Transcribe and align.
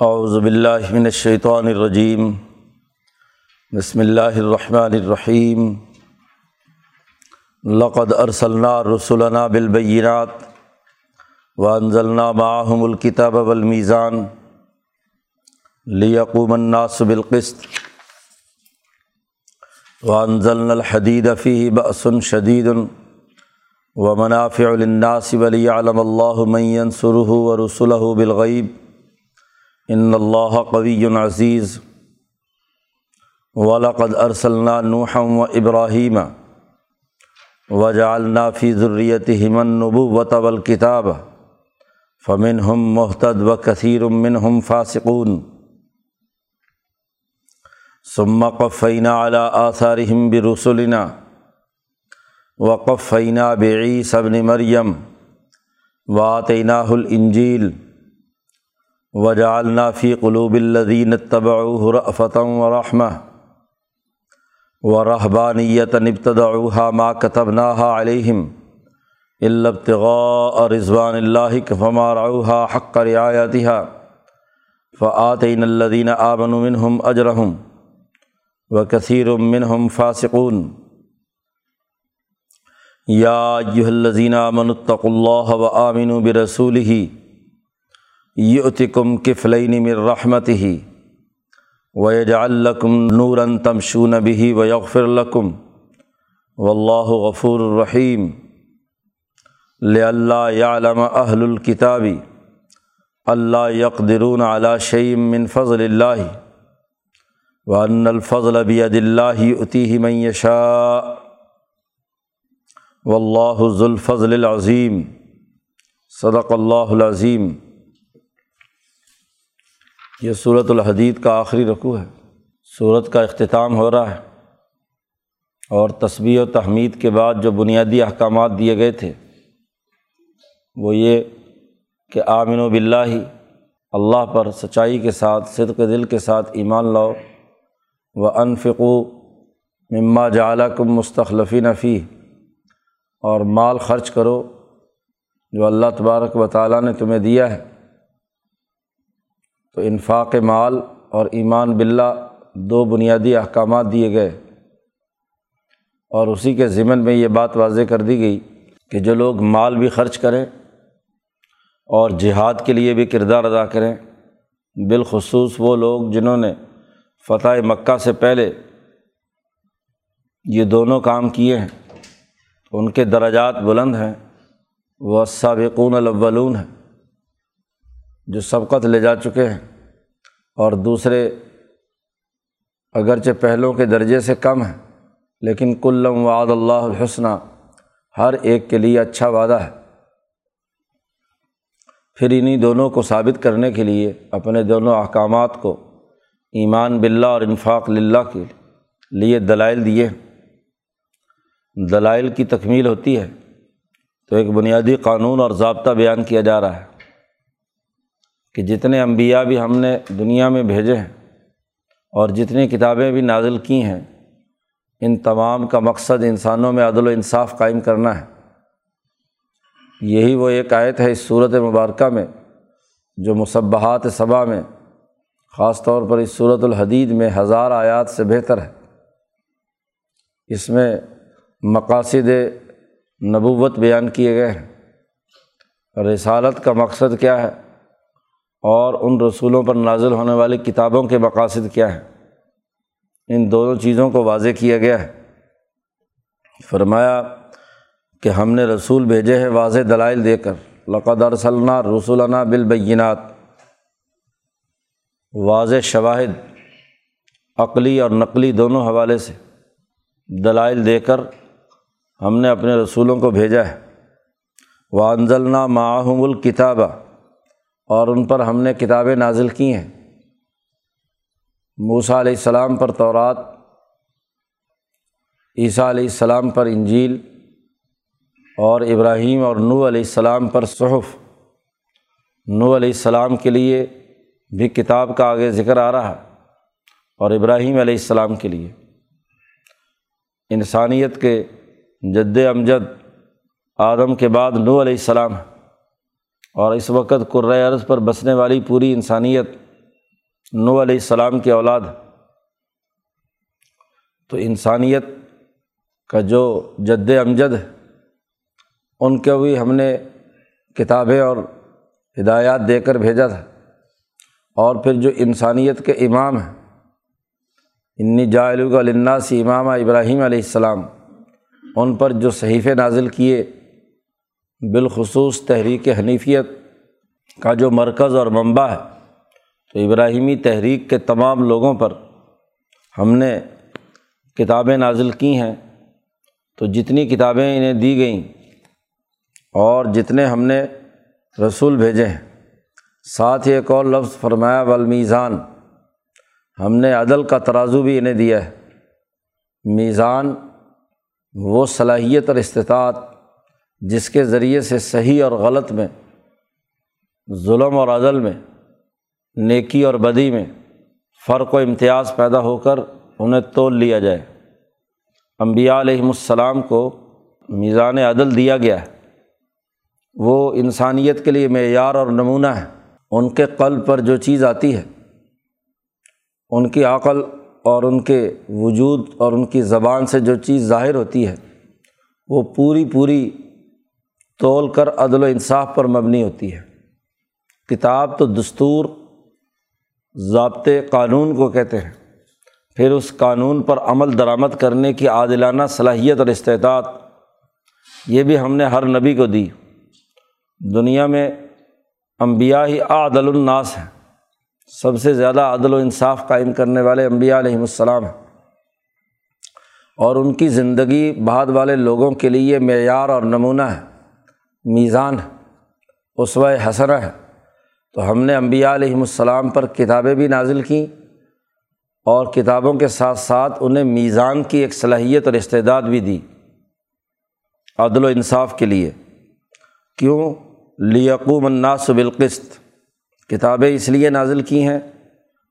اعوذ 0.00 0.38
باللہ 0.44 0.92
من 0.92 1.04
الشیطان 1.04 1.66
الرجیم، 1.66 2.32
بسم 3.76 4.00
اللہ 4.00 4.36
الرحمن 4.36 4.94
الرحیم۔ 4.98 5.74
لقد 7.64 8.12
ارسلنا 8.18 8.84
رسولنا 8.84 9.46
بالبینات 9.46 10.28
وانزلنا 11.56 12.32
معهم 12.32 12.84
الكتاب 12.84 13.34
والمیزان 13.34 14.24
لیقوم 15.86 16.52
الناس 16.52 17.02
بالقسط 17.02 17.66
وانزلنا 20.02 20.72
الحدید 20.72 21.28
فیہ 21.42 21.70
بأس 21.70 22.06
شدید 22.22 22.66
ومنافع 23.96 24.74
للناس 24.74 25.34
وليعلم 25.34 26.08
الله 26.08 26.50
من 26.56 26.74
ينصره 26.78 27.44
ورسله 27.44 28.16
بالغیب۔ 28.16 28.76
ان 29.88 30.14
اللہ 30.14 30.62
قوی 30.70 31.06
عزیز 31.16 31.78
ولقد 33.54 34.14
ارسلنا 34.14 34.80
نوحا 34.80 35.20
و 35.20 35.42
ابراہیم 35.42 36.18
و 37.70 37.92
جعلنا 37.92 38.48
فی 38.50 38.72
ذریتہم 38.72 39.58
النبوۃ 39.58 40.32
والکتاب 40.32 41.08
فمنہم 42.26 42.92
محتد 42.94 43.42
و 43.42 43.56
کثیر 43.56 44.04
منہم 44.16 44.60
فاسقون 44.60 45.40
ثم 48.16 48.48
قفینا 48.48 49.26
علی 49.26 49.46
آثارہم 49.52 50.28
برسلنا 50.30 51.06
وقفینا 52.58 53.54
بعیسی 53.54 54.16
ابن 54.16 54.44
مریم 54.46 54.92
وآتیناہ 56.08 56.90
الانجیل 56.90 57.70
وجعلنا 59.24 59.90
فی 59.98 60.14
قلوب 60.22 60.54
الذین 60.54 61.12
اتبعوه 61.12 61.92
رأفة 61.92 62.42
ورحمة 62.62 63.10
ورهبانیة 64.82 65.94
ابتدعوها 65.94 66.90
ما 66.90 67.12
كتبناها 67.12 67.86
عليهم 67.92 68.52
إلا 69.42 69.68
ابتغاء 69.68 70.66
رضوان 70.66 71.16
الله 71.16 71.60
فما 71.60 72.14
رعوها 72.14 72.66
حق 72.66 72.98
رعايتها 72.98 73.78
فآتينا 74.98 75.64
الذين 75.64 76.08
آمنوا 76.08 76.60
منهم 76.70 77.06
أجرهم 77.06 77.58
وكثير 78.70 79.36
منهم 79.36 79.88
فاسقون 79.88 80.78
يا 83.08 83.58
أيها 83.58 83.88
الذين 83.88 84.34
آمنوا 84.34 84.74
اتقوا 84.74 85.10
الله 85.10 85.54
وآمنوا 85.54 86.20
برسوله 86.20 87.08
یتکم 88.36 89.16
کفلین 89.16 89.82
من 89.82 90.06
رحمت 90.08 90.48
ہی 90.48 90.78
ویجا 91.94 92.42
الکم 92.42 93.06
نوراً 93.06 93.58
تمشون 93.58 94.14
بھی 94.24 94.52
و 94.52 94.64
یغفر 94.64 95.02
الکم 95.02 95.50
و 96.58 96.70
اللہ 96.70 97.12
غفور 97.22 97.60
الرحیم 97.60 98.30
للہ 99.82 100.50
یہ 120.22 120.32
صورت 120.32 120.70
الحدید 120.70 121.22
کا 121.22 121.38
آخری 121.38 121.64
رقوع 121.64 121.98
ہے۔ 121.98 122.04
صورت 122.78 123.12
کا 123.12 123.22
اختتام 123.22 123.76
ہو 123.76 123.90
رہا 123.90 124.10
ہے۔ 124.10 124.18
اور 125.70 125.90
تصویر 125.90 126.42
و 126.42 126.46
تحمید 126.46 127.00
کے 127.00 127.10
بعد 127.10 127.34
جو 127.42 127.50
بنیادی 127.50 128.02
احکامات 128.02 128.58
دیے 128.58 128.76
گئے 128.76 128.92
تھے، 128.92 129.12
وہ 130.76 130.96
یہ 130.96 131.24
کہ 132.12 132.20
آمن 132.26 132.58
و 132.58 132.68
بلّہ 132.68 133.18
اللہ 133.92 134.26
پر 134.26 134.50
سچائی 134.50 134.98
کے 134.98 135.10
ساتھ، 135.10 135.48
صدق 135.48 135.78
دل 135.78 136.04
کے 136.04 136.18
ساتھ 136.18 136.50
ایمان 136.52 136.92
لاؤ۔ 136.92 137.12
و 138.14 138.40
انفقو 138.40 139.04
مما 139.90 140.28
جعلیٰ 140.28 140.76
کم 140.76 140.84
مستخلفی 140.84 141.60
نفی 141.60 142.00
اور 143.20 143.40
مال 143.40 143.78
خرچ 143.78 144.10
کرو، 144.10 144.52
جو 145.52 145.66
اللہ 145.66 145.86
تبارک 145.98 146.36
و 146.36 146.46
تعالیٰ 146.46 146.82
نے 146.82 146.92
تمہیں 146.92 147.18
دیا 147.18 147.56
ہے۔ 147.56 147.75
تو 149.76 149.82
انفاق 149.82 150.34
مال 150.34 150.80
اور 151.10 151.26
ایمان 151.32 151.76
باللہ 151.76 152.28
دو 152.54 152.84
بنیادی 152.84 153.36
احکامات 153.36 153.92
دیے 153.92 154.12
گئے۔ 154.12 154.40
اور 156.10 156.26
اسی 156.26 156.54
کے 156.54 156.68
ضمن 156.68 157.04
میں 157.04 157.12
یہ 157.12 157.28
بات 157.28 157.56
واضح 157.56 157.80
کر 157.88 158.02
دی 158.02 158.18
گئی 158.18 158.40
کہ 158.90 158.98
جو 158.98 159.14
لوگ 159.14 159.42
مال 159.42 159.76
بھی 159.76 159.88
خرچ 159.88 160.18
کریں 160.18 160.46
اور 161.86 162.10
جہاد 162.10 162.54
کے 162.64 162.72
لیے 162.72 162.94
بھی 162.94 163.06
کردار 163.06 163.44
ادا 163.44 163.66
کریں، 163.66 163.96
بالخصوص 164.88 165.54
وہ 165.58 165.76
لوگ 165.76 166.10
جنہوں 166.10 166.36
نے 166.36 166.54
فتح 167.28 167.60
مکہ 167.64 167.98
سے 167.98 168.12
پہلے 168.12 168.52
یہ 170.44 170.64
دونوں 170.64 171.00
کام 171.00 171.28
کیے 171.28 171.58
ہیں، 171.58 171.68
ان 172.72 172.90
کے 172.90 173.04
درجات 173.04 173.56
بلند 173.56 173.96
ہیں۔ 173.96 174.14
وہ 175.00 175.24
سابقون 175.24 175.94
الاولون 175.94 176.56
ہیں۔ 176.56 176.85
جو 178.26 178.40
سبقت 178.40 178.86
لے 178.86 179.00
جا 179.00 179.16
چکے 179.16 179.48
ہیں 179.48 179.58
اور 180.56 180.72
دوسرے 180.72 181.30
اگرچہ 182.92 183.30
پہلوں 183.40 183.72
کے 183.72 183.86
درجے 183.86 184.20
سے 184.20 184.34
کم 184.34 184.62
ہیں، 184.62 184.74
لیکن 185.40 185.74
کلم 185.74 186.14
وعد 186.16 186.46
اللہ 186.50 186.72
الحسنہ، 186.72 187.28
ہر 188.18 188.34
ایک 188.42 188.70
کے 188.70 188.78
لیے 188.78 189.00
اچھا 189.00 189.28
وعدہ 189.28 189.52
ہے۔ 189.52 189.70
پھر 192.14 192.28
انہیں 192.30 192.56
دونوں 192.56 192.90
کو 192.90 193.02
ثابت 193.02 193.42
کرنے 193.42 193.72
کے 193.72 193.84
لیے 193.84 194.12
اپنے 194.30 194.62
دونوں 194.62 194.94
احکامات 194.94 195.62
کو 195.62 195.72
ایمان 196.52 197.00
باللہ 197.00 197.26
اور 197.26 197.40
انفاق 197.40 197.90
للہ 197.90 198.18
کے 198.32 198.44
لیے 199.10 199.38
دلائل 199.38 199.84
دیے۔ 199.84 200.08
دلائل 201.90 202.28
کی 202.28 202.44
تکمیل 202.44 202.86
ہوتی 202.86 203.20
ہے 203.20 203.28
تو 204.30 204.36
ایک 204.36 204.50
بنیادی 204.50 204.96
قانون 204.96 205.40
اور 205.40 205.50
ضابطہ 205.50 205.90
بیان 205.90 206.24
کیا 206.24 206.40
جا 206.40 206.60
رہا 206.60 206.76
ہے۔ 206.76 206.95
کہ 208.56 208.62
جتنے 208.62 209.00
انبیاء 209.00 209.42
بھی 209.42 209.60
ہم 209.60 209.78
نے 209.78 209.98
دنیا 210.08 210.48
میں 210.48 210.62
بھیجے 210.62 210.96
ہیں 210.96 211.08
اور 212.12 212.28
جتنی 212.28 212.68
کتابیں 212.68 213.12
بھی 213.12 213.20
نازل 213.20 213.58
کی 213.58 213.82
ہیں، 213.82 214.00
ان 215.00 215.16
تمام 215.16 215.66
کا 215.66 215.78
مقصد 215.78 216.24
انسانوں 216.24 216.72
میں 216.72 216.88
عدل 216.88 217.06
و 217.06 217.10
انصاف 217.10 217.58
قائم 217.58 217.80
کرنا 217.80 218.20
ہے۔ 218.20 218.26
یہی 220.00 220.34
وہ 220.34 220.48
ایک 220.48 220.72
آیت 220.72 221.00
ہے 221.00 221.10
اس 221.10 221.18
صورت 221.18 221.54
مبارکہ 221.54 222.08
میں 222.08 222.26
جو 223.16 223.34
مصبحات 223.34 224.00
صبا 224.12 224.44
میں، 224.44 224.62
خاص 225.56 225.82
طور 225.82 226.10
پر 226.10 226.18
اس 226.18 226.32
صورت 226.32 226.64
الحدید 226.64 227.10
میں 227.10 227.30
ہزار 227.36 227.70
آیات 227.70 228.10
سے 228.10 228.24
بہتر 228.24 228.62
ہے۔ 228.62 228.72
اس 230.46 230.68
میں 230.68 230.96
مقاصد 231.62 232.28
نبوت 233.24 233.78
بیان 233.78 234.08
کیے 234.08 234.34
گئے 234.34 234.50
ہیں۔ 234.50 234.92
رسالت 236.02 236.64
کا 236.64 236.72
مقصد 236.72 237.20
کیا 237.20 237.42
ہے؟ 237.42 237.65
اور 238.68 238.94
ان 239.00 239.20
رسولوں 239.20 239.62
پر 239.62 239.74
نازل 239.74 240.12
ہونے 240.12 240.32
والی 240.32 240.56
کتابوں 240.56 241.02
کے 241.02 241.18
مقاصد 241.18 241.74
کیا 241.74 241.94
ہیں؟ 241.94 242.00
ان 243.28 243.52
دونوں 243.52 243.74
چیزوں 243.76 244.10
کو 244.10 244.24
واضح 244.24 244.48
کیا 244.58 244.78
گیا 244.78 245.02
ہے۔ 245.02 245.22
فرمایا 246.64 247.22
کہ 248.22 248.28
ہم 248.28 248.50
نے 248.50 248.64
رسول 248.64 249.04
بھیجے 249.04 249.38
ہیں 249.38 249.48
واضح 249.48 249.78
دلائل 249.78 250.24
دے 250.24 250.36
کر۔ 250.36 250.52
لقد 250.88 251.22
ارسلنا 251.22 251.82
رسولنا 251.82 252.42
بالبینات۔ 252.42 253.18
واضح 255.32 255.80
شواہد، 255.82 256.56
عقلی 257.56 258.00
اور 258.00 258.10
نقلی 258.10 258.52
دونوں 258.52 258.86
حوالے 258.86 259.18
سے 259.18 259.32
دلائل 260.44 260.86
دے 260.86 261.00
کر 261.00 261.20
ہم 262.22 262.40
نے 262.40 262.48
اپنے 262.48 262.74
رسولوں 262.74 263.20
کو 263.20 263.30
بھیجا 263.30 263.66
ہے۔ 263.66 263.80
وانزلنا 264.92 265.66
معاہم 265.66 266.22
الکتابہ۔ 266.22 267.05
اور 267.86 268.08
ان 268.08 268.26
پر 268.26 268.40
ہم 268.40 268.60
نے 268.60 268.74
کتابیں 268.74 269.16
نازل 269.16 269.48
کی 269.48 269.74
ہیں۔ 269.74 269.88
موسیٰ 271.78 272.16
علیہ 272.16 272.32
السلام 272.32 272.76
پر 272.76 272.90
تورات، 272.90 273.36
عیسیٰ 275.56 275.88
علیہ 275.88 276.04
السلام 276.04 276.50
پر 276.50 276.66
انجیل، 276.66 277.16
اور 278.58 278.80
ابراہیم 278.80 279.44
اور 279.44 279.56
نو 279.56 279.88
علیہ 279.88 280.00
السلام 280.00 280.48
پر 280.48 280.64
صحف۔ 280.64 281.16
نو 282.46 282.76
علیہ 282.76 282.88
السلام 282.88 283.36
کے 283.36 283.50
لیے 283.50 283.86
بھی 284.56 284.68
کتاب 284.68 285.16
کا 285.16 285.24
آگے 285.24 285.50
ذکر 285.50 285.76
آ 285.76 285.92
رہا 285.92 286.10
ہے 286.10 286.20
اور 287.20 287.30
ابراہیم 287.30 287.78
علیہ 287.78 287.94
السلام 287.94 288.36
کے 288.36 288.48
لیے۔ 288.48 288.72
انسانیت 290.50 291.20
کے 291.20 291.44
جد 292.02 292.38
امجد 292.38 292.84
آدم 293.78 294.14
کے 294.14 294.28
بعد 294.28 294.52
نو 294.52 294.80
علیہ 294.82 294.92
السلام 294.92 295.36
ہے 295.36 295.55
اور 296.56 296.72
اس 296.72 296.90
وقت 296.90 297.12
قرۂۂ 297.28 297.72
عرض 297.72 297.86
پر 297.86 297.98
بسنے 297.98 298.34
والی 298.34 298.60
پوری 298.60 298.92
انسانیت 298.92 299.50
نو 300.52 300.82
علیہ 300.82 300.94
السلام 300.94 301.40
کی 301.40 301.50
اولاد۔ 301.50 301.80
تو 304.28 304.36
انسانیت 304.36 305.04
کا 306.08 306.20
جو 306.20 306.72
جد 306.78 307.10
امجد 307.10 307.54
ہے 307.54 307.66
ان 309.00 309.18
کے 309.18 309.36
بھی 309.36 309.58
ہم 309.58 309.72
نے 309.72 309.96
کتابیں 310.74 311.20
اور 311.20 311.36
ہدایات 312.20 312.60
دے 312.68 312.80
کر 312.80 312.94
بھیجا 312.94 313.26
تھا۔ 313.26 313.44
اور 314.54 314.76
پھر 314.76 314.94
جو 314.94 315.10
انسانیت 315.16 315.86
کے 315.86 315.92
امام 315.92 316.38
ہیں، 316.38 316.52
انی 317.96 318.26
جا 318.26 319.18
سی 319.20 319.40
امامہ 319.40 319.70
ابراہیم 319.70 320.20
علیہ 320.20 320.38
السلام، 320.38 320.82
ان 321.76 321.96
پر 321.96 322.12
جو 322.12 322.30
صحیفے 322.30 322.74
نازل 322.74 323.08
کیے 323.08 323.44
بالخصوص 324.60 325.40
تحریک 325.40 325.88
حنیفیت 325.88 326.46
کا 327.40 327.54
جو 327.54 327.70
مرکز 327.70 328.16
اور 328.16 328.26
منبع 328.26 328.66
ہے، 328.66 328.76
تو 329.72 329.86
ابراہیمی 329.86 330.36
تحریک 330.36 330.90
کے 330.90 330.98
تمام 330.98 331.44
لوگوں 331.44 331.74
پر 331.74 331.92
ہم 332.98 333.12
نے 333.12 333.40
کتابیں 334.36 334.76
نازل 334.76 335.10
کی 335.10 335.40
ہیں۔ 335.40 335.54
تو 336.56 336.66
جتنی 336.66 337.08
کتابیں 337.08 337.56
انہیں 337.56 337.72
دی 337.72 337.96
گئیں 337.96 338.22
اور 339.52 339.84
جتنے 339.84 340.26
ہم 340.26 340.42
نے 340.42 340.64
رسول 341.46 341.76
بھیجے 341.76 342.06
ہیں۔ 342.06 342.50
ساتھ 343.02 343.48
ہی 343.48 343.52
ایک 343.52 343.70
اور 343.70 343.84
لفظ 343.84 344.16
فرمایا، 344.16 344.62
والمیزان۔ 344.62 345.38
ہم 346.58 346.76
نے 346.76 346.92
عدل 346.92 347.22
کا 347.22 347.38
ترازو 347.38 347.82
بھی 347.82 347.98
انہیں 347.98 348.14
دیا 348.14 348.44
ہے۔ 348.44 348.50
میزان 349.64 350.34
وہ 351.34 351.66
صلاحیت 351.66 352.28
اور 352.28 352.36
استطاعت 352.36 353.15
جس 353.80 354.10
کے 354.10 354.24
ذریعے 354.24 354.60
سے 354.60 354.78
صحیح 354.78 355.24
اور 355.24 355.32
غلط 355.32 355.72
میں، 355.72 355.88
ظلم 357.34 357.78
اور 357.78 357.88
عدل 357.88 358.20
میں، 358.20 358.32
نیکی 359.36 359.84
اور 359.84 359.94
بدی 359.94 360.30
میں 360.30 360.44
فرق 361.26 361.54
و 361.54 361.58
امتیاز 361.58 362.16
پیدا 362.16 362.40
ہو 362.40 362.56
کر 362.56 362.78
انہیں 363.18 363.40
تول 363.40 363.76
لیا 363.76 363.98
جائے۔ 363.98 364.18
امبیا 365.38 365.80
علیہم 365.80 366.06
السلام 366.06 366.62
کو 366.62 366.96
میزان 367.48 367.98
عدل 367.98 368.36
دیا 368.36 368.56
گیا 368.56 368.82
ہے۔ 368.82 368.86
وہ 370.14 370.52
انسانیت 370.52 371.24
کے 371.24 371.30
لیے 371.30 371.48
معیار 371.48 371.94
اور 371.94 372.06
نمونہ 372.06 372.46
ہے 372.46 372.64
ان 373.10 373.28
کے 373.28 373.46
قلب 373.46 373.86
پر 373.86 374.00
جو 374.00 374.16
چیز 374.16 374.44
آتی 374.44 374.76
ہے، 374.76 374.82
ان 376.50 376.68
کی 376.68 376.84
عقل 376.84 377.22
اور 377.64 377.82
ان 377.82 378.02
کے 378.02 378.32
وجود 378.48 379.08
اور 379.16 379.32
ان 379.32 379.46
کی 379.46 379.62
زبان 379.62 380.06
سے 380.06 380.20
جو 380.20 380.36
چیز 380.36 380.62
ظاہر 380.62 380.94
ہوتی 380.94 381.26
ہے، 381.26 381.34
وہ 382.28 382.42
پوری 382.42 382.84
پوری 382.84 383.30
تول 384.38 384.72
کر 384.72 384.88
عدل 384.88 385.22
و 385.22 385.26
انصاف 385.26 385.68
پر 385.74 385.84
مبنی 385.84 386.22
ہوتی 386.22 386.54
ہے۔ 386.54 386.62
کتاب 387.68 388.18
تو 388.18 388.26
دستور، 388.26 388.84
ضابطے 390.14 390.80
قانون 390.90 391.34
کو 391.34 391.48
کہتے 391.48 391.78
ہیں۔ 391.78 391.90
پھر 392.76 392.90
اس 392.90 393.12
قانون 393.16 393.62
پر 393.62 393.78
عمل 393.78 394.18
درآمد 394.18 394.48
کرنے 394.60 394.92
کی 394.92 395.08
عادلانہ 395.08 395.62
صلاحیت 395.68 396.18
اور 396.18 396.26
استطاعت 396.26 396.84
یہ 398.06 398.22
بھی 398.22 398.38
ہم 398.38 398.56
نے 398.56 398.64
ہر 398.64 398.86
نبی 398.86 399.14
کو 399.14 399.26
دی۔ 399.26 399.46
دنیا 400.74 401.06
میں 401.06 401.30
امبیا 402.18 402.66
ہی 402.66 402.80
عادل 402.80 403.28
الناس 403.28 403.78
ہیں۔ 403.78 403.86
سب 404.66 405.00
سے 405.00 405.14
زیادہ 405.14 405.40
عدل 405.40 405.74
و 405.74 405.76
انصاف 405.76 406.28
قائم 406.28 406.52
کرنے 406.52 406.80
والے 406.80 407.04
امبیا 407.04 407.38
علیہم 407.38 407.60
السلام 407.60 408.04
ہیں۔ 408.04 408.12
اور 409.96 410.16
ان 410.16 410.34
کی 410.34 410.48
زندگی 410.48 411.12
بعد 411.12 411.46
والے 411.46 411.76
لوگوں 411.76 412.10
کے 412.10 412.28
لیے 412.28 412.58
معیار 412.58 413.08
اور 413.08 413.22
نمونہ 413.22 413.62
ہے۔ 413.62 413.95
میزان 414.66 415.18
ہے 415.18 415.28
اسوہ 416.16 416.50
حسرہ 416.68 416.92
ہے۔ 416.92 417.10
تو 417.92 418.10
ہم 418.10 418.22
نے 418.22 418.34
امبیا 418.34 418.74
علیہم 418.74 419.00
السلام 419.00 419.50
پر 419.50 419.66
کتابیں 419.66 420.14
بھی 420.14 420.28
نازل 420.28 420.62
کیں 420.62 420.86
اور 422.04 422.26
کتابوں 422.26 422.74
کے 422.74 422.88
ساتھ 422.88 423.18
ساتھ 423.18 423.58
انہیں 423.60 423.84
میزان 423.84 424.42
کی 424.42 424.58
ایک 424.58 424.74
صلاحیت 424.74 425.26
اور 425.26 425.34
استعداد 425.34 425.82
بھی 425.82 426.00
دی 426.00 426.18
عدل 427.78 428.04
و 428.04 428.06
انصاف 428.06 428.58
کے 428.58 428.66
لیے۔ 428.66 428.90
کیوں؟ 429.98 430.34
لیقوم 430.78 431.46
الناس 431.46 431.90
بالقسط۔ 431.90 432.58
کتابیں 433.28 433.74
اس 433.74 433.88
لیے 433.88 434.10
نازل 434.10 434.42
کی 434.42 434.68
ہیں 434.68 434.80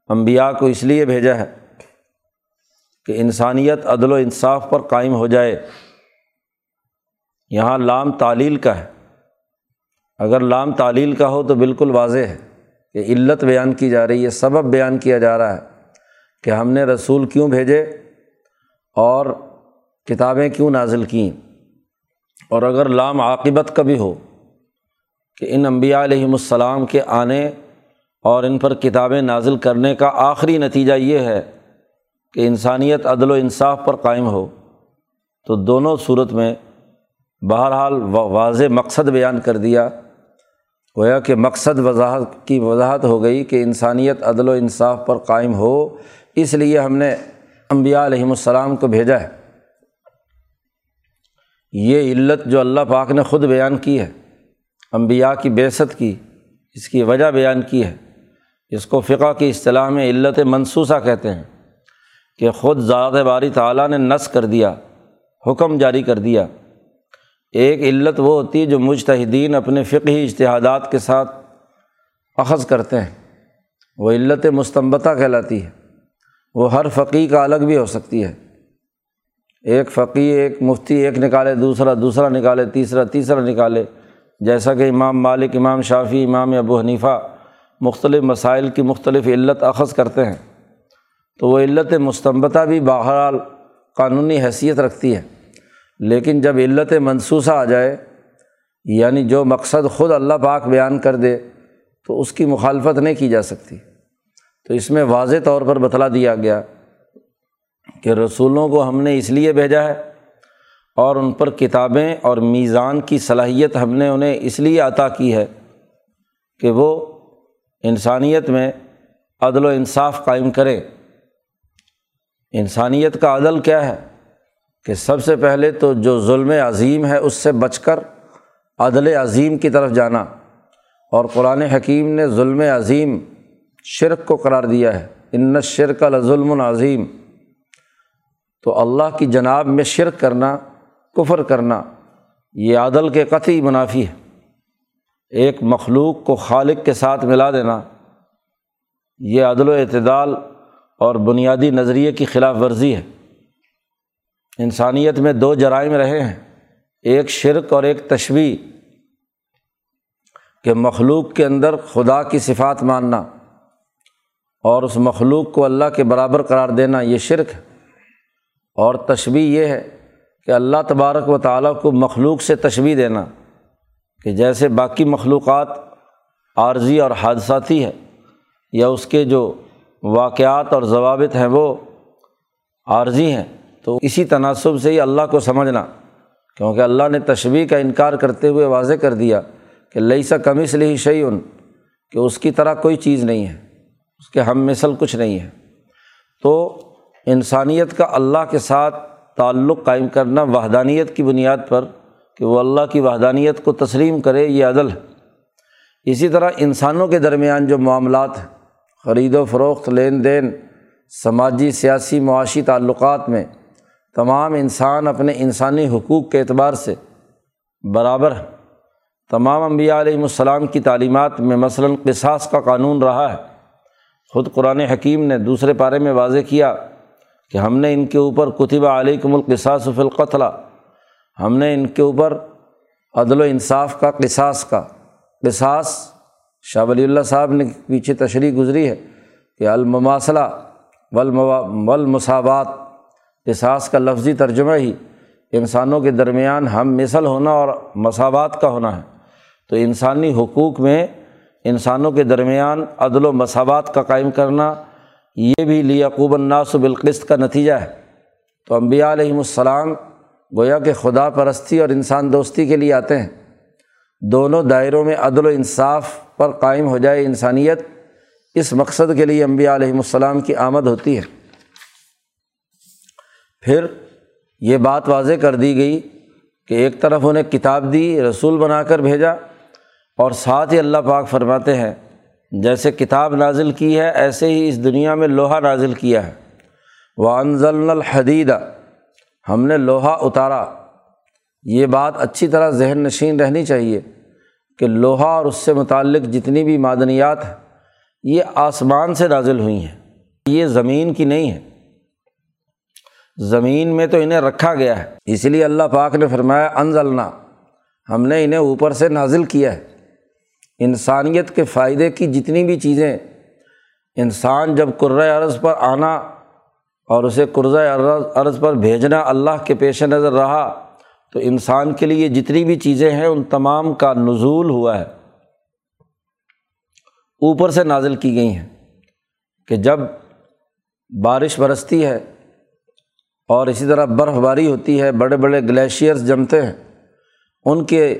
امبیا 0.07 0.51
کو 0.51 0.65
اس 0.65 0.83
لیے 0.83 1.05
بھیجا 1.05 1.35
ہے 1.35 1.55
کہ 3.05 3.13
انسانیت 3.21 3.85
عدل 3.85 4.11
و 4.11 4.15
انصاف 4.15 4.69
پر 4.69 4.81
قائم 4.81 5.13
ہو 5.13 5.27
جائے۔ 5.27 5.67
یہاں 7.49 7.77
لام 7.77 8.11
تعلیل 8.11 8.55
کا 8.55 8.77
ہے۔ 8.77 8.94
اگر 10.19 10.39
لام 10.39 10.73
تعلیل 10.73 11.13
کا 11.13 11.27
ہو 11.27 11.43
تو 11.43 11.55
بالکل 11.55 11.91
واضح 11.91 12.17
ہے 12.17 12.37
کہ 12.93 12.97
علت 12.97 13.43
بیان 13.43 13.73
کی 13.73 13.89
جا 13.89 14.07
رہی 14.07 14.25
ہے، 14.25 14.29
سبب 14.29 14.65
بیان 14.65 14.97
کیا 14.97 15.17
جا 15.17 15.37
رہا 15.37 15.53
ہے 15.53 15.61
کہ 16.43 16.49
ہم 16.49 16.69
نے 16.69 16.83
رسول 16.83 17.25
کیوں 17.25 17.47
بھیجے 17.47 17.81
اور 18.95 19.25
کتابیں 20.05 20.49
کیوں 20.49 20.71
نازل 20.71 21.03
کیں۔ 21.03 21.41
اور 22.49 22.63
اگر 22.63 22.89
لام 22.89 23.21
عاقبت 23.21 23.75
کا 23.75 23.83
بھی 23.83 23.97
ہو 23.97 24.13
کہ 25.37 25.45
ان 25.49 25.65
انبیاء 25.65 26.03
علیہم 26.03 26.31
السلام 26.31 26.85
کے 26.85 27.01
آنے 27.07 27.51
اور 28.23 28.43
ان 28.43 28.57
پر 28.57 28.73
کتابیں 28.73 29.21
نازل 29.21 29.57
کرنے 29.57 29.95
کا 29.95 30.11
آخری 30.13 30.57
نتیجہ 30.57 30.93
یہ 30.93 31.19
ہے 31.19 31.41
کہ 32.33 32.47
انسانیت 32.47 33.05
عدل 33.05 33.31
و 33.31 33.33
انصاف 33.33 33.79
پر 33.85 33.95
قائم 33.95 34.27
ہو، 34.27 34.47
تو 35.45 35.55
دونوں 35.55 35.97
صورت 35.97 36.33
میں 36.33 36.55
بہرحال 37.41 37.93
واضح 38.11 38.63
مقصد 38.69 39.09
بیان 39.09 39.39
کر 39.39 39.57
دیا۔ 39.57 39.89
گویا 40.97 41.19
کہ 41.19 41.35
مقصد 41.35 41.79
وضاحت 41.79 42.47
کی 42.47 42.59
وضاحت 42.59 43.03
ہو 43.03 43.23
گئی 43.23 43.43
کہ 43.43 43.63
انسانیت 43.63 44.23
عدل 44.23 44.49
و 44.49 44.51
انصاف 44.51 45.05
پر 45.05 45.17
قائم 45.17 45.53
ہو، 45.53 45.97
اس 46.35 46.53
لیے 46.53 46.79
ہم 46.79 46.95
نے 46.95 47.15
امبیا 47.69 48.05
علیہم 48.05 48.29
السلام 48.29 48.75
کو 48.75 48.87
بھیجا 48.87 49.21
ہے۔ 49.21 49.29
یہ 51.71 52.13
علت 52.13 52.45
جو 52.45 52.59
اللہ 52.59 52.79
پاک 52.89 53.11
نے 53.11 53.23
خود 53.23 53.45
بیان 53.45 53.77
کی 53.77 53.99
ہے 53.99 54.11
امبیا 54.91 55.35
کی 55.35 55.49
بیست 55.49 55.97
کی، 55.97 56.15
اس 56.73 56.89
کی 56.89 57.03
وجہ 57.03 57.31
بیان 57.31 57.61
کی 57.61 57.83
ہے۔ 57.83 57.95
اس 58.69 58.85
کو 58.85 59.01
فقہ 59.01 59.33
کی 59.33 59.49
اصطلاح 59.49 59.89
میں 59.89 60.09
علت 60.09 60.39
منصوصہ 60.39 60.93
کہتے 61.03 61.33
ہیں 61.33 61.43
کہ 62.39 62.51
خود 62.51 62.79
ذات 62.79 63.13
باری 63.13 63.49
تعالیٰ 63.49 63.87
نے 63.87 63.97
نس 63.97 64.27
کر 64.27 64.45
دیا، 64.45 64.75
حکم 65.47 65.77
جاری 65.77 66.03
کر 66.03 66.19
دیا۔ 66.19 66.47
ایک 67.55 67.83
علت 67.83 68.19
وہ 68.19 68.41
ہوتی 68.41 68.61
ہے 68.61 68.65
جو 68.65 68.79
مجتہدین 68.79 69.55
اپنے 69.55 69.83
فقہی 69.83 70.23
اشتہادات 70.23 70.91
کے 70.91 70.99
ساتھ 70.99 71.35
اخذ 72.37 72.65
کرتے 72.65 73.01
ہیں۔ 73.01 73.41
وہ 73.97 74.11
علت 74.11 74.45
مستمبتہ 74.45 75.09
کہلاتی 75.17 75.65
ہے۔ 75.65 75.69
وہ 76.55 76.73
ہر 76.73 76.87
فقی 76.87 77.27
کا 77.27 77.43
الگ 77.43 77.65
بھی 77.65 77.77
ہو 77.77 77.85
سکتی 77.85 78.23
ہے۔ 78.23 78.33
ایک 79.61 79.91
فقی 79.91 80.21
ایک 80.21 80.61
مفتی 80.61 80.95
ایک 80.95 81.17
نکالے، 81.17 81.55
دوسرا 81.55 81.93
دوسرا 81.93 82.29
نکالے، 82.29 82.65
تیسرا 82.65 83.03
تیسرا 83.03 83.41
نکالے۔ 83.41 83.83
جیسا 84.39 84.73
کہ 84.73 84.89
امام 84.89 85.21
مالک، 85.21 85.55
امام 85.55 85.81
شافی 85.81 86.23
امام 86.23 86.53
ابو 86.53 86.79
حنیفہ 86.79 87.27
مختلف 87.81 88.23
مسائل 88.23 88.69
کی 88.69 88.81
مختلف 88.81 89.27
علت 89.27 89.63
اخذ 89.63 89.93
کرتے 89.93 90.25
ہیں۔ 90.25 90.67
تو 91.39 91.49
وہ 91.49 91.59
علت 91.59 91.93
مستمبتہ 91.93 92.59
بھی 92.59 92.79
بہرحال 92.79 93.39
قانونی 93.95 94.45
حیثیت 94.45 94.79
رکھتی 94.79 95.15
ہے۔ 95.15 95.21
لیکن 95.99 96.41
جب 96.41 96.55
علت 96.57 96.93
منصوصہ 96.93 97.51
آ 97.51 97.65
جائے 97.65 97.97
یعنی 98.85 99.27
جو 99.27 99.45
مقصد 99.45 99.91
خود 99.91 100.11
اللہ 100.11 100.33
پاک 100.33 100.67
بیان 100.67 100.99
کر 100.99 101.15
دے، 101.15 101.37
تو 102.07 102.21
اس 102.21 102.31
کی 102.31 102.45
مخالفت 102.45 102.99
نہیں 102.99 103.13
کی 103.13 103.29
جا 103.29 103.41
سکتی۔ 103.41 103.77
تو 104.67 104.73
اس 104.73 104.91
میں 104.91 105.03
واضح 105.03 105.35
طور 105.43 105.61
پر 105.61 105.79
بتلا 105.79 106.07
دیا 106.07 106.35
گیا 106.35 106.61
کہ 108.01 108.09
رسولوں 108.09 108.69
کو 108.69 108.89
ہم 108.89 109.01
نے 109.01 109.17
اس 109.17 109.29
لیے 109.29 109.53
بھیجا 109.53 109.83
ہے 109.83 110.11
اور 110.95 111.15
ان 111.15 111.31
پر 111.31 111.49
کتابیں 111.49 112.15
اور 112.21 112.37
میزان 112.37 113.01
کی 113.01 113.17
صلاحیت 113.17 113.75
ہم 113.75 113.93
نے 113.93 114.07
انہیں 114.07 114.37
اس 114.41 114.59
لیے 114.59 114.79
عطا 114.79 115.09
کی 115.09 115.35
ہے 115.35 115.45
کہ 116.59 116.71
وہ 116.71 117.05
انسانیت 117.83 118.49
میں 118.49 118.71
عدل 119.41 119.65
و 119.65 119.67
انصاف 119.67 120.25
قائم 120.25 120.51
کرے 120.51 120.81
انسانیت 122.51 123.21
کا 123.21 123.35
عدل 123.35 123.59
کیا 123.59 123.89
ہے؟ 123.89 124.14
کہ 124.85 124.93
سب 124.93 125.23
سے 125.23 125.35
پہلے 125.35 125.71
تو 125.71 125.93
جو 125.93 126.19
ظلم 126.19 126.51
عظیم 126.67 127.05
ہے 127.05 127.17
اس 127.17 127.33
سے 127.33 127.51
بچ 127.51 127.79
کر 127.79 127.99
عدل 128.77 129.07
عظیم 129.07 129.57
کی 129.57 129.69
طرف 129.69 129.91
جانا۔ 129.91 130.25
اور 131.11 131.25
قرآن 131.33 131.61
حکیم 131.61 132.07
نے 132.07 132.27
ظلم 132.27 132.61
عظیم 132.75 133.19
شرک 133.83 134.25
کو 134.25 134.35
قرار 134.35 134.63
دیا 134.63 134.99
ہے۔ 134.99 135.07
ان 135.31 135.61
شرک 135.61 136.03
الظلم 136.03 136.51
العظیم 136.51 137.05
تو 138.63 138.79
اللہ 138.79 139.17
کی 139.17 139.25
جناب 139.25 139.67
میں 139.67 139.83
شرک 139.83 140.19
کرنا، 140.19 140.57
کفر 141.13 141.43
کرنا، 141.43 141.81
یہ 142.53 142.77
عدل 142.77 143.09
کے 143.09 143.23
قطعی 143.23 143.61
منافی 143.61 144.07
ہے۔ 144.07 144.13
ایک 145.29 145.57
مخلوق 145.61 146.23
کو 146.23 146.35
خالق 146.35 146.85
کے 146.85 146.93
ساتھ 146.93 147.25
ملا 147.25 147.51
دینا، 147.51 147.81
یہ 149.17 149.43
عدل 149.43 149.69
و 149.69 149.71
اعتدال 149.71 150.35
اور 150.99 151.15
بنیادی 151.15 151.69
نظریے 151.69 152.11
کی 152.11 152.25
خلاف 152.25 152.55
ورزی 152.61 152.95
ہے۔ 152.95 153.01
انسانیت 154.57 155.19
میں 155.19 155.33
دو 155.33 155.53
جرائم 155.53 155.93
رہے 155.93 156.21
ہیں، 156.23 156.33
ایک 157.01 157.29
شرک 157.29 157.73
اور 157.73 157.83
ایک 157.83 158.09
تشویح، 158.09 158.55
کہ 160.63 160.73
مخلوق 160.73 161.33
کے 161.33 161.45
اندر 161.45 161.75
خدا 161.75 162.23
کی 162.23 162.39
صفات 162.39 162.83
ماننا 162.83 163.17
اور 164.63 164.83
اس 164.83 164.97
مخلوق 164.97 165.53
کو 165.53 165.65
اللہ 165.65 165.85
کے 165.95 166.03
برابر 166.03 166.41
قرار 166.41 166.69
دینا، 166.69 167.01
یہ 167.01 167.17
شرک 167.17 167.47
ہے۔ 167.55 167.59
اور 168.75 168.95
تشبیح 168.95 169.59
یہ 169.59 169.65
ہے 169.65 169.89
کہ 170.43 170.51
اللہ 170.51 170.77
تبارک 170.87 171.29
و 171.29 171.37
تعالیٰ 171.37 171.81
کو 171.81 171.91
مخلوق 171.91 172.41
سے 172.41 172.55
تشبیح 172.55 172.95
دینا، 172.95 173.25
کہ 174.23 174.31
جیسے 174.31 174.67
باقی 174.67 175.03
مخلوقات 175.03 175.67
عارضی 176.55 176.99
اور 176.99 177.11
حادثاتی 177.11 177.85
ہے 177.85 177.91
یا 178.71 178.87
اس 178.87 179.05
کے 179.05 179.25
جو 179.25 179.53
واقعات 180.03 180.73
اور 180.73 180.83
ضوابط 180.83 181.35
ہیں 181.35 181.45
وہ 181.45 181.75
عارضی 182.85 183.31
ہیں۔ 183.31 183.43
تو 183.85 183.97
اسی 184.01 184.25
تناسب 184.25 184.81
سے 184.81 184.91
ہی 184.91 185.01
اللہ 185.01 185.21
کو 185.31 185.39
سمجھنا، 185.39 185.85
کیونکہ 186.57 186.81
اللہ 186.81 187.07
نے 187.11 187.19
تشبیح 187.19 187.67
کا 187.67 187.77
انکار 187.77 188.13
کرتے 188.13 188.47
ہوئے 188.47 188.65
واضح 188.65 188.93
کر 188.93 189.13
دیا 189.13 189.41
کہ 189.91 189.99
لئی 189.99 190.23
سا 190.23 190.37
کم 190.37 190.59
اس 190.59 190.73
لیے 190.73 190.95
شعی 190.95 191.21
ان 191.23 191.39
کہ 192.11 192.19
اس 192.19 192.37
کی 192.37 192.51
طرح 192.51 192.73
کوئی 192.73 192.95
چیز 192.95 193.23
نہیں 193.23 193.45
ہے، 193.47 193.53
اس 194.19 194.29
کے 194.29 194.41
ہم 194.41 194.65
مثل 194.65 194.95
کچھ 194.99 195.15
نہیں 195.15 195.39
ہے۔ 195.39 195.49
تو 196.43 196.81
انسانیت 197.25 197.97
کا 197.97 198.07
اللہ 198.11 198.37
کے 198.51 198.59
ساتھ 198.59 198.95
تعلق 199.37 199.83
قائم 199.83 200.07
کرنا 200.07 200.41
وحدانیت 200.43 201.15
کی 201.15 201.23
بنیاد 201.23 201.57
پر 201.67 201.85
کہ 202.37 202.45
وہ 202.45 202.59
اللہ 202.59 202.85
کی 202.91 202.99
وحدانیت 202.99 203.63
کو 203.63 203.71
تسلیم 203.71 204.21
کرے، 204.21 204.47
یہ 204.47 204.65
عدل 204.65 204.89
ہے۔ 204.89 204.99
اسی 206.03 206.29
طرح 206.29 206.49
انسانوں 206.57 207.07
کے 207.07 207.19
درمیان 207.19 207.67
جو 207.67 207.77
معاملات 207.77 208.37
ہیں، 208.37 208.47
خرید 209.05 209.35
و 209.35 209.45
فروخت، 209.45 209.89
لین 209.89 210.23
دین، 210.23 210.51
سماجی، 211.23 211.71
سیاسی، 211.71 212.19
معاشی 212.19 212.61
تعلقات 212.61 213.29
میں 213.29 213.43
تمام 214.15 214.53
انسان 214.53 215.07
اپنے 215.07 215.33
انسانی 215.35 215.87
حقوق 215.87 216.31
کے 216.31 216.39
اعتبار 216.39 216.73
سے 216.73 216.95
برابر 217.83 218.31
ہیں۔ 218.31 218.45
تمام 219.29 219.61
انبیاء 219.61 220.01
علیہم 220.01 220.21
السلام 220.21 220.67
کی 220.67 220.79
تعلیمات 220.79 221.39
میں 221.39 221.57
مثلاً 221.57 221.95
قصاص 222.03 222.49
کا 222.49 222.59
قانون 222.59 223.03
رہا 223.03 223.33
ہے۔ 223.33 223.37
خود 224.33 224.53
قرآن 224.53 224.79
حکیم 224.79 225.23
نے 225.23 225.37
دوسرے 225.37 225.73
پارے 225.73 225.99
میں 225.99 226.11
واضح 226.11 226.39
کیا 226.49 226.75
کہ 227.51 227.57
ہم 227.57 227.77
نے 227.77 227.93
ان 227.93 228.05
کے 228.05 228.17
اوپر 228.17 228.49
کتبہ 228.49 228.87
علیکم 228.87 229.35
القصاص 229.35 229.85
فی 229.95 230.01
القتل، 230.01 230.41
ہم 231.39 231.57
نے 231.57 231.73
ان 231.73 231.87
کے 231.87 232.01
اوپر 232.01 232.37
عدل 233.13 233.41
و 233.41 233.43
انصاف 233.43 233.99
کا 233.99 234.11
قصاص 234.11 234.65
کا۔ 234.65 234.83
قصاص، 235.43 236.13
شاہ 236.61 236.85
ولی 236.85 237.03
اللہ 237.03 237.21
صاحب 237.21 237.51
نے 237.51 237.65
پیچھے 237.87 238.13
تشریح 238.13 238.51
گزری 238.57 238.89
ہے 238.89 238.95
کہ 239.57 239.67
المماثلہ 239.67 240.61
ولموا 241.11 241.59
ولمساوات 241.59 242.84
قصاص 243.45 243.89
کا 243.89 243.99
لفظی 243.99 244.33
ترجمہ 244.33 244.75
ہی 244.75 244.93
انسانوں 245.51 245.99
کے 245.99 246.11
درمیان 246.11 246.67
ہم 246.67 246.97
مثل 246.97 247.25
ہونا 247.25 247.51
اور 247.51 247.69
مساوات 247.95 248.61
کا 248.61 248.69
ہونا 248.69 248.97
ہے۔ 248.97 249.01
تو 249.69 249.75
انسانی 249.75 250.33
حقوق 250.33 250.79
میں 250.79 251.07
انسانوں 251.63 252.11
کے 252.11 252.23
درمیان 252.23 252.85
عدل 252.97 253.25
و 253.25 253.31
مساوات 253.31 253.93
کا 253.93 254.03
قائم 254.03 254.31
کرنا 254.31 254.73
یہ 255.35 255.65
بھی 255.65 255.81
لیعقوب 255.81 256.33
الناس 256.33 256.75
بالقسط 256.75 257.25
کا 257.25 257.35
نتیجہ 257.35 257.73
ہے۔ 257.73 257.87
تو 258.67 258.75
امبیا 258.75 259.13
علیہم 259.13 259.37
السلام 259.37 259.93
گویا 260.57 260.79
کہ 260.79 260.93
خدا 260.93 261.29
پرستی 261.29 261.79
اور 261.79 261.89
انسان 261.89 262.33
دوستی 262.33 262.65
کے 262.65 262.77
لیے 262.77 262.93
آتے 262.93 263.19
ہیں۔ 263.19 263.29
دونوں 264.21 264.63
دائروں 264.63 265.03
میں 265.03 265.15
عدل 265.15 265.45
و 265.45 265.49
انصاف 265.49 266.37
پر 266.37 266.51
قائم 266.51 266.87
ہو 266.87 266.97
جائے 266.97 267.25
انسانیت، 267.25 267.79
اس 268.55 268.73
مقصد 268.73 269.17
کے 269.17 269.25
لیے 269.25 269.43
امبیا 269.43 269.75
علیہم 269.75 269.97
السلام 269.97 270.39
کی 270.39 270.55
آمد 270.55 270.87
ہوتی 270.87 271.17
ہے۔ 271.17 271.34
پھر 273.65 273.85
یہ 274.59 274.77
بات 274.77 275.09
واضح 275.09 275.33
کر 275.33 275.55
دی 275.55 275.75
گئی 275.75 276.01
کہ 276.67 276.73
ایک 276.73 277.01
طرف 277.01 277.21
انہیں 277.23 277.43
کتاب 277.43 277.93
دی، 277.93 278.21
رسول 278.21 278.57
بنا 278.57 278.83
کر 278.83 278.99
بھیجا 278.99 279.31
اور 280.17 280.31
ساتھ 280.31 280.73
ہی 280.73 280.79
اللہ 280.79 280.97
پاک 280.97 281.29
فرماتے 281.29 281.75
ہیں، 281.75 281.93
جیسے 282.51 282.91
کتاب 282.91 283.35
نازل 283.35 283.71
کی 283.71 283.99
ہے، 283.99 284.09
ایسے 284.09 284.47
ہی 284.47 284.67
اس 284.67 284.83
دنیا 284.83 285.15
میں 285.15 285.27
لوہا 285.27 285.59
نازل 285.59 285.93
کیا 285.93 286.27
ہے۔ 286.27 286.31
وہ 287.17 287.29
انضل 287.29 287.89
الحدیدہ 287.89 288.59
ہم 289.49 289.65
نے 289.65 289.77
لوہا 289.77 290.17
اتارا۔ 290.21 290.65
یہ 291.63 291.85
بات 291.85 292.13
اچھی 292.17 292.47
طرح 292.47 292.69
ذہن 292.69 292.97
نشین 292.97 293.39
رہنی 293.39 293.65
چاہیے 293.65 294.01
کہ 294.79 294.87
لوہا 294.87 295.27
اور 295.27 295.45
اس 295.45 295.55
سے 295.55 295.73
متعلق 295.73 296.27
جتنی 296.27 296.63
بھی 296.63 296.77
معدنیات 296.77 297.45
ہیں، 297.45 297.53
یہ 298.23 298.43
آسمان 298.55 299.13
سے 299.13 299.27
نازل 299.27 299.59
ہوئی 299.59 299.85
ہیں۔ 299.85 299.99
یہ 300.45 300.65
زمین 300.65 301.13
کی 301.13 301.25
نہیں 301.25 301.51
ہے 301.51 301.74
زمین 303.37 303.87
میں 303.87 304.07
تو 304.07 304.17
انہیں 304.17 304.41
رکھا 304.41 304.75
گیا 304.75 305.03
ہے۔ 305.03 305.15
اس 305.25 305.45
لیے 305.45 305.65
اللہ 305.65 305.83
پاک 305.83 306.15
نے 306.15 306.27
فرمایا، 306.27 306.69
انزلنا۔ 306.75 307.31
ہم 308.09 308.25
نے 308.25 308.43
انہیں 308.43 308.59
اوپر 308.59 308.91
سے 308.91 309.09
نازل 309.09 309.43
کیا 309.43 309.73
ہے۔ 309.73 309.87
انسانیت 310.79 311.55
کے 311.55 311.63
فائدے 311.63 312.11
کی 312.11 312.27
جتنی 312.33 312.63
بھی 312.63 312.79
چیزیں، 312.79 313.17
انسان 314.15 314.75
جب 314.75 314.89
عرض 315.11 315.61
پر 315.61 315.73
آنا 315.79 316.15
اور 317.07 317.23
اسے 317.23 317.45
قرضۂ 317.53 317.77
عرض 318.35 318.59
پر 318.59 318.73
بھیجنا 318.73 319.19
اللہ 319.25 319.65
کے 319.65 319.75
پیش 319.75 320.03
نظر 320.03 320.31
رہا، 320.31 320.95
تو 321.31 321.39
انسان 321.43 321.93
کے 321.93 322.05
لیے 322.05 322.29
جتنی 322.29 322.63
بھی 322.63 322.75
چیزیں 322.75 323.11
ہیں، 323.11 323.25
ان 323.25 323.43
تمام 323.43 323.93
کا 323.93 324.13
نزول 324.13 324.69
ہوا 324.69 324.99
ہے۔ 324.99 325.05
اوپر 327.41 327.69
سے 327.69 327.83
نازل 327.83 328.15
کی 328.15 328.35
گئی 328.35 328.55
ہیں 328.55 328.69
کہ 329.67 329.75
جب 329.75 329.99
بارش 331.23 331.59
برستی 331.59 332.05
ہے 332.05 332.19
اور 333.47 333.67
اسی 333.67 333.85
طرح 333.85 334.05
برف 334.05 334.33
باری 334.33 334.67
ہوتی 334.67 335.01
ہے، 335.01 335.11
بڑے 335.11 335.37
بڑے 335.37 335.61
گلیشیئرس 335.61 336.27
جمتے 336.27 336.61
ہیں۔ 336.61 336.73
ان 337.65 337.85
کے 337.85 338.17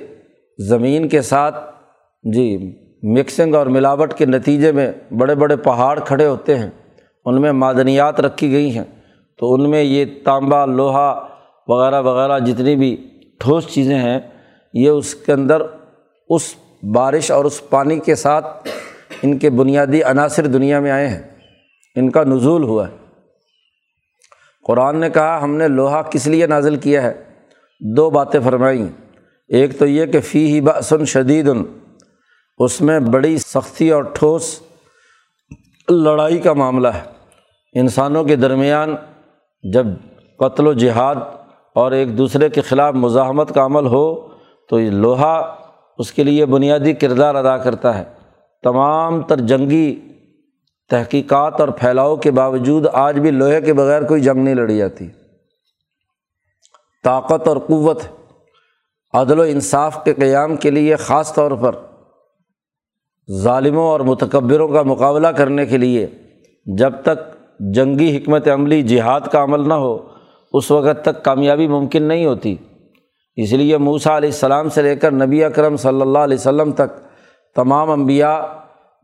زمین 0.67 1.09
کے 1.09 1.21
ساتھ 1.21 1.75
جی 2.33 2.75
مکسنگ 3.03 3.55
اور 3.55 3.67
ملاوٹ 3.67 4.13
کے 4.13 4.25
نتیجے 4.25 4.71
میں 4.71 4.91
بڑے 5.17 5.35
بڑے 5.35 5.55
پہاڑ 5.55 5.99
کھڑے 5.99 6.25
ہوتے 6.25 6.57
ہیں۔ 6.59 6.69
ان 7.25 7.41
میں 7.41 7.51
معدنیات 7.51 8.19
رکھی 8.19 8.51
گئی 8.51 8.77
ہیں۔ 8.77 8.83
تو 9.39 9.53
ان 9.53 9.69
میں 9.69 9.83
یہ 9.83 10.05
تانبا 10.23 10.65
لوہا 10.65 11.27
وغیرہ 11.67 12.01
وغیرہ 12.01 12.39
جتنی 12.39 12.75
بھی 12.75 13.07
ٹھوس 13.39 13.67
چیزیں 13.67 13.99
ہیں، 13.99 14.19
یہ 14.73 14.89
اس 14.89 15.15
کے 15.15 15.33
اندر 15.33 15.61
اس 16.29 16.55
بارش 16.95 17.31
اور 17.31 17.45
اس 17.45 17.69
پانی 17.69 17.99
کے 17.99 18.15
ساتھ 18.15 18.67
ان 19.21 19.37
کے 19.37 19.49
بنیادی 19.49 20.03
عناصر 20.03 20.47
دنیا 20.47 20.79
میں 20.79 20.91
آئے 20.91 21.07
ہیں۔ 21.07 21.21
ان 21.95 22.09
کا 22.09 22.23
نزول 22.23 22.63
ہوا 22.63 22.87
ہے۔ 22.87 23.04
قرآن 24.65 24.97
نے 24.97 25.09
کہا، 25.09 25.43
ہم 25.43 25.55
نے 25.55 25.67
لوہا 25.67 26.01
کس 26.01 26.27
لیے 26.27 26.47
نازل 26.47 26.75
کیا 26.75 27.01
ہے؟ 27.01 27.23
دو 27.95 28.09
باتیں 28.09 28.39
فرمائیں۔ 28.43 28.87
ایک 29.47 29.79
تو 29.79 29.85
یہ 29.85 30.05
کہ 30.05 30.19
فی 30.19 30.47
ہی 30.47 30.61
بسن 30.61 31.05
شدید 31.05 31.49
اس 32.57 32.81
میں 32.81 32.99
بڑی 32.99 33.37
سختی 33.37 33.89
اور 33.89 34.03
ٹھوس 34.03 34.59
لڑائی 35.89 36.37
کا 36.37 36.53
معاملہ 36.53 36.87
ہے۔ 36.87 37.01
انسانوں 37.73 38.23
کے 38.23 38.35
درمیان 38.35 38.95
جب 39.73 39.85
قتل 40.39 40.67
و 40.67 40.73
جہاد 40.73 41.15
اور 41.75 41.91
ایک 41.91 42.17
دوسرے 42.17 42.49
کے 42.49 42.61
خلاف 42.61 42.93
مزاحمت 42.93 43.55
کا 43.55 43.65
عمل 43.65 43.85
ہو، 43.85 44.27
تو 44.69 44.79
یہ 44.79 44.89
لوہا 44.89 45.55
اس 45.97 46.11
کے 46.11 46.23
لیے 46.23 46.45
بنیادی 46.45 46.93
کردار 46.93 47.35
ادا 47.35 47.57
کرتا 47.57 47.97
ہے۔ 47.97 48.03
تمام 48.63 49.21
تر 49.21 49.37
جنگی 49.37 50.04
تحقیقات 50.89 51.59
اور 51.61 51.67
پھیلاؤ 51.67 52.15
کے 52.15 52.31
باوجود 52.31 52.85
آج 52.93 53.19
بھی 53.19 53.31
لوہے 53.31 53.61
کے 53.61 53.73
بغیر 53.73 54.01
کوئی 54.01 54.21
جنگ 54.21 54.43
نہیں 54.43 54.55
لڑی 54.55 54.77
جاتی۔ 54.77 55.07
طاقت 57.03 57.47
اور 57.47 57.57
قوت، 57.57 58.01
عدل 59.13 59.39
و 59.39 59.43
انصاف 59.43 60.03
کے 60.03 60.13
قیام 60.13 60.55
کے 60.55 60.71
لیے 60.71 60.95
خاص 60.95 61.33
طور 61.33 61.51
پر 61.51 61.75
ظالموں 63.31 63.83
اور 63.83 63.99
متکبروں 63.99 64.67
کا 64.67 64.81
مقابلہ 64.81 65.27
کرنے 65.27 65.65
کے 65.65 65.77
لیے 65.77 66.07
جب 66.65 66.93
تک 67.01 67.17
جنگی 67.59 68.17
حکمت 68.17 68.47
عملی 68.47 68.81
جہاد 68.81 69.21
کا 69.21 69.43
عمل 69.43 69.67
نہ 69.67 69.73
ہو، 69.73 69.97
اس 70.53 70.71
وقت 70.71 71.01
تک 71.01 71.23
کامیابی 71.23 71.67
ممکن 71.67 72.03
نہیں 72.03 72.25
ہوتی۔ 72.25 72.55
اس 73.35 73.53
لیے 73.53 73.77
موسا 73.77 74.17
علیہ 74.17 74.29
السلام 74.29 74.69
سے 74.69 74.81
لے 74.81 74.95
کر 74.95 75.11
نبی 75.11 75.43
اکرم 75.43 75.77
صلی 75.77 76.01
اللہ 76.01 76.19
علیہ 76.19 76.37
وسلم 76.37 76.71
تک 76.71 76.99
تمام 77.55 77.91
انبیاء 77.91 78.37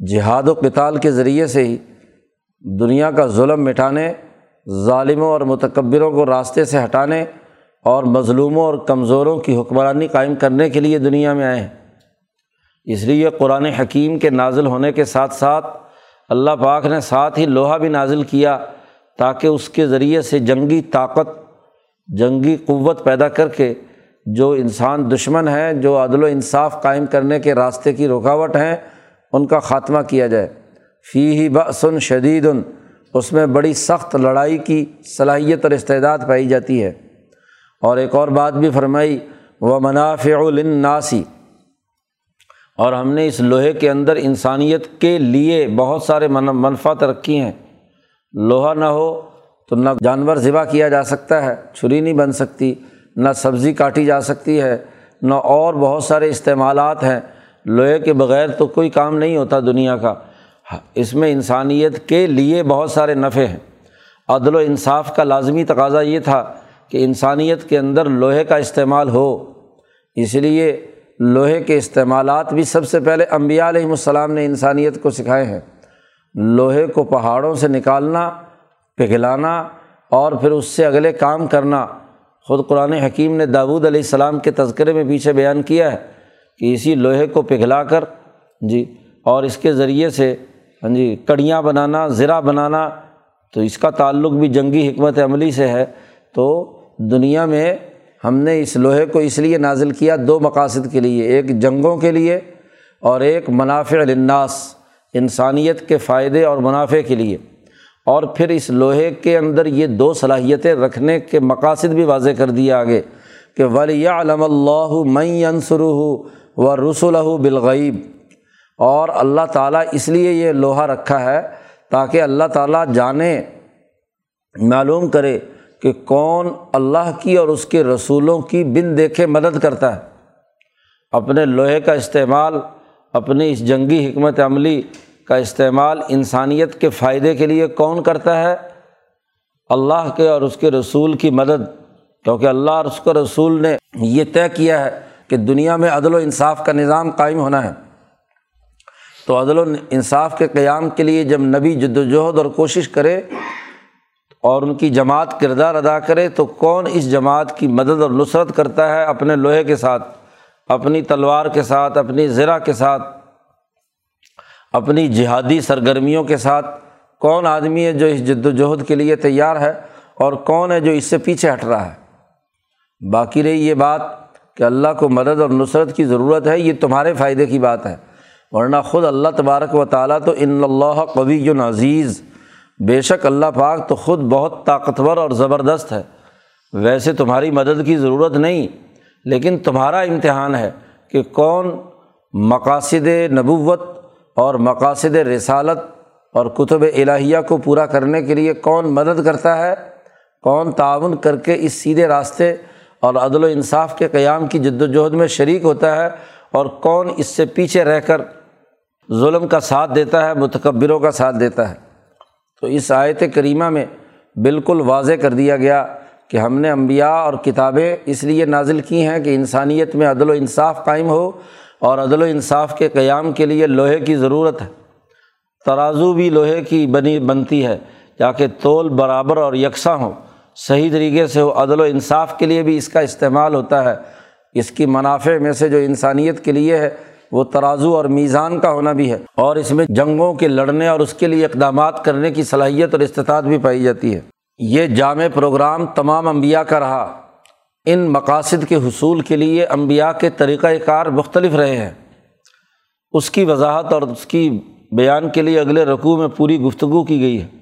جہاد 0.08 0.44
و 0.48 0.56
کتال 0.56 0.98
کے 0.98 1.12
ذریعے 1.12 1.48
سے 1.48 1.64
ہی 1.64 1.78
دنیا 2.80 3.12
کا 3.12 3.28
ظلم 3.28 3.64
مٹانے 3.64 4.14
ظالموں 4.86 5.28
اور 5.28 5.42
متکبروں 5.42 6.12
کو 6.12 6.26
راستے 6.26 6.66
سے 6.66 6.84
ہٹانے 6.84 7.26
اور 7.84 8.04
مظلوموں 8.04 8.64
اور 8.64 8.74
کمزوروں 8.74 9.38
کی 9.38 9.58
حکمرانی 9.58 10.08
قائم 10.08 10.36
کرنے 10.36 10.70
کے 10.70 10.80
لیے 10.80 11.00
دنیا 11.00 11.34
میں 11.34 11.46
آئے 11.46 11.60
ہیں۔ 11.60 11.68
اس 12.84 13.04
لیے 13.04 13.30
قرآن 13.30 13.66
حکیم 13.66 14.20
کے 14.20 14.30
نازل 14.30 14.66
ہونے 14.66 14.92
کے 14.92 15.06
ساتھ 15.06 15.34
ساتھ 15.34 15.78
اللہ 16.30 16.52
پاک 16.52 16.86
نے 16.86 17.00
ساتھ 17.00 17.40
ہی 17.40 17.46
لوہا 17.46 17.78
بھی 17.78 17.90
نازل 17.90 18.24
کیا 18.24 18.66
تاکہ 19.18 19.48
اس 19.48 19.70
کے 19.70 19.88
ذریعے 19.88 20.22
سے 20.22 20.40
جنگی 20.40 20.82
طاقت، 20.82 21.30
جنگی 22.08 22.58
قوت 22.58 23.04
پیدا 23.04 23.28
کر 23.28 23.48
کے 23.48 23.74
جو 24.26 24.52
انسان 24.52 25.12
دشمن 25.12 25.48
ہیں، 25.48 25.74
جو 25.74 26.04
عدل 26.04 26.24
و 26.24 26.26
انصاف 26.26 26.82
قائم 26.82 27.06
کرنے 27.06 27.40
کے 27.40 27.56
راستے 27.56 27.94
کی 27.94 28.08
رکاوٹ 28.08 28.56
ہیں 28.56 28.76
ان 29.34 29.48
کا 29.48 29.60
خاتمہ 29.60 30.02
کیا 30.02 30.28
جائے۔ 30.28 30.48
فی 31.14 31.40
ہی 31.40 31.50
بسن 31.50 32.00
شدید 32.00 32.48
اس 33.14 33.34
میں 33.34 33.46
بڑی 33.46 33.74
سخت 33.74 34.16
لڑائی 34.16 34.58
کی 34.58 34.86
صلاحیت 35.18 35.66
اور 35.66 35.72
استعداد 35.72 36.20
پائی 36.28 36.48
جاتی 36.48 36.84
ہے۔ 36.84 36.92
اور 37.82 37.98
ایک 37.98 38.16
اور 38.16 38.28
بات 38.28 38.54
بھی 38.54 38.70
فرمائی 38.70 39.20
وہ 39.62 39.80
منافع 39.80 40.32
الناسی 40.32 41.24
اور 42.78 42.94
ہم 42.94 43.14
نے 43.14 43.28
اس 43.28 43.40
لوہے 43.40 43.74
کے 43.74 43.90
اندر 43.90 44.16
انسانیت 44.16 44.88
کے 45.00 45.20
لیے 45.20 45.68
بہت 45.68 46.04
سارے 46.04 46.28
منفعت 46.28 47.04
رکھی 47.04 47.40
ہیں۔ 47.40 47.52
لوہا 48.34 48.74
نہ 48.74 48.86
ہو 48.86 49.22
تو 49.70 49.76
نہ 49.76 49.90
جانور 50.04 50.36
ذبح 50.36 50.64
کیا 50.64 50.90
جا 50.90 51.04
سکتا 51.04 51.46
ہے، 51.46 51.56
چھری 51.74 52.00
نہیں 52.00 52.14
بن 52.14 52.32
سکتی، 52.32 52.76
نہ 53.16 53.30
سبزی 53.36 53.74
کاٹی 53.74 54.06
جا 54.06 54.22
سکتی 54.22 54.62
ہے، 54.62 54.78
نہ 55.22 55.34
اور 55.34 55.74
بہت 55.74 56.04
سارے 56.04 56.30
استعمالات 56.30 57.04
ہیں۔ 57.04 57.20
لوہے 57.66 58.00
کے 58.00 58.14
بغیر 58.14 58.48
تو 58.48 58.68
کوئی 58.68 58.90
کام 58.90 59.18
نہیں 59.18 59.38
ہوتا 59.38 59.60
دنیا 59.60 59.98
کا۔ 59.98 60.14
اس 60.96 61.14
میں 61.14 61.32
انسانیت 61.32 62.08
کے 62.08 62.28
لیے 62.28 62.64
بہت 62.64 62.92
سارے 62.92 63.14
نفع 63.14 63.42
ہیں۔ 63.42 63.58
عدل 64.28 64.56
و 64.56 64.58
انصاف 64.58 65.16
کا 65.16 65.24
لازمی 65.24 65.64
تقاضا 65.64 66.02
یہ 66.02 66.20
تھا 66.20 66.54
کہ 66.90 67.04
انسانیت 67.04 67.70
کے 67.70 67.78
اندر 67.78 68.06
لوہے 68.06 68.44
کا 68.44 68.56
استعمال 68.56 69.10
ہو۔ 69.10 69.54
اس 70.16 70.36
لیے 70.36 70.88
لوہے 71.20 71.64
کے 71.64 71.78
استعمالات 71.78 72.54
بھی 72.54 72.64
سب 72.64 72.88
سے 72.88 73.00
پہلے 73.00 73.24
امبیا 73.24 73.70
علیہم 73.70 73.90
السلام 73.90 74.32
نے 74.32 74.46
انسانیت 74.46 75.02
کو 75.02 75.10
سکھائے 75.10 75.46
ہیں۔ 75.46 75.60
لوہے 76.36 76.88
کو 76.88 77.04
پہاڑوں 77.04 77.56
سے 77.56 77.68
نکالنا، 77.68 78.30
پگھلانا 78.98 79.68
اور 80.10 80.32
پھر 80.32 80.52
اس 80.52 80.66
سے 80.66 80.86
اگلے 80.86 81.12
کام 81.12 81.48
کرنا۔ 81.48 81.88
خود 82.48 82.68
قرآن 82.68 82.94
حکیم 82.94 83.36
نے 83.36 83.46
داود 83.46 83.86
علیہ 83.86 84.02
السلام 84.02 84.40
کے 84.40 84.52
تذکرے 84.52 84.94
میں 84.94 85.04
پیچھے 85.04 85.34
بیان 85.34 85.62
کیا 85.62 85.94
ہے۔ 85.94 86.11
کہ 86.62 86.74
اسی 86.74 86.96
لوہے 86.96 87.28
کو 87.28 87.42
پگھلا 87.42 87.84
کر 87.84 88.04
جی 88.62 88.94
اور 89.24 89.44
اس 89.44 89.58
کے 89.58 89.74
ذریعے 89.74 90.10
سے 90.10 90.36
ہاں 90.84 90.90
جی 90.90 91.16
کڑیاں 91.26 91.62
بنانا 91.62 92.08
زرا 92.08 92.40
بنانا، 92.40 92.90
تو 93.54 93.62
اس 93.62 93.78
کا 93.78 93.90
تعلق 93.90 94.32
بھی 94.32 94.48
جنگی 94.48 94.90
حکمت 94.90 95.20
عملی 95.20 95.52
سے 95.52 95.68
ہے۔ 95.68 95.86
تو 96.36 96.74
دنیا 96.98 97.46
میں 97.46 97.76
ہم 98.24 98.36
نے 98.36 98.62
اس 98.62 98.76
لوہے 98.76 99.06
کو 99.06 99.20
اس 99.20 99.40
لیے 99.40 99.58
نازل 99.58 99.92
کیا 99.92 100.16
دو 100.28 100.40
مقاصد 100.40 100.92
کے 100.92 101.00
لیے، 101.00 101.24
ایک 101.24 101.60
جنگوں 101.60 101.98
کے 101.98 102.12
لیے 102.12 102.40
اور 103.00 103.22
ایک 103.22 103.50
منافع 103.50 103.98
لناس 103.98 104.76
انسانیت 105.14 105.88
کے 105.88 105.98
فائدے 105.98 106.44
اور 106.44 106.58
منافع 106.58 106.98
کے 107.08 107.16
لیے۔ 107.16 107.38
اور 108.06 108.24
پھر 108.24 108.50
اس 108.50 108.70
لوہے 108.70 109.12
کے 109.12 109.38
اندر 109.38 109.66
یہ 109.66 109.88
دو 109.88 110.14
صلاحیتیں 110.14 110.76
رکھنے 110.76 111.20
کے 111.20 111.40
مقاصد 111.40 111.86
بھی 111.86 112.04
واضح 112.04 112.30
کر 112.38 112.50
دیا 112.50 112.80
آگے 112.80 113.02
کہ 113.58 113.66
ولی 113.66 114.08
علم 114.08 114.44
اللہ 114.44 114.90
منصر 115.06 115.80
و 116.58 116.76
رسول 116.76 117.16
بالغیب 117.42 117.96
اور 118.78 119.10
اللہ 119.14 119.46
تعالیٰ 119.46 119.84
اس 119.92 120.10
لیے 120.10 120.32
یہ 120.32 120.52
لوہا 120.52 120.88
رکھا 120.88 121.20
ہے 121.20 121.48
تاکہ 121.90 122.22
اللہ 122.22 122.44
تعالیٰ 122.44 122.86
جانے، 122.94 123.42
معلوم 124.56 125.10
کرے 125.10 125.40
کہ 125.82 125.92
کون 126.06 126.48
اللہ 126.74 127.12
کی 127.22 127.38
اور 127.38 127.48
اس 127.48 127.66
کے 127.66 127.84
رسولوں 127.84 128.40
کی 128.40 128.64
بن 128.64 128.98
دیکھے 128.98 129.26
مدد 129.26 129.60
کرتا 129.60 129.96
ہے۔ 129.96 130.02
اپنے 131.12 131.46
لوہے 131.46 131.82
کا 131.82 131.94
استعمال، 131.94 132.54
اپنی 133.14 133.52
اس 133.52 133.68
جنگی 133.68 134.12
حکمت 134.12 134.40
عملی 134.40 134.82
کا 135.26 135.36
استعمال 135.36 136.02
انسانیت 136.10 136.82
کے 136.82 136.90
فائدے 136.90 137.36
کے 137.36 137.48
لیے 137.48 137.68
کون 137.68 138.04
کرتا 138.04 138.44
ہے؟ 138.44 138.56
اللہ 139.70 140.10
کے 140.16 140.28
اور 140.28 140.42
اس 140.42 140.58
کے 140.58 140.72
رسول 140.72 141.14
کی 141.14 141.30
مدد، 141.30 141.64
کیونکہ 142.24 142.48
اللہ 142.48 142.72
اور 142.72 142.86
اس 142.86 143.00
کے 143.04 143.14
رسول 143.14 143.62
نے 143.62 143.78
یہ 143.96 144.24
طے 144.34 144.50
کیا 144.54 144.86
ہے 144.86 145.11
کہ 145.32 145.38
دنیا 145.38 145.76
میں 145.76 145.90
عدل 145.90 146.14
و 146.14 146.18
انصاف 146.18 146.66
کا 146.66 146.72
نظام 146.72 147.12
قائم 147.12 147.40
ہونا 147.40 147.64
ہے۔ 147.64 147.72
تو 149.28 149.42
عدل 149.42 149.58
و 149.58 149.64
انصاف 149.90 150.38
کے 150.38 150.48
قیام 150.48 150.90
کے 150.90 151.04
لیے 151.04 151.24
جب 151.24 151.42
نبی 151.42 151.76
جد 151.76 151.98
وجہد 151.98 152.38
اور 152.38 152.46
کوشش 152.46 152.90
کرے 152.90 153.18
اور 154.44 154.62
ان 154.62 154.76
کی 154.76 154.90
جماعت 154.90 155.40
کردار 155.40 155.76
ادا 155.76 156.00
کرے 156.00 156.30
تو 156.30 156.46
کون 156.46 156.86
اس 156.90 157.12
جماعت 157.12 157.58
کی 157.58 157.68
مدد 157.68 158.02
اور 158.02 158.12
نصرت 158.12 158.56
کرتا 158.56 158.96
ہے 158.96 159.04
اپنے 159.04 159.36
لوہے 159.36 159.64
کے 159.64 159.76
ساتھ، 159.76 160.18
اپنی 160.70 161.02
تلوار 161.02 161.46
کے 161.46 161.64
ساتھ، 161.64 161.98
اپنی 161.98 162.28
زرا 162.28 162.60
کے 162.60 162.74
ساتھ، 162.74 163.18
اپنی 164.74 165.08
جہادی 165.08 165.62
سرگرمیوں 165.62 166.24
کے 166.24 166.38
ساتھ؟ 166.38 166.80
کون 167.20 167.48
آدمی 167.48 167.86
ہے 167.86 167.94
جو 167.94 168.06
اس 168.06 168.28
جد 168.28 168.46
وجہد 168.46 168.88
کے 168.88 168.96
لیے 168.96 169.16
تیار 169.16 169.56
ہے 169.56 169.74
اور 170.16 170.34
کون 170.34 170.72
ہے 170.72 170.80
جو 170.80 170.92
اس 170.92 171.06
سے 171.06 171.18
پیچھے 171.18 171.52
ہٹ 171.52 171.66
رہا 171.66 171.86
ہے؟ 171.86 172.02
باقی 173.12 173.44
رہی 173.44 173.68
یہ 173.68 173.74
بات 173.74 174.21
کہ 174.58 174.64
اللہ 174.64 174.88
کو 175.00 175.10
مدد 175.10 175.42
اور 175.42 175.50
نصرت 175.50 175.96
کی 175.96 176.06
ضرورت 176.06 176.48
ہے، 176.48 176.60
یہ 176.60 176.74
تمہارے 176.82 177.14
فائدے 177.14 177.46
کی 177.46 177.60
بات 177.60 177.86
ہے۔ 177.86 177.96
ورنہ 178.52 178.76
خود 178.86 179.06
اللہ 179.06 179.30
تبارک 179.38 179.76
و 179.76 179.86
تعالیٰ 179.86 180.18
تو 180.26 180.34
ان 180.38 180.64
اللہ 180.64 181.06
قوی 181.14 181.50
عزیز۔ 181.50 182.22
بے 182.88 183.02
شک 183.02 183.26
اللہ 183.26 183.46
پاک 183.56 183.90
تو 183.90 183.96
خود 183.96 184.20
بہت 184.20 184.66
طاقتور 184.66 185.18
اور 185.18 185.30
زبردست 185.30 185.92
ہے۔ 185.92 186.02
ویسے 186.74 187.14
تمہاری 187.14 187.52
مدد 187.52 187.86
کی 187.86 187.98
ضرورت 187.98 188.38
نہیں، 188.38 188.68
لیکن 189.26 189.58
تمہارا 189.58 190.00
امتحان 190.00 190.56
ہے 190.56 190.72
کہ 191.12 191.24
کون 191.24 191.72
مقاصد 192.34 193.08
نبوت 193.08 193.82
اور 194.36 194.56
مقاصد 194.56 195.16
رسالت 195.16 195.80
اور 196.34 196.46
کتب 196.46 196.82
الہیہ 196.82 197.38
کو 197.48 197.58
پورا 197.58 197.86
کرنے 197.86 198.22
کے 198.22 198.36
لیے 198.36 198.54
کون 198.54 198.86
مدد 198.86 199.26
کرتا 199.26 199.68
ہے۔ 199.68 199.74
کون 200.44 200.72
تعاون 200.72 201.16
کر 201.16 201.38
کے 201.38 201.56
اس 201.60 201.74
سیدھے 201.74 202.08
راستے 202.08 202.56
اور 203.02 203.16
عدل 203.16 203.44
و 203.44 203.48
انصاف 203.48 203.98
کے 203.98 204.08
قیام 204.08 204.48
کی 204.48 204.60
جد 204.60 204.82
وجہد 204.82 205.14
میں 205.14 205.28
شریک 205.28 205.64
ہوتا 205.64 205.96
ہے 205.96 206.10
اور 206.52 206.66
کون 206.66 207.08
اس 207.18 207.28
سے 207.28 207.46
پیچھے 207.46 207.84
رہ 207.84 208.00
کر 208.00 208.22
ظلم 209.14 209.48
کا 209.48 209.60
ساتھ 209.60 209.96
دیتا 209.96 210.28
ہے، 210.28 210.34
متکبروں 210.34 211.00
کا 211.00 211.12
ساتھ 211.12 211.36
دیتا 211.40 211.70
ہے۔ 211.70 211.76
تو 212.62 212.68
اس 212.68 212.92
آیت 212.92 213.24
کریمہ 213.36 213.70
میں 213.70 213.86
بالکل 214.36 214.82
واضح 214.82 215.14
کر 215.14 215.34
دیا 215.34 215.58
گیا 215.58 215.86
کہ 216.28 216.38
ہم 216.38 216.60
نے 216.60 216.70
انبیاء 216.70 217.16
اور 217.16 217.34
کتابیں 217.34 217.96
اس 218.06 218.24
لیے 218.24 218.46
نازل 218.46 218.80
کی 218.80 219.08
ہیں 219.08 219.20
کہ 219.20 219.36
انسانیت 219.36 219.96
میں 219.96 220.08
عدل 220.08 220.30
و 220.30 220.34
انصاف 220.34 220.86
قائم 220.86 221.10
ہو 221.10 221.32
اور 221.80 221.98
عدل 221.98 222.22
و 222.22 222.26
انصاف 222.26 222.78
کے 222.78 222.90
قیام 222.90 223.32
کے 223.32 223.46
لیے 223.46 223.68
لوہے 223.68 224.00
کی 224.00 224.16
ضرورت 224.16 224.62
ہے۔ 224.62 224.68
ترازو 225.66 226.14
بھی 226.14 226.30
لوہے 226.30 226.64
کی 226.64 226.88
بنی 226.88 227.20
بنتی 227.20 227.66
ہے 227.66 227.78
تاکہ 228.18 228.48
تول 228.62 228.90
برابر 228.90 229.38
اور 229.38 229.54
یکساں 229.54 229.98
ہو۔ 229.98 230.12
صحیح 230.56 230.92
طریقے 230.92 231.28
سے 231.28 231.42
ہو 231.42 231.64
عدل 231.64 231.80
و 231.80 231.84
انصاف 231.84 232.38
کے 232.38 232.46
لیے 232.46 232.64
بھی 232.64 232.78
اس 232.78 232.90
کا 232.90 233.00
استعمال 233.00 233.56
ہوتا 233.56 233.84
ہے۔ 233.84 233.96
اس 234.54 234.72
کی 234.72 234.86
منافع 234.86 235.38
میں 235.42 235.52
سے 235.52 235.70
جو 235.70 235.78
انسانیت 235.78 236.46
کے 236.46 236.52
لیے 236.52 236.78
ہے، 236.78 236.90
وہ 237.32 237.44
ترازو 237.44 237.96
اور 237.96 238.06
میزان 238.06 238.60
کا 238.60 238.72
ہونا 238.72 238.92
بھی 238.92 239.12
ہے۔ 239.12 239.18
اور 239.36 239.56
اس 239.56 239.72
میں 239.72 239.86
جنگوں 239.90 240.34
کے 240.34 240.48
لڑنے 240.48 240.88
اور 240.88 241.00
اس 241.00 241.14
کے 241.14 241.28
لیے 241.28 241.46
اقدامات 241.46 242.06
کرنے 242.06 242.32
کی 242.32 242.44
صلاحیت 242.44 242.94
اور 242.94 243.00
استطاعت 243.00 243.44
بھی 243.44 243.58
پائی 243.58 243.84
جاتی 243.84 244.16
ہے۔ 244.16 244.22
یہ 244.60 244.88
جامع 244.88 245.24
پروگرام 245.34 245.86
تمام 245.86 246.28
انبیاء 246.28 246.62
کا 246.62 246.80
رہا۔ 246.80 247.22
ان 247.86 248.00
مقاصد 248.00 248.66
کے 248.70 248.76
حصول 248.76 249.22
کے 249.22 249.36
لیے 249.36 249.66
امبیا 249.66 250.12
کے 250.12 250.30
طریقۂ 250.30 250.70
کار 250.86 251.06
مختلف 251.06 251.56
رہے 251.56 251.78
ہیں۔ 251.78 251.92
اس 253.12 253.32
کی 253.32 253.46
وضاحت 253.46 253.94
اور 253.94 254.02
اس 254.02 254.26
کی 254.26 254.60
بیان 254.92 255.30
کے 255.30 255.42
لیے 255.42 255.60
اگلے 255.60 255.86
رقوع 255.86 256.18
میں 256.18 256.28
پوری 256.28 256.60
گفتگو 256.60 257.04
کی 257.04 257.22
گئی 257.22 257.42
ہے۔ 257.42 257.61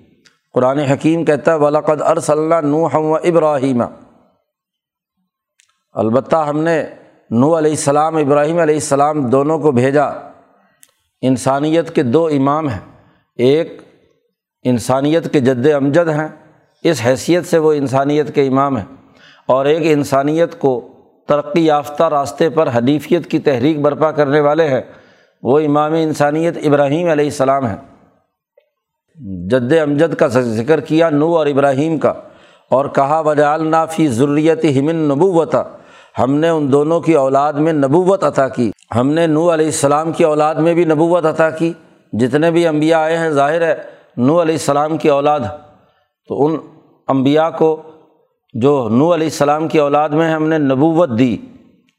قرآن 0.53 0.79
حکیم 0.79 1.25
کہتا 1.25 1.53
ہے 1.53 1.57
ولاقد 1.57 2.01
ارس 2.01 2.29
اللہ 2.29 2.55
نو 2.55 2.87
ہم 2.87 3.05
و 3.05 3.15
ابراہیم 3.15 3.83
البتہ 5.93 6.35
ہم 6.35 6.59
نے 6.59 6.83
نو 7.31 7.57
علیہ 7.57 7.71
السلام، 7.71 8.15
ابراہیم 8.15 8.59
علیہ 8.59 8.75
السلام 8.75 9.21
دونوں 9.21 9.59
کو 9.59 9.71
بھیجا۔ 9.71 10.05
انسانیت 11.21 11.95
کے 11.95 12.03
دو 12.03 12.25
امام 12.25 12.69
ہیں۔ 12.69 12.79
ایک 13.35 13.81
انسانیت 14.63 15.33
کے 15.33 15.39
جد 15.39 15.67
امجد 15.67 16.09
ہیں۔ 16.09 16.27
اس 16.83 17.01
حیثیت 17.05 17.45
سے 17.45 17.57
وہ 17.57 17.73
انسانیت 17.73 18.35
کے 18.35 18.47
امام 18.47 18.77
ہیں۔ 18.77 18.85
اور 19.45 19.65
ایک 19.65 19.81
انسانیت 19.83 20.59
کو 20.59 20.87
ترقی 21.27 21.65
یافتہ 21.65 22.03
راستے 22.03 22.49
پر 22.49 22.69
حدیفیت 22.73 23.31
کی 23.31 23.39
تحریک 23.39 23.81
برپا 23.81 24.11
کرنے 24.11 24.39
والے 24.39 24.67
ہیں۔ 24.67 24.81
وہ 25.43 25.59
امام 25.59 25.93
انسانیت 25.93 26.57
ابراہیم 26.63 27.09
علیہ 27.09 27.25
السلام 27.25 27.65
ہیں۔ 27.65 27.77
جد 29.19 29.73
امجد 29.73 30.13
کا 30.13 30.27
ذکر 30.27 30.79
کیا 30.79 31.09
نو 31.09 31.37
اور 31.37 31.47
ابراہیم 31.47 31.97
کا، 31.97 32.13
اور 32.69 32.85
کہا 32.85 33.19
وجالنا 33.19 33.85
فی 33.85 34.07
ضروریت 34.07 34.65
ہمن 34.65 34.95
نبوت 34.95 35.55
ہم 36.19 36.33
نے 36.35 36.49
ان 36.49 36.71
دونوں 36.71 36.99
کی 37.01 37.13
اولاد 37.13 37.53
میں 37.53 37.73
نبوت 37.73 38.23
عطا 38.23 38.47
کی۔ 38.47 38.71
ہم 38.95 39.09
نے 39.09 39.27
نو 39.27 39.53
علیہ 39.53 39.65
السلام 39.65 40.11
کی 40.11 40.23
اولاد 40.23 40.55
میں 40.55 40.73
بھی 40.73 40.85
نبوت 40.85 41.25
عطا 41.25 41.49
کی۔ 41.49 41.73
جتنے 42.13 42.51
بھی 42.51 42.67
انبیاء 42.67 42.99
آئے 42.99 43.17
ہیں، 43.17 43.29
ظاہر 43.29 43.61
ہے 43.61 43.75
نو 44.17 44.41
علیہ 44.41 44.55
السلام 44.55 44.97
کی 44.97 45.09
اولاد۔ 45.09 45.39
تو 46.27 46.45
ان 46.45 46.57
انبیاء 47.07 47.49
کو، 47.57 47.81
جو 48.53 48.89
نو 48.89 49.13
علیہ 49.13 49.27
السلام 49.27 49.67
کی 49.67 49.79
اولاد 49.79 50.09
میں 50.09 50.33
ہم 50.33 50.47
نے 50.47 50.57
نبوت 50.57 51.09
دی، 51.19 51.37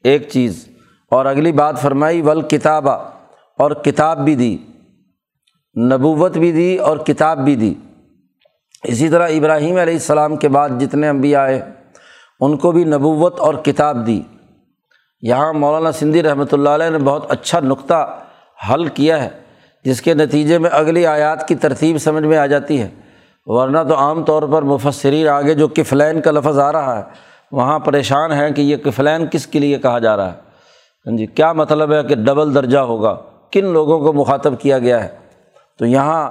ایک 0.03 0.29
چیز۔ 0.29 0.67
اور 1.11 1.25
اگلی 1.25 1.51
بات 1.51 1.79
فرمائی 1.79 2.21
ول 2.21 2.41
کتابہ 2.41 2.97
اور 3.57 3.71
کتاب 3.71 4.25
بھی 4.25 4.35
دی۔ 4.35 4.57
نبوت 5.79 6.37
بھی 6.37 6.51
دی 6.51 6.77
اور 6.77 6.97
کتاب 6.97 7.37
بھی 7.37 7.55
دی۔ 7.55 7.73
اسی 8.83 9.09
طرح 9.09 9.27
ابراہیم 9.27 9.77
علیہ 9.77 9.93
السلام 9.93 10.35
کے 10.35 10.47
بعد 10.47 10.69
جتنے 10.79 11.09
انبیاء 11.09 11.43
آئے، 11.43 11.61
ان 12.39 12.57
کو 12.57 12.71
بھی 12.71 12.83
نبوت 12.83 13.39
اور 13.39 13.53
کتاب 13.53 14.07
دی۔ 14.07 14.21
یہاں 15.21 15.53
مولانا 15.53 15.91
سندھی 15.91 16.23
رحمۃ 16.23 16.45
اللہ 16.51 16.69
علیہ 16.69 16.89
نے 16.89 16.97
بہت 16.97 17.31
اچھا 17.31 17.59
نقطہ 17.59 18.19
حل 18.69 18.85
کیا 18.85 19.23
ہے، 19.23 19.29
جس 19.85 20.01
کے 20.01 20.13
نتیجے 20.13 20.57
میں 20.57 20.69
اگلی 20.73 21.05
آیات 21.05 21.47
کی 21.47 21.55
ترتیب 21.55 21.97
سمجھ 21.97 22.23
میں 22.23 22.37
آ 22.37 22.45
جاتی 22.45 22.81
ہے۔ 22.81 22.89
ورنہ 23.45 23.77
تو 23.89 23.95
عام 23.95 24.23
طور 24.23 24.43
پر 24.43 24.61
مفسرین 24.61 25.27
آگے 25.27 25.53
جو 25.53 25.67
کفلین 25.67 26.21
کا 26.21 26.31
لفظ 26.31 26.59
آ 26.59 26.71
رہا 26.71 26.97
ہے، 26.97 27.03
وہاں 27.51 27.79
پریشان 27.79 28.31
ہیں 28.31 28.51
کہ 28.51 28.61
یہ 28.61 28.77
کفلین 28.77 29.27
کس 29.31 29.47
کے 29.47 29.59
لیے 29.59 29.77
کہا 29.77 29.99
جا 29.99 30.17
رہا 30.17 30.33
ہے۔ 30.33 30.37
ہاں 31.05 31.17
جی 31.17 31.25
کیا 31.25 31.53
مطلب 31.53 31.93
ہے 31.93 32.03
کہ 32.03 32.15
ڈبل 32.15 32.55
درجہ 32.55 32.77
ہوگا؟ 32.77 33.17
کن 33.51 33.65
لوگوں 33.65 33.99
کو 33.99 34.13
مخاطب 34.13 34.59
کیا 34.59 34.79
گیا 34.79 35.03
ہے؟ 35.03 35.20
تو 35.77 35.85
یہاں 35.85 36.29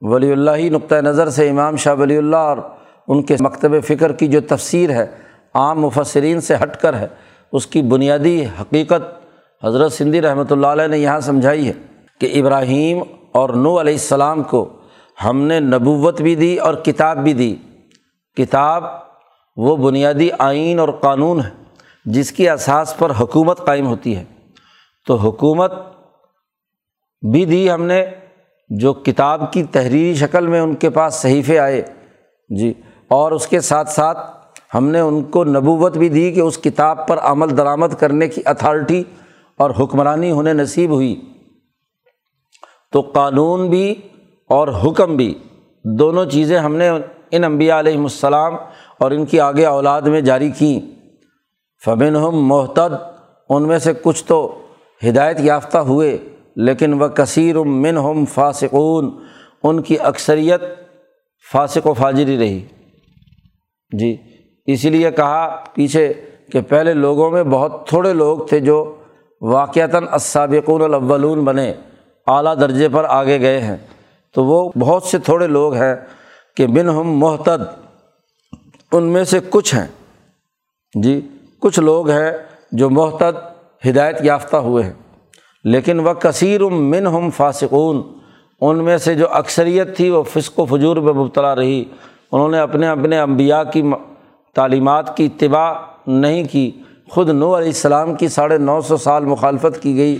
ولی 0.00 0.32
اللہ 0.32 0.70
نقطۂ 0.70 0.94
نظر 0.94 1.30
سے 1.30 1.50
امام 1.50 1.76
شاہ 1.76 1.94
ولی 1.94 2.16
اللہ 2.16 2.36
اور 2.36 2.58
ان 3.08 3.22
کے 3.22 3.36
مکتب 3.40 3.72
فکر 3.84 4.12
کی 4.12 4.26
جو 4.26 4.40
تفسیر 4.40 4.90
ہے، 4.90 5.06
عام 5.54 5.80
مفسرین 5.80 6.40
سے 6.40 6.54
ہٹ 6.54 6.76
کر 6.76 6.96
ہے، 6.96 7.06
اس 7.52 7.66
کی 7.66 7.82
بنیادی 7.82 8.46
حقیقت 8.60 9.02
حضرت 9.64 9.92
سندھی 9.92 10.20
رحمۃ 10.20 10.50
اللہ 10.50 10.66
علیہ 10.66 10.86
نے 10.86 10.98
یہاں 10.98 11.20
سمجھائی 11.20 11.68
ہے 11.68 11.72
کہ 12.20 12.40
ابراہیم 12.40 13.02
اور 13.32 13.48
نو 13.48 13.80
علیہ 13.80 13.92
السلام 13.92 14.42
کو 14.42 14.68
ہم 15.24 15.40
نے 15.40 15.60
نبوت 15.60 16.22
بھی 16.22 16.34
دی 16.34 16.56
اور 16.56 16.74
کتاب 16.74 17.18
بھی 17.18 17.32
دی۔ 17.32 17.56
کتاب 18.36 18.84
وہ 19.56 19.76
بنیادی 19.76 20.28
آئین 20.38 20.78
اور 20.78 20.88
قانون 20.88 21.40
ہے 21.40 21.50
جس 22.04 22.32
کی 22.32 22.48
اساس 22.48 22.94
پر 22.98 23.12
حکومت 23.20 23.66
قائم 23.66 23.86
ہوتی 23.86 24.16
ہے۔ 24.16 24.24
تو 25.06 25.14
حکومت 25.16 25.72
بھی 27.30 27.44
دی 27.44 27.70
ہم 27.70 27.82
نے 27.82 28.06
جو 28.70 28.92
کتاب 28.92 29.52
کی 29.52 29.64
تحریری 29.64 30.14
شکل 30.14 30.46
میں 30.46 30.60
ان 30.60 30.74
کے 30.74 30.90
پاس 30.90 31.14
صحیفے 31.14 31.58
آئے 31.58 31.82
جی 32.48 32.74
اور 33.08 33.32
اس 33.32 33.46
کے 33.46 33.60
ساتھ 33.60 33.90
ساتھ 33.90 34.18
ہم 34.74 34.88
نے 34.88 35.00
ان 35.00 35.22
کو 35.22 35.44
نبوت 35.44 35.96
بھی 35.96 36.08
دی 36.08 36.32
کہ 36.32 36.40
اس 36.40 36.58
کتاب 36.58 37.08
پر 37.08 37.18
عمل 37.18 37.56
درآمد 37.56 37.94
کرنے 37.98 38.28
کی 38.28 38.42
اتھارٹی 38.44 39.02
اور 39.56 39.70
حکمرانی 39.80 40.30
ہونے 40.30 40.52
نصیب 40.52 40.90
ہوئی۔ 40.90 41.20
تو 42.92 43.00
قانون 43.00 43.70
بھی 43.70 43.94
اور 44.48 44.68
حکم 44.68 45.16
بھی، 45.16 45.34
دونوں 45.84 46.24
چیزیں 46.24 46.58
ہم 46.58 46.76
نے 46.76 46.88
ان 46.88 47.00
انبیاء 47.30 47.78
علیہم 47.78 48.02
السلام 48.02 48.54
اور 48.98 49.10
ان 49.10 49.26
کی 49.26 49.40
آگے 49.40 49.66
اولاد 49.66 50.02
میں 50.02 50.20
جاری 50.20 50.50
کیں۔ 50.50 50.80
فبن 51.84 52.16
ہم 52.16 52.46
محتد 52.46 52.94
ان 53.48 53.62
میں 53.62 53.78
سے 53.78 53.92
کچھ 54.02 54.24
تو 54.24 54.58
ہدایت 55.08 55.36
یافتہ 55.40 55.78
ہوئے۔ 55.78 56.18
لیکن 56.58 57.02
وہ 57.02 57.08
کثیر 57.08 57.56
من 57.56 57.98
ہم 57.98 58.24
فاسقون، 58.24 59.10
ان 59.62 59.82
کی 59.82 59.96
اکثریت 60.00 60.62
فاسق 61.52 61.86
و 61.86 61.94
فاجری 61.94 62.38
رہی۔ 62.38 62.64
جی 63.98 64.16
اسی 64.66 64.90
لیے 64.90 65.10
کہا 65.10 65.64
پیچھے 65.74 66.12
کہ 66.52 66.60
پہلے 66.60 66.94
لوگوں 66.94 67.30
میں 67.30 67.42
بہت 67.42 67.88
تھوڑے 67.88 68.12
لوگ 68.12 68.38
تھے 68.38 68.60
جو 68.60 68.96
واقعتاً 69.40 70.04
اسابقون 70.12 70.82
الاولون 70.82 71.44
بنے، 71.44 71.72
اعلیٰ 72.26 72.60
درجے 72.60 72.88
پر 72.88 73.04
آگے 73.08 73.40
گئے 73.40 73.60
ہیں۔ 73.60 73.76
تو 74.34 74.44
وہ 74.44 74.72
بہت 74.78 75.02
سے 75.02 75.18
تھوڑے 75.18 75.46
لوگ 75.46 75.74
ہیں 75.74 75.96
کہ 76.56 76.66
بن 76.66 76.88
ہم 76.88 77.18
محتد 77.18 77.62
ان 78.92 79.04
میں 79.04 79.24
سے 79.24 79.38
کچھ 79.50 79.74
ہیں۔ 79.74 79.86
جی 81.02 81.28
کچھ 81.60 81.80
لوگ 81.80 82.10
ہیں 82.10 82.30
جو 82.72 82.90
محتد 82.90 83.36
ہدایت 83.88 84.16
یافتہ 84.22 84.56
ہوئے 84.56 84.84
ہیں۔ 84.84 84.92
لیکن 85.68 86.00
وہ 86.00 86.12
کثیر 86.12 86.60
من 86.60 87.06
ہم 87.06 87.30
فاسقون، 87.30 88.02
ان 88.60 88.84
میں 88.84 88.98
سے 88.98 89.14
جو 89.14 89.26
اکثریت 89.30 89.96
تھی 89.96 90.10
وہ 90.10 90.22
فسق 90.22 90.58
و 90.58 90.64
فجور 90.64 90.96
میں 90.96 91.12
مبتلا 91.12 91.56
رہی۔ 91.56 91.84
انہوں 92.32 92.48
نے 92.48 92.58
اپنے 92.58 92.88
اپنے 92.88 93.20
انبیاء 93.20 93.62
کی 93.72 93.82
تعلیمات 94.54 95.16
کی 95.16 95.26
اتباع 95.26 95.72
نہیں 96.06 96.44
کی۔ 96.44 96.70
خود 97.10 97.28
نو 97.28 97.56
علیہ 97.56 97.66
السلام 97.66 98.14
کی 98.14 98.28
ساڑھے 98.28 98.58
نو 98.58 98.80
سو 98.80 98.96
سال 98.96 99.24
مخالفت 99.24 99.82
کی 99.82 99.96
گئی۔ 99.96 100.18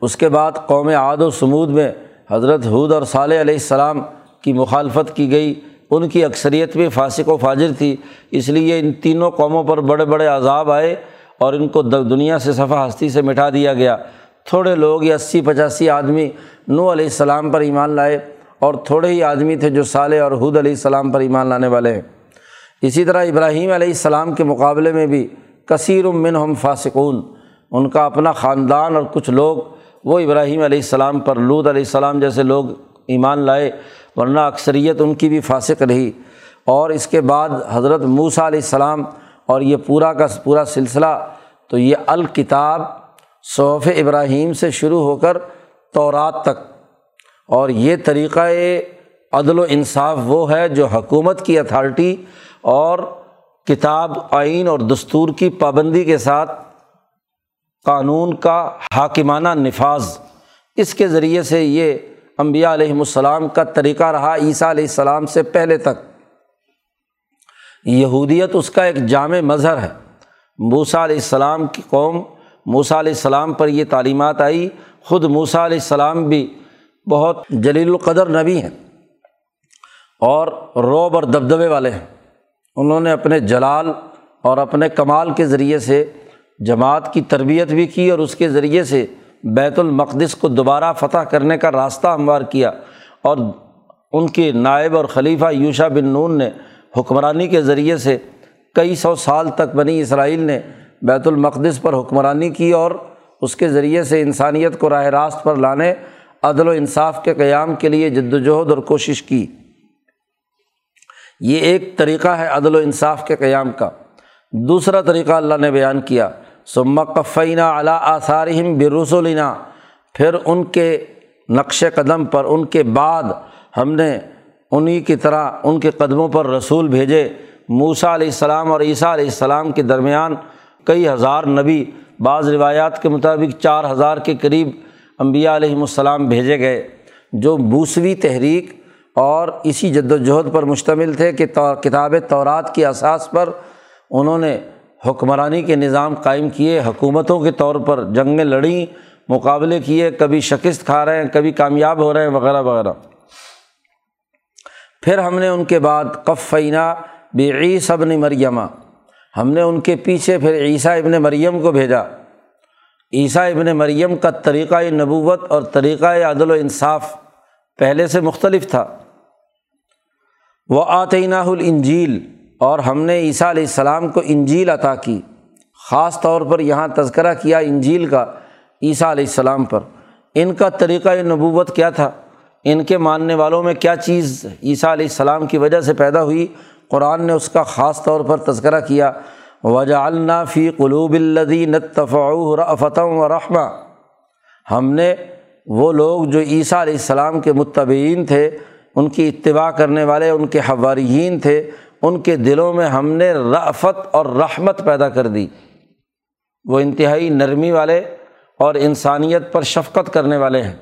اس 0.00 0.16
کے 0.16 0.28
بعد 0.28 0.52
قوم 0.66 0.88
عاد 0.88 1.16
و 1.16 1.30
سمود 1.30 1.68
میں 1.68 1.92
حضرت 2.30 2.66
حود 2.66 2.92
اور 2.92 3.02
صالح 3.02 3.40
علیہ 3.40 3.54
السلام 3.54 4.00
کی 4.42 4.52
مخالفت 4.52 5.16
کی 5.16 5.30
گئی۔ 5.30 5.54
ان 5.90 6.08
کی 6.08 6.24
اکثریت 6.24 6.76
بھی 6.76 6.88
فاسق 6.88 7.28
و 7.28 7.36
فاجر 7.36 7.68
تھی۔ 7.78 7.96
اس 8.30 8.48
لیے 8.48 8.78
ان 8.78 8.92
تینوں 8.92 9.30
قوموں 9.30 9.64
پر 9.64 9.80
بڑے 9.80 10.04
بڑے 10.04 10.26
عذاب 10.26 10.70
آئے۔ 10.70 10.96
اور 11.38 11.52
ان 11.52 11.68
کو 11.68 11.82
دنیا 11.82 12.38
سے 12.38 12.52
صفحہ 12.52 12.88
ہستی 12.88 13.08
سے 13.08 13.22
مٹا 13.22 13.50
دیا 13.50 13.74
گیا۔ 13.74 13.96
تھوڑے 14.44 14.74
لوگ 14.74 15.04
یا 15.04 15.14
اسی 15.14 15.40
پچاسی 15.40 15.90
آدمی 15.90 16.30
نو 16.68 16.92
علیہ 16.92 17.04
السلام 17.04 17.50
پر 17.50 17.60
ایمان 17.60 17.90
لائے 17.90 18.18
اور 18.58 18.74
تھوڑے 18.74 19.08
ہی 19.08 19.22
آدمی 19.22 19.56
تھے 19.56 19.70
جو 19.70 19.82
صالح 19.82 20.22
اور 20.22 20.32
حود 20.32 20.56
علیہ 20.56 20.72
السلام 20.72 21.12
پر 21.12 21.20
ایمان 21.20 21.46
لانے 21.46 21.66
والے 21.66 21.94
ہیں۔ 21.94 22.02
اسی 22.82 23.04
طرح 23.04 23.24
ابراہیم 23.24 23.72
علیہ 23.72 23.86
السلام 23.86 24.32
کے 24.32 24.44
مقابلے 24.44 24.92
میں 24.92 25.06
بھی 25.06 25.28
کثیر 25.66 26.04
من 26.04 26.36
ہم 26.36 26.54
فاسقون۔ 26.54 27.22
ان 27.70 27.88
کا 27.88 28.04
اپنا 28.04 28.32
خاندان 28.32 28.96
اور 28.96 29.04
کچھ 29.12 29.30
لوگ، 29.30 29.56
وہ 30.04 30.18
ابراہیم 30.18 30.62
علیہ 30.62 30.78
السلام 30.78 31.20
پر 31.20 31.36
لود 31.36 31.66
علیہ 31.66 31.80
السلام 31.80 32.20
جیسے 32.20 32.42
لوگ 32.42 32.64
ایمان 33.06 33.38
لائے، 33.38 33.70
ورنہ 34.16 34.40
اکثریت 34.40 35.00
ان 35.00 35.14
کی 35.14 35.28
بھی 35.28 35.40
فاسق 35.40 35.82
رہی۔ 35.82 36.10
اور 36.64 36.90
اس 36.90 37.06
کے 37.06 37.20
بعد 37.20 37.48
حضرت 37.70 38.00
موسیٰ 38.00 38.44
علیہ 38.44 38.58
السلام 38.58 39.04
اور 39.48 39.60
یہ 39.60 39.76
پورا 39.76 40.12
کا 40.12 40.26
پورا 40.44 40.64
سلسلہ 40.64 41.30
تو 41.68 41.78
یہ 41.78 41.96
الکتاب 42.06 42.82
صوف 43.56 43.88
ابراہیم 43.96 44.52
سے 44.52 44.70
شروع 44.70 45.02
ہو 45.02 45.16
کر 45.16 45.36
تورات 45.94 46.42
تک۔ 46.42 46.58
اور 47.48 47.68
یہ 47.68 47.96
طریقۂ 48.04 48.50
عدل 49.32 49.58
و 49.58 49.64
انصاف 49.68 50.18
وہ 50.24 50.50
ہے 50.50 50.68
جو 50.68 50.86
حکومت 50.86 51.46
کی 51.46 51.58
اتھارٹی 51.58 52.16
اور 52.60 52.98
کتاب 53.66 54.12
آئین 54.30 54.68
اور 54.68 54.78
دستور 54.78 55.28
کی 55.38 55.48
پابندی 55.48 56.04
کے 56.04 56.18
ساتھ 56.18 56.50
قانون 57.84 58.34
کا 58.34 58.70
حاکمانہ 58.94 59.48
نفاذ۔ 59.54 60.18
اس 60.76 60.94
کے 60.94 61.08
ذریعے 61.08 61.42
سے 61.42 61.64
یہ 61.64 61.98
امبیا 62.38 62.74
علیہم 62.74 62.98
السلام 62.98 63.48
کا 63.48 63.64
طریقہ 63.64 64.04
رہا 64.04 64.36
عیسیٰ 64.36 64.70
علیہ 64.70 64.84
السلام 64.84 65.26
سے 65.26 65.42
پہلے 65.42 65.78
تک۔ 65.78 66.07
یہودیت 67.88 68.50
اس 68.52 68.70
کا 68.70 68.84
ایک 68.84 68.96
جامع 68.96 69.40
مظہر 69.40 69.82
ہے۔ 69.82 69.88
موسا 70.58 71.04
علیہ 71.04 71.16
السلام 71.16 71.66
کی 71.66 71.82
قوم 71.90 72.22
موسا 72.66 73.00
علیہ 73.00 73.12
السلام 73.12 73.52
پر 73.52 73.68
یہ 73.68 73.84
تعلیمات 73.90 74.40
آئی۔ 74.40 74.68
خود 75.04 75.24
موسا 75.24 75.66
علیہ 75.66 75.76
السلام 75.76 76.28
بھی 76.28 76.54
بہت 77.10 77.42
جلیل 77.50 77.88
القدر 77.88 78.42
نبی 78.42 78.62
ہیں 78.62 78.70
اور 80.20 80.46
روب 80.76 81.14
اور 81.14 81.22
دبدبے 81.22 81.66
والے 81.66 81.90
ہیں۔ 81.90 82.06
انہوں 82.76 83.00
نے 83.00 83.12
اپنے 83.12 83.40
جلال 83.40 83.92
اور 84.42 84.58
اپنے 84.58 84.88
کمال 84.88 85.30
کے 85.30 85.46
ذریعے 85.46 85.78
سے 85.78 86.12
جماعت 86.66 87.12
کی 87.12 87.20
تربیت 87.20 87.68
بھی 87.68 87.86
کی 87.86 88.10
اور 88.10 88.18
اس 88.18 88.36
کے 88.36 88.48
ذریعے 88.48 88.84
سے 88.84 89.06
بیت 89.44 89.78
المقدس 89.78 90.34
کو 90.34 90.48
دوبارہ 90.48 90.92
فتح 90.92 91.18
کرنے 91.18 91.58
کا 91.58 91.72
راستہ 91.72 92.08
ہموار 92.08 92.40
کیا۔ 92.40 92.70
اور 93.22 93.36
ان 94.12 94.26
کے 94.26 94.52
نائب 94.52 94.96
اور 94.96 95.04
خلیفہ 95.04 95.52
یوشا 95.52 95.88
بن 95.88 96.04
نون 96.04 96.38
نے 96.38 96.50
حکمرانی 96.96 97.46
کے 97.46 97.62
ذریعے 97.62 97.96
سے 97.96 98.18
کئی 98.74 98.94
سو 98.94 99.14
سال 99.14 99.48
تک 99.48 99.74
بنی 99.74 100.00
اسرائیل 100.00 100.40
نے 100.40 100.60
بیت 101.02 101.26
المقدس 101.26 101.82
پر 101.82 101.94
حکمرانی 101.94 102.50
کی 102.50 102.72
اور 102.72 102.90
اس 103.42 103.56
کے 103.56 103.68
ذریعے 103.68 104.02
سے 104.02 104.20
انسانیت 104.22 104.78
کو 104.78 104.90
راہ 104.90 105.04
راست 105.04 105.42
پر 105.42 105.56
لانے، 105.56 105.94
عدل 106.42 106.68
و 106.68 106.70
انصاف 106.70 107.22
کے 107.24 107.34
قیام 107.34 107.74
کے 107.74 107.88
لیے 107.88 108.10
جد 108.10 108.34
وجہد 108.34 108.70
اور 108.70 108.78
کوشش 108.78 109.22
کی۔ 109.22 109.46
یہ 111.40 111.58
ایک 111.58 111.98
طریقہ 111.98 112.28
ہے 112.28 112.46
عدل 112.46 112.74
و 112.74 112.78
انصاف 112.78 113.26
کے 113.26 113.36
قیام 113.36 113.72
کا۔ 113.72 113.90
دوسرا 114.52 115.00
طریقہ 115.00 115.32
اللہ 115.32 115.54
نے 115.60 115.70
بیان 115.70 116.00
کیا 116.00 116.28
سما 116.66 117.04
قفینہ 117.04 117.60
علا 117.60 117.96
آثارہم 117.96 118.78
برسولینہ 118.78 119.54
پھر 120.14 120.36
ان 120.44 120.64
کے 120.64 121.04
نقش 121.48 121.84
قدم 121.94 122.24
پر، 122.24 122.44
ان 122.44 122.64
کے 122.64 122.82
بعد 122.82 123.22
ہم 123.76 123.92
نے 123.92 124.18
انہیں 124.72 125.00
کی 125.00 125.16
طرح 125.16 125.50
ان 125.64 125.80
کے 125.80 125.90
قدموں 125.90 126.28
پر 126.28 126.46
رسول 126.46 126.88
بھیجے 126.88 127.28
موسا 127.68 128.14
علیہ 128.14 128.26
السلام 128.26 128.72
اور 128.72 128.80
عیسیٰ 128.80 129.12
علیہ 129.12 129.24
السلام 129.24 129.72
کے 129.72 129.82
درمیان 129.82 130.34
کئی 130.84 131.08
ہزار 131.08 131.44
نبی، 131.44 131.84
بعض 132.20 132.48
روایات 132.48 133.00
کے 133.02 133.08
مطابق 133.08 133.60
چار 133.60 133.90
ہزار 133.92 134.16
کے 134.16 134.34
قریب 134.40 134.68
امبیا 135.18 135.56
علیہم 135.56 135.80
السلام 135.80 136.26
بھیجے 136.28 136.58
گئے، 136.58 136.86
جو 137.32 137.56
موسوی 137.58 138.14
تحریک 138.14 138.72
اور 139.16 139.48
اسی 139.64 139.90
جد 139.90 140.12
وجہد 140.12 140.52
پر 140.52 140.62
مشتمل 140.62 141.12
تھے 141.14 141.32
کہ 141.32 141.46
کتاب 141.82 142.14
تورات 142.28 142.74
کی 142.74 142.84
اساس 142.86 143.30
پر 143.30 143.48
انہوں 144.10 144.38
نے 144.38 144.58
حکمرانی 145.06 145.62
کے 145.62 145.76
نظام 145.76 146.14
قائم 146.14 146.48
کیے، 146.50 146.80
حکومتوں 146.86 147.38
کے 147.40 147.50
طور 147.50 147.74
پر 147.76 148.04
جنگیں 148.04 148.44
لڑیں، 148.44 148.86
مقابلے 149.28 149.78
کیے، 149.80 150.10
کبھی 150.10 150.40
شکست 150.40 150.86
کھا 150.86 151.04
رہے 151.04 151.22
ہیں، 151.22 151.28
کبھی 151.32 151.52
کامیاب 151.52 151.98
ہو 151.98 152.12
رہے 152.14 152.22
ہیں، 152.22 152.28
وغیرہ 152.28 152.62
وغیرہ۔ 152.62 152.92
پھر 155.02 155.18
ہم 155.18 155.38
نے 155.38 155.48
ان 155.48 155.64
کے 155.64 155.78
بعد 155.78 156.04
کفینہ 156.24 156.94
بے 157.34 157.52
عیس 157.52 157.90
ابن 157.90 158.20
مریمہ 158.20 158.60
ہم 159.36 159.50
نے 159.50 159.60
ان 159.60 159.80
کے 159.80 159.96
پیچھے 159.96 160.38
پھر 160.38 160.54
عیسیٰ 160.54 160.98
ابن 160.98 161.12
مریم 161.22 161.62
کو 161.62 161.72
بھیجا۔ 161.72 162.02
عیسیٰ 163.12 163.50
ابن 163.50 163.66
مریم 163.66 164.16
کا 164.16 164.30
طریقۂ 164.30 164.84
نبوت 164.92 165.44
اور 165.48 165.62
طریقۂ 165.62 166.22
عدل 166.22 166.50
و 166.50 166.54
انصاف 166.54 167.16
پہلے 167.78 168.06
سے 168.06 168.20
مختلف 168.20 168.70
تھا۔ 168.70 168.86
وہ 170.68 170.84
آتینہ 170.88 171.34
الانجیل 171.34 172.26
اور 172.58 172.78
ہم 172.78 173.02
نے 173.02 173.18
عیسیٰ 173.18 173.50
علیہ 173.50 173.62
السلام 173.62 174.08
کو 174.08 174.22
انجیل 174.24 174.68
عطا 174.68 174.94
کی۔ 174.94 175.20
خاص 175.90 176.20
طور 176.20 176.42
پر 176.42 176.58
یہاں 176.58 176.88
تذکرہ 176.88 177.34
کیا 177.34 177.58
انجیل 177.58 178.06
کا 178.06 178.26
عیسیٰ 178.82 179.10
علیہ 179.10 179.24
السلام 179.24 179.64
پر۔ 179.64 179.80
ان 180.34 180.54
کا 180.54 180.68
طریقۂ 180.68 181.16
نبوت 181.18 181.76
کیا 181.76 181.90
تھا؟ 181.90 182.10
ان 182.64 182.84
کے 182.84 182.98
ماننے 182.98 183.34
والوں 183.34 183.62
میں 183.62 183.74
کیا 183.74 183.96
چیز 183.96 184.46
عیسیٰ 184.62 184.90
علیہ 184.90 185.06
السلام 185.06 185.46
کی 185.46 185.58
وجہ 185.58 185.80
سے 185.80 185.94
پیدا 185.94 186.22
ہوئی؟ 186.22 186.46
قرآن 186.88 187.26
نے 187.26 187.32
اس 187.32 187.48
کا 187.48 187.62
خاص 187.62 188.02
طور 188.02 188.20
پر 188.20 188.36
تذکرہ 188.36 188.80
کیا 188.80 189.12
وجا 189.64 190.06
النافی 190.06 190.68
قلوب 190.68 191.12
الدین 191.12 191.74
فتح 192.78 193.00
و 193.00 193.28
رحمہ 193.28 193.82
ہم 194.70 194.90
نے 194.90 195.14
وہ 195.66 195.92
لوگ 195.92 196.24
جو 196.24 196.40
عیسیٰ 196.40 196.80
علیہ 196.80 196.92
السلام 196.92 197.40
کے 197.40 197.52
متبین 197.52 198.26
تھے، 198.26 198.58
ان 198.96 199.08
کی 199.08 199.28
اتباع 199.28 199.70
کرنے 199.70 200.04
والے، 200.04 200.30
ان 200.30 200.46
کے 200.46 200.58
حواریین 200.58 201.38
تھے، 201.38 201.70
ان 202.02 202.20
کے 202.20 202.36
دلوں 202.36 202.72
میں 202.72 202.86
ہم 202.86 203.08
نے 203.08 203.32
رافت 203.32 204.08
اور 204.10 204.26
رحمت 204.26 204.84
پیدا 204.84 205.08
کر 205.08 205.26
دی۔ 205.26 205.46
وہ 206.64 206.80
انتہائی 206.80 207.28
نرمی 207.28 207.70
والے 207.70 207.98
اور 208.58 208.74
انسانیت 208.74 209.52
پر 209.52 209.62
شفقت 209.62 210.12
کرنے 210.12 210.36
والے 210.36 210.62
ہیں۔ 210.62 210.76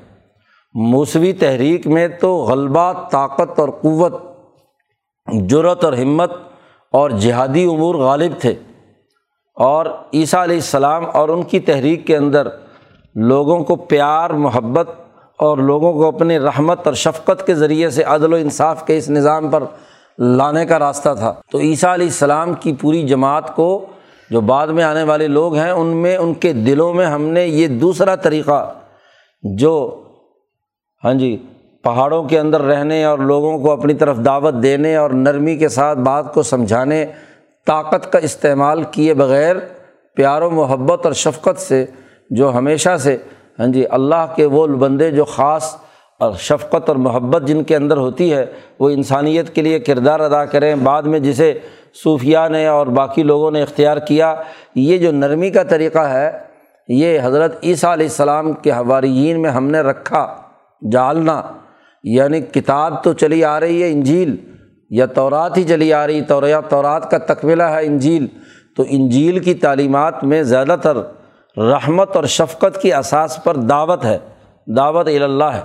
موسوی 0.78 1.32
تحریک 1.32 1.86
میں 1.86 2.08
تو 2.08 2.36
غلبہ، 2.36 2.92
طاقت 3.10 3.60
اور 3.60 3.68
قوت 3.68 4.14
جرت 5.32 5.84
اور 5.84 5.92
ہمت 5.92 6.32
اور 6.92 7.10
جہادی 7.10 7.64
امور 7.64 7.94
غالب 7.94 8.32
تھے۔ 8.40 8.54
اور 9.56 9.86
عیسیٰ 10.14 10.42
علیہ 10.42 10.56
السلام 10.56 11.04
اور 11.14 11.28
ان 11.28 11.42
کی 11.42 11.60
تحریک 11.60 12.06
کے 12.06 12.16
اندر 12.16 12.48
لوگوں 13.14 13.64
کو 13.64 13.76
پیار، 13.76 14.30
محبت 14.30 14.90
اور 15.38 15.58
لوگوں 15.58 15.92
کو 15.92 16.06
اپنی 16.06 16.38
رحمت 16.38 16.86
اور 16.86 16.94
شفقت 16.94 17.46
کے 17.46 17.54
ذریعے 17.54 17.90
سے 17.90 18.02
عدل 18.02 18.32
و 18.32 18.36
انصاف 18.36 18.86
کے 18.86 18.98
اس 18.98 19.10
نظام 19.10 19.50
پر 19.50 19.62
لانے 20.18 20.66
کا 20.66 20.78
راستہ 20.78 21.08
تھا۔ 21.18 21.34
تو 21.52 21.58
عیسیٰ 21.58 21.92
علیہ 21.92 22.06
السلام 22.06 22.54
کی 22.54 22.72
پوری 22.72 23.02
جماعت 23.02 23.56
کو 23.56 23.86
جو 24.30 24.40
بعد 24.40 24.66
میں 24.66 24.84
آنے 24.84 25.02
والے 25.02 25.26
لوگ 25.26 25.54
ہیں، 25.54 25.70
ان 25.70 25.86
میں، 25.86 26.16
ان 26.16 26.34
کے 26.34 26.52
دلوں 26.52 26.94
میں 26.94 27.06
ہم 27.06 27.22
نے 27.22 27.46
یہ 27.46 27.66
دوسرا 27.66 28.14
طریقہ 28.14 28.72
جو 29.42 30.02
ہاں 31.04 31.14
جی 31.14 31.36
پہاڑوں 31.82 32.22
کے 32.22 32.38
اندر 32.38 32.62
رہنے 32.62 33.04
اور 33.04 33.18
لوگوں 33.18 33.58
کو 33.58 33.70
اپنی 33.70 33.94
طرف 33.94 34.16
دعوت 34.24 34.54
دینے 34.62 34.96
اور 34.96 35.10
نرمی 35.10 35.56
کے 35.56 35.68
ساتھ 35.68 35.98
بات 35.98 36.34
کو 36.34 36.42
سمجھانے، 36.42 37.06
طاقت 37.66 38.12
کا 38.12 38.18
استعمال 38.18 38.82
کیے 38.90 39.14
بغیر 39.14 39.56
پیار 40.14 40.42
و 40.42 40.50
محبت 40.50 41.06
اور 41.06 41.12
شفقت 41.12 41.60
سے، 41.60 41.86
جو 42.30 42.54
ہمیشہ 42.54 42.96
سے 42.96 43.16
ہاں 43.58 43.66
جی 43.66 43.84
اللہ 43.90 44.26
کے 44.36 44.44
وہ 44.44 44.66
بندے 44.66 45.10
جو 45.10 45.24
خاص 45.24 45.76
اور 46.18 46.32
شفقت 46.32 46.88
اور 46.88 46.96
محبت 46.96 47.42
جن 47.42 47.62
کے 47.64 47.76
اندر 47.76 47.96
ہوتی 47.96 48.32
ہے، 48.32 48.46
وہ 48.78 48.90
انسانیت 48.90 49.54
کے 49.54 49.62
لیے 49.62 49.78
کردار 49.78 50.20
ادا 50.20 50.44
کریں۔ 50.44 50.74
بعد 50.74 51.02
میں 51.02 51.18
جسے 51.18 51.58
صوفیہ 52.02 52.38
نے 52.50 52.66
اور 52.66 52.86
باقی 52.86 53.22
لوگوں 53.22 53.50
نے 53.50 53.62
اختیار 53.62 53.96
کیا، 53.96 54.34
یہ 54.74 54.98
جو 54.98 55.12
نرمی 55.12 55.50
کا 55.50 55.62
طریقہ 55.62 55.98
ہے، 55.98 56.30
یہ 56.88 57.18
حضرت 57.22 57.56
عیسیٰ 57.62 57.90
علیہ 57.90 58.06
السلام 58.06 58.52
کے 58.52 58.70
حواریین 58.70 59.42
میں 59.42 59.50
ہم 59.50 59.66
نے 59.66 59.80
رکھا۔ 59.80 60.40
جالنا۔ 60.92 61.42
یعنی 62.02 62.40
کتاب 62.40 63.04
تو 63.04 63.12
چلی 63.12 63.44
آ 63.44 63.60
رہی 63.60 63.82
ہے 63.82 63.90
انجیل، 63.90 64.36
یا 64.90 65.06
تورات 65.06 65.56
ہی 65.56 65.64
چلی 65.64 65.92
آ 65.92 66.06
رہی، 66.06 66.20
تو 66.22 66.40
تورات 66.68 67.10
کا 67.10 67.18
تکملہ 67.18 67.62
ہے 67.62 67.86
انجیل۔ 67.86 68.26
تو 68.76 68.84
انجیل 68.88 69.38
کی 69.38 69.54
تعلیمات 69.54 70.24
میں 70.24 70.42
زیادہ 70.42 70.76
تر 70.82 70.96
رحمت 71.56 72.16
اور 72.16 72.24
شفقت 72.24 72.82
کی 72.82 72.92
اساس 72.92 73.44
پر 73.44 73.56
دعوت 73.56 74.04
ہے، 74.04 74.18
دعوت 74.76 75.06
اللہ 75.06 75.44
ہے۔ 75.44 75.60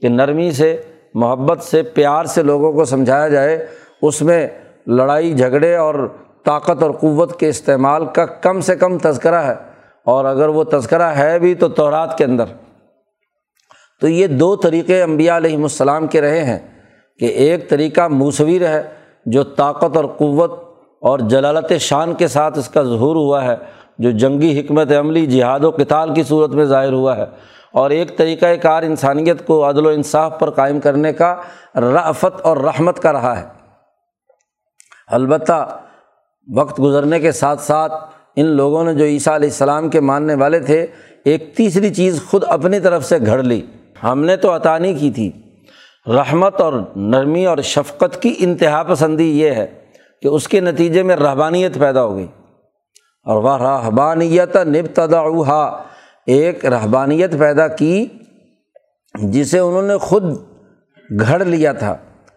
کہ 0.00 0.08
نرمی 0.08 0.50
سے، 0.50 0.82
محبت 1.14 1.62
سے، 1.62 1.82
پیار 1.82 2.24
سے 2.24 2.42
لوگوں 2.42 2.72
کو 2.72 2.84
سمجھایا 2.84 3.28
جائے، 3.28 3.66
اس 4.02 4.22
میں 4.22 4.48
لڑائی، 4.86 5.32
جھگڑے 5.32 5.76
اور 5.76 6.08
طاقت 6.44 6.82
اور 6.82 6.90
قوت 6.90 7.40
کے 7.40 7.48
استعمال 7.48 8.06
کا 8.06 8.26
کم 8.26 8.60
سے 8.60 8.76
کم 8.76 8.98
تذکرہ 8.98 9.34
ہے۔ 9.34 9.54
اور 10.04 10.24
اگر 10.24 10.48
وہ 10.48 10.64
تذکرہ 10.64 11.02
ہے 11.02 11.38
بھی 11.38 11.54
تو 11.54 11.68
تورات 11.68 12.18
کے 12.18 12.24
اندر۔ 12.24 12.44
تو 14.02 14.08
یہ 14.08 14.26
دو 14.26 14.56
طریقے 14.56 15.02
امبیا 15.02 15.36
علیہم 15.36 15.62
السلام 15.62 16.06
کے 16.06 16.20
رہے 16.20 16.44
ہیں 16.44 16.58
کہ 17.18 17.24
ایک 17.24 17.70
طریقہ 17.70 18.08
موسویر 18.08 18.68
ہے 18.68 18.82
جو 19.26 19.44
طاقت 19.44 19.96
اور 19.96 20.04
قوت 20.04 20.52
اور 21.00 21.18
جلالت 21.18 21.72
شان 21.80 22.14
کے 22.14 22.28
ساتھ 22.28 22.58
اس 22.58 22.68
کا 22.68 22.82
ظہور 22.82 23.16
ہوا 23.16 23.44
ہے، 23.44 23.56
جو 23.98 24.10
جنگی 24.10 24.60
حکمت 24.60 24.92
عملی 24.92 25.26
جہاد 25.26 25.60
و 25.60 25.70
کتال 25.70 26.14
کی 26.14 26.22
صورت 26.22 26.50
میں 26.50 26.64
ظاہر 26.64 26.92
ہوا 26.92 27.16
ہے۔ 27.16 27.24
اور 27.72 27.90
ایک 27.90 28.18
طریقۂ 28.18 28.46
کار 28.62 28.82
انسانیت 28.82 29.46
کو 29.46 29.68
عدل 29.68 29.86
و 29.86 29.88
انصاف 29.88 30.38
پر 30.38 30.50
قائم 30.50 30.80
کرنے 30.80 31.12
کا 31.12 31.36
رافت 31.76 32.40
اور 32.40 32.56
رحمت 32.56 32.98
کا 32.98 33.12
رہا 33.12 33.40
ہے۔ 33.40 33.46
البتہ 35.08 35.80
وقت 36.56 36.80
گزرنے 36.80 37.20
کے 37.20 37.32
ساتھ 37.32 37.60
ساتھ 37.60 37.92
ان 38.36 38.46
لوگوں 38.46 38.84
نے 38.84 38.94
جو 38.94 39.04
عیسیٰ 39.04 39.34
علیہ 39.34 39.48
السلام 39.48 39.88
کے 39.88 40.00
ماننے 40.00 40.34
والے 40.34 40.60
تھے، 40.60 40.86
ایک 41.24 41.56
تیسری 41.56 41.94
چیز 41.94 42.22
خود 42.30 42.44
اپنی 42.46 42.80
طرف 42.80 43.04
سے 43.04 43.18
گھڑ 43.26 43.42
لی۔ 43.42 43.62
ہم 44.02 44.24
نے 44.24 44.36
تو 44.36 44.56
عطا 44.56 44.78
نہیں 44.78 44.98
کی 44.98 45.10
تھی۔ 45.10 45.30
رحمت 46.06 46.60
اور 46.60 46.72
نرمی 46.96 47.46
اور 47.46 47.58
شفقت 47.58 48.22
کی 48.22 48.34
انتہا 48.38 48.82
پسندی 48.82 49.40
یہ 49.40 49.50
ہے 49.50 49.66
کہ 50.22 50.28
اس 50.28 50.48
کے 50.48 50.60
نتیجے 50.60 51.02
میں 51.02 51.16
رحبانیت 51.16 51.78
پیدا 51.78 52.04
ہو 52.04 52.16
گئی۔ 52.16 52.26
اور 53.24 53.36
وہ 53.36 53.58
رحبانیت 53.58 54.56
نبتدا 54.56 55.20
ایک 56.26 56.66
رحبانیت 56.66 57.38
پیدا 57.38 57.68
کی 57.68 58.06
جسے 59.22 59.58
انہوں 59.58 59.82
نے 59.82 59.98
خود 59.98 60.22
گھڑ 61.20 61.44
لیا 61.44 61.72
تھا۔ 61.72 61.96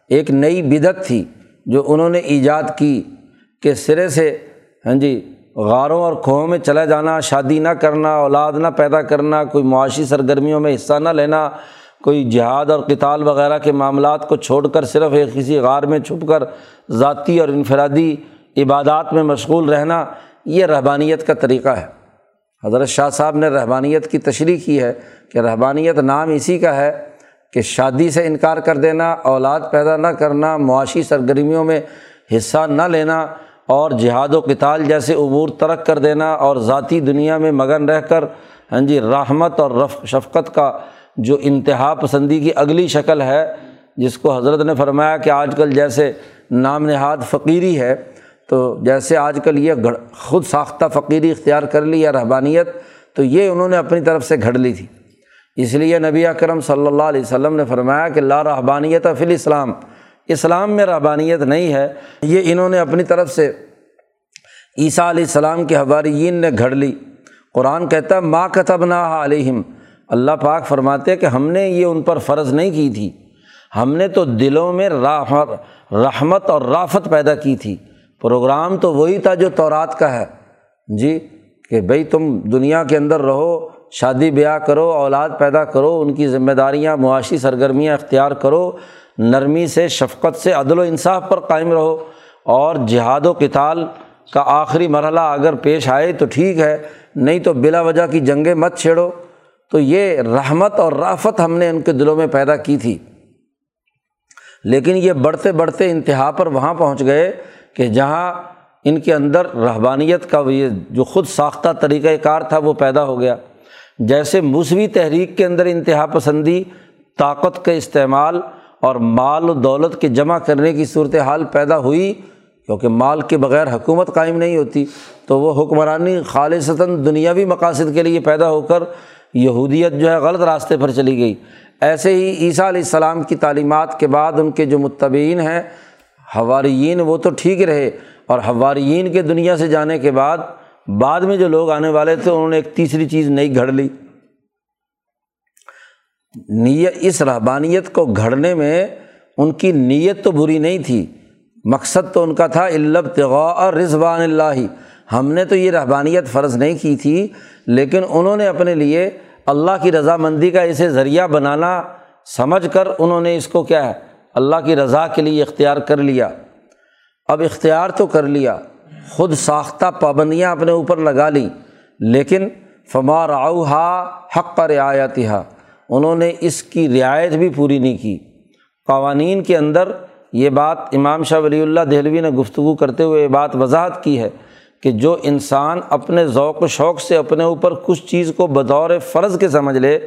ایک 0.09 0.31
نئی 0.31 0.61
بدت 0.61 1.05
تھی 1.05 1.23
جو 1.65 1.83
انہوں 1.87 2.09
نے 2.09 2.17
ایجاد 2.17 2.63
کی 2.77 3.03
کہ 3.61 3.73
سرے 3.73 4.09
سے 4.09 4.37
ہاں 4.85 4.93
جی 4.93 5.34
غاروں 5.55 6.01
اور 6.03 6.13
کھوہوں 6.13 6.47
میں 6.47 6.57
چلا 6.57 6.85
جانا، 6.85 7.19
شادی 7.19 7.59
نہ 7.59 7.69
کرنا، 7.69 8.15
اولاد 8.15 8.53
نہ 8.53 8.67
پیدا 8.67 9.01
کرنا، 9.01 9.43
کوئی 9.43 9.63
معاشی 9.63 10.05
سرگرمیوں 10.05 10.59
میں 10.59 10.75
حصہ 10.75 10.93
نہ 10.93 11.09
لینا، 11.09 11.49
کوئی 12.03 12.29
جہاد 12.29 12.69
اور 12.69 12.79
کتال 12.79 13.23
وغیرہ 13.23 13.57
کے 13.57 13.71
معاملات 13.71 14.29
کو 14.29 14.35
چھوڑ 14.35 14.67
کر 14.67 14.85
صرف 14.85 15.13
ایک 15.13 15.33
کسی 15.33 15.59
غار 15.59 15.83
میں 15.83 15.99
چھپ 15.99 16.27
کر 16.27 16.43
ذاتی 16.91 17.39
اور 17.39 17.47
انفرادی 17.47 18.15
عبادات 18.57 19.13
میں 19.13 19.23
مشغول 19.23 19.69
رہنا 19.69 20.05
یہ 20.45 20.65
رحبانیت 20.65 21.27
کا 21.27 21.33
طریقہ 21.33 21.69
ہے۔ 21.69 21.85
حضرت 22.63 22.87
شاہ 22.87 23.09
صاحب 23.09 23.35
نے 23.35 23.47
رحبانیت 23.47 24.11
کی 24.11 24.17
تشریح 24.17 24.57
کی 24.65 24.81
ہے 24.81 24.93
کہ 25.31 25.37
رحبانیت 25.37 25.99
نام 25.99 26.29
اسی 26.29 26.59
کا 26.59 26.75
ہے 26.75 27.05
کہ 27.53 27.61
شادی 27.61 28.09
سے 28.09 28.27
انکار 28.27 28.57
کر 28.57 28.77
دینا، 28.77 29.11
اولاد 29.11 29.59
پیدا 29.71 29.97
نہ 29.97 30.07
کرنا، 30.07 30.57
معاشی 30.57 31.03
سرگرمیوں 31.03 31.63
میں 31.63 31.81
حصہ 32.37 32.65
نہ 32.69 32.81
لینا 32.81 33.25
اور 33.69 33.91
جہاد 33.91 34.33
و 34.33 34.41
کتال 34.41 34.83
جیسے 34.85 35.13
امور 35.13 35.49
ترک 35.49 35.85
کر 35.85 35.99
دینا 35.99 36.33
اور 36.33 36.57
ذاتی 36.57 36.99
دنیا 36.99 37.37
میں 37.37 37.51
مگن 37.51 37.89
رہ 37.89 38.01
کر 38.01 38.23
ہاں 38.71 38.81
جی 38.81 38.99
رحمت 39.01 39.59
اور 39.59 39.71
رف، 39.71 39.97
شفقت 40.05 40.53
کا 40.55 40.71
جو 41.17 41.37
انتہا 41.41 41.93
پسندی 41.93 42.39
کی 42.39 42.51
اگلی 42.55 42.87
شکل 42.87 43.21
ہے، 43.21 43.45
جس 43.97 44.17
کو 44.17 44.35
حضرت 44.37 44.61
نے 44.65 44.75
فرمایا 44.75 45.17
کہ 45.17 45.29
آج 45.29 45.53
کل 45.57 45.71
جیسے 45.71 46.11
نام 46.51 46.85
نہاد 46.85 47.17
فقیری 47.29 47.79
ہے، 47.79 47.95
تو 48.49 48.57
جیسے 48.85 49.17
آج 49.17 49.39
کل 49.43 49.59
یہ 49.59 49.73
خود 50.17 50.45
ساختہ 50.45 50.85
فقیری 50.93 51.31
اختیار 51.31 51.63
کر 51.63 51.81
لی 51.81 52.01
یا 52.01 52.11
رحبانیت 52.11 52.69
تو 53.15 53.23
یہ 53.23 53.49
انہوں 53.49 53.69
نے 53.69 53.77
اپنی 53.77 54.01
طرف 54.01 54.25
سے 54.25 54.35
گھڑ 54.41 54.53
لی 54.53 54.73
تھی۔ 54.73 54.85
اس 55.57 55.73
لیے 55.73 55.99
نبی 55.99 56.25
اکرم 56.25 56.59
صلی 56.59 56.87
اللہ 56.87 57.03
علیہ 57.03 57.21
وسلم 57.21 57.55
نے 57.55 57.65
فرمایا 57.65 58.09
کہ 58.09 58.21
لا 58.21 58.43
رحبانیت 58.43 59.07
فی 59.17 59.25
الاسلام 59.25 59.73
اسلام 60.27 60.71
میں 60.71 60.85
رحبانیت 60.85 61.41
نہیں 61.41 61.73
ہے، 61.73 61.93
یہ 62.21 62.41
انہوں 62.45 62.69
نے 62.69 62.79
اپنی 62.79 63.03
طرف 63.03 63.31
سے 63.31 63.51
عیسیٰ 64.77 65.09
علیہ 65.09 65.23
السلام 65.23 65.65
کے 65.65 65.75
حواریین 65.75 66.33
نے 66.33 66.49
گھڑ 66.57 66.69
لی۔ 66.69 66.95
قرآن 67.53 67.87
کہتا 67.87 68.15
ہے 68.15 68.19
ماں 68.19 68.47
کتب 68.49 68.85
نا 68.85 69.23
علیہم 69.23 69.61
اللہ 70.07 70.31
پاک 70.31 70.65
فرماتے 70.65 71.15
کہ 71.15 71.25
ہم 71.25 71.49
نے 71.49 71.69
یہ 71.69 71.85
ان 71.85 72.01
پر 72.01 72.17
فرض 72.17 72.53
نہیں 72.53 72.71
کی 72.71 72.89
تھی۔ 72.89 73.11
ہم 73.75 73.95
نے 73.95 74.07
تو 74.07 74.25
دلوں 74.25 74.73
میں 74.73 74.89
رحمت 75.91 76.49
اور 76.49 76.61
رافت 76.61 77.09
پیدا 77.09 77.35
کی 77.35 77.55
تھی۔ 77.55 77.77
پروگرام 78.21 78.77
تو 78.77 78.93
وہی 78.93 79.17
تھا 79.17 79.33
جو 79.33 79.49
تورات 79.49 79.99
کا 79.99 80.19
ہے۔ 80.19 80.25
جی 80.97 81.27
کہ 81.69 81.81
بھائی 81.81 82.03
تم 82.03 82.39
دنیا 82.39 82.83
کے 82.83 82.97
اندر 82.97 83.21
رہو، 83.21 83.69
شادی 83.91 84.31
بیاہ 84.31 84.57
کرو، 84.57 84.89
اولاد 84.91 85.29
پیدا 85.39 85.63
کرو، 85.63 86.01
ان 86.01 86.13
کی 86.13 86.27
ذمہ 86.27 86.51
داریاں، 86.51 86.97
معاشی 86.97 87.37
سرگرمیاں 87.37 87.93
اختیار 87.93 88.31
کرو۔ 88.31 88.71
نرمی 89.17 89.67
سے، 89.67 89.87
شفقت 89.87 90.35
سے، 90.35 90.51
عدل 90.51 90.79
و 90.79 90.81
انصاف 90.81 91.29
پر 91.29 91.39
قائم 91.39 91.71
رہو 91.71 92.05
اور 92.43 92.75
جہاد 92.87 93.25
و 93.25 93.33
کتال 93.33 93.87
کا 94.33 94.43
آخری 94.45 94.87
مرحلہ 94.87 95.19
اگر 95.19 95.55
پیش 95.55 95.87
آئے 95.87 96.13
تو 96.13 96.25
ٹھیک 96.25 96.59
ہے، 96.59 96.77
نہیں 97.15 97.39
تو 97.39 97.53
بلا 97.53 97.81
وجہ 97.81 98.07
کی 98.07 98.19
جنگیں 98.19 98.55
مت 98.55 98.77
چھیڑو۔ 98.77 99.09
تو 99.71 99.79
یہ 99.79 100.21
رحمت 100.21 100.73
اور 100.73 100.93
رافت 100.93 101.39
ہم 101.39 101.57
نے 101.57 101.69
ان 101.69 101.81
کے 101.81 101.91
دلوں 101.91 102.15
میں 102.15 102.27
پیدا 102.27 102.55
کی 102.55 102.77
تھی۔ 102.77 102.97
لیکن 104.63 104.97
یہ 104.97 105.13
بڑھتے 105.13 105.51
بڑھتے 105.51 105.91
انتہا 105.91 106.31
پر 106.31 106.47
وہاں 106.47 106.73
پہنچ 106.73 107.01
گئے 107.01 107.31
کہ 107.73 107.87
جہاں 107.87 108.33
ان 108.83 108.99
کے 108.99 109.13
اندر 109.13 109.55
رحبانیت 109.55 110.31
کا 110.31 110.43
یہ 110.47 110.69
جو 110.89 111.03
خود 111.03 111.27
ساختہ 111.27 111.69
طریقۂ 111.73 112.23
کار 112.23 112.41
تھا 112.41 112.57
وہ 112.57 112.73
پیدا 112.73 113.03
ہو 113.03 113.19
گیا۔ 113.19 113.35
جیسے 113.99 114.41
موسوی 114.41 114.87
تحریک 114.87 115.37
کے 115.37 115.45
اندر 115.45 115.65
انتہا 115.65 116.05
پسندی، 116.05 116.63
طاقت 117.17 117.65
کے 117.65 117.77
استعمال 117.77 118.41
اور 118.85 118.95
مال 118.95 119.49
و 119.49 119.53
دولت 119.53 120.01
کے 120.01 120.07
جمع 120.07 120.37
کرنے 120.37 120.73
کی 120.73 120.85
صورت 120.85 121.15
حال 121.15 121.43
پیدا 121.43 121.77
ہوئی، 121.77 122.13
کیونکہ 122.65 122.87
مال 122.87 123.21
کے 123.21 123.37
بغیر 123.37 123.67
حکومت 123.67 124.13
قائم 124.13 124.37
نہیں 124.37 124.57
ہوتی، 124.57 124.85
تو 125.27 125.39
وہ 125.39 125.63
حکمرانی 125.63 126.21
خالصتاً 126.25 127.05
دنیاوی 127.05 127.45
مقاصد 127.45 127.93
کے 127.93 128.03
لیے 128.03 128.19
پیدا 128.19 128.49
ہو 128.49 128.61
کر 128.61 128.83
یہودیت 129.33 129.93
جو 129.93 130.11
ہے 130.11 130.15
غلط 130.15 130.41
راستے 130.41 130.77
پر 130.77 130.91
چلی 130.91 131.17
گئی۔ 131.17 131.35
ایسے 131.81 132.13
ہی 132.13 132.35
عیسیٰ 132.45 132.65
علیہ 132.65 132.81
السلام 132.81 133.23
کی 133.23 133.35
تعلیمات 133.35 133.99
کے 133.99 134.07
بعد 134.07 134.33
ان 134.33 134.51
کے 134.51 134.65
جو 134.65 134.79
متبین 134.79 135.39
ہیں، 135.39 135.61
حواریین، 136.37 136.99
وہ 136.99 137.17
تو 137.17 137.29
ٹھیک 137.29 137.63
رہے۔ 137.63 137.91
اور 138.25 138.39
حوارین 138.39 139.11
کے 139.11 139.21
دنیا 139.21 139.57
سے 139.57 139.67
جانے 139.67 139.99
کے 139.99 140.11
بعد 140.11 140.37
بعد 140.87 141.21
میں 141.21 141.37
جو 141.37 141.47
لوگ 141.47 141.71
آنے 141.71 141.89
والے 141.89 142.15
تھے، 142.15 142.31
انہوں 142.31 142.49
نے 142.49 142.55
ایک 142.55 142.75
تیسری 142.75 143.09
چیز 143.09 143.29
نئی 143.29 143.55
گھڑ 143.55 143.71
لی۔ 143.71 143.87
نیت، 146.49 146.93
اس 146.99 147.21
رحبانیت 147.21 147.93
کو 147.93 148.05
گھڑنے 148.05 148.53
میں 148.55 148.87
ان 149.37 149.51
کی 149.51 149.71
نیت 149.71 150.23
تو 150.23 150.31
بری 150.31 150.57
نہیں 150.57 150.79
تھی۔ 150.79 151.05
مقصد 151.65 152.13
تو 152.13 152.23
ان 152.23 152.35
کا 152.35 152.47
تھا 152.47 152.65
البتغاء 152.65 153.53
اور 153.53 153.73
رضوان 153.73 154.21
اللہ۔ 154.21 154.59
ہم 155.11 155.31
نے 155.31 155.45
تو 155.45 155.55
یہ 155.55 155.71
رحبانیت 155.71 156.27
فرض 156.27 156.55
نہیں 156.55 156.77
کی 156.81 156.95
تھی، 156.95 157.27
لیکن 157.67 158.01
انہوں 158.09 158.37
نے 158.37 158.47
اپنے 158.47 158.75
لیے 158.75 159.09
اللہ 159.45 159.71
کی 159.81 159.91
رضامندی 159.91 160.51
کا 160.51 160.61
اسے 160.61 160.89
ذریعہ 160.89 161.27
بنانا 161.27 161.81
سمجھ 162.37 162.67
کر 162.73 162.87
انہوں 162.99 163.21
نے 163.21 163.37
اس 163.37 163.47
کو 163.47 163.63
کیا 163.63 163.85
ہے، 163.85 163.93
اللہ 164.35 164.55
کی 164.65 164.75
رضا 164.75 165.07
کے 165.07 165.21
لیے 165.21 165.41
اختیار 165.41 165.77
کر 165.77 165.97
لیا۔ 165.97 166.29
اب 167.27 167.41
اختیار 167.41 167.89
تو 167.89 168.07
کر 168.07 168.23
لیا، 168.23 168.57
خود 169.09 169.33
ساختہ 169.33 169.91
پابندیاں 169.99 170.51
اپنے 170.51 170.71
اوپر 170.71 170.97
لگا 170.97 171.29
لیں، 171.29 171.49
لیکن 171.99 172.47
فمار 172.91 173.29
آؤہا 173.29 174.09
حق 174.37 174.55
پر 174.57 174.69
رعایتی 174.69 175.27
انہوں 175.89 176.15
نے 176.15 176.31
اس 176.39 176.61
کی 176.63 176.87
رعایت 176.89 177.33
بھی 177.33 177.49
پوری 177.49 177.79
نہیں 177.79 177.97
کی۔ 177.97 178.17
قوانین 178.87 179.43
کے 179.43 179.57
اندر 179.57 179.91
یہ 180.33 180.49
بات 180.49 180.77
امام 180.93 181.23
شاہ 181.23 181.39
ولی 181.39 181.61
اللہ 181.61 181.81
دہلوی 181.81 182.21
نے 182.21 182.29
گفتگو 182.29 182.75
کرتے 182.75 183.03
ہوئے 183.03 183.21
یہ 183.23 183.27
بات 183.27 183.55
وضاحت 183.55 184.03
کی 184.03 184.19
ہے 184.19 184.29
کہ 184.83 184.91
جو 184.91 185.15
انسان 185.23 185.79
اپنے 185.89 186.25
ذوق 186.27 186.61
و 186.61 186.67
شوق 186.67 186.99
سے 187.01 187.17
اپنے 187.17 187.43
اوپر 187.43 187.73
کچھ 187.83 188.05
چیز 188.07 188.31
کو 188.37 188.47
بطور 188.47 188.97
فرض 189.11 189.37
کے 189.39 189.49
سمجھ 189.49 189.77
لے، 189.77 189.97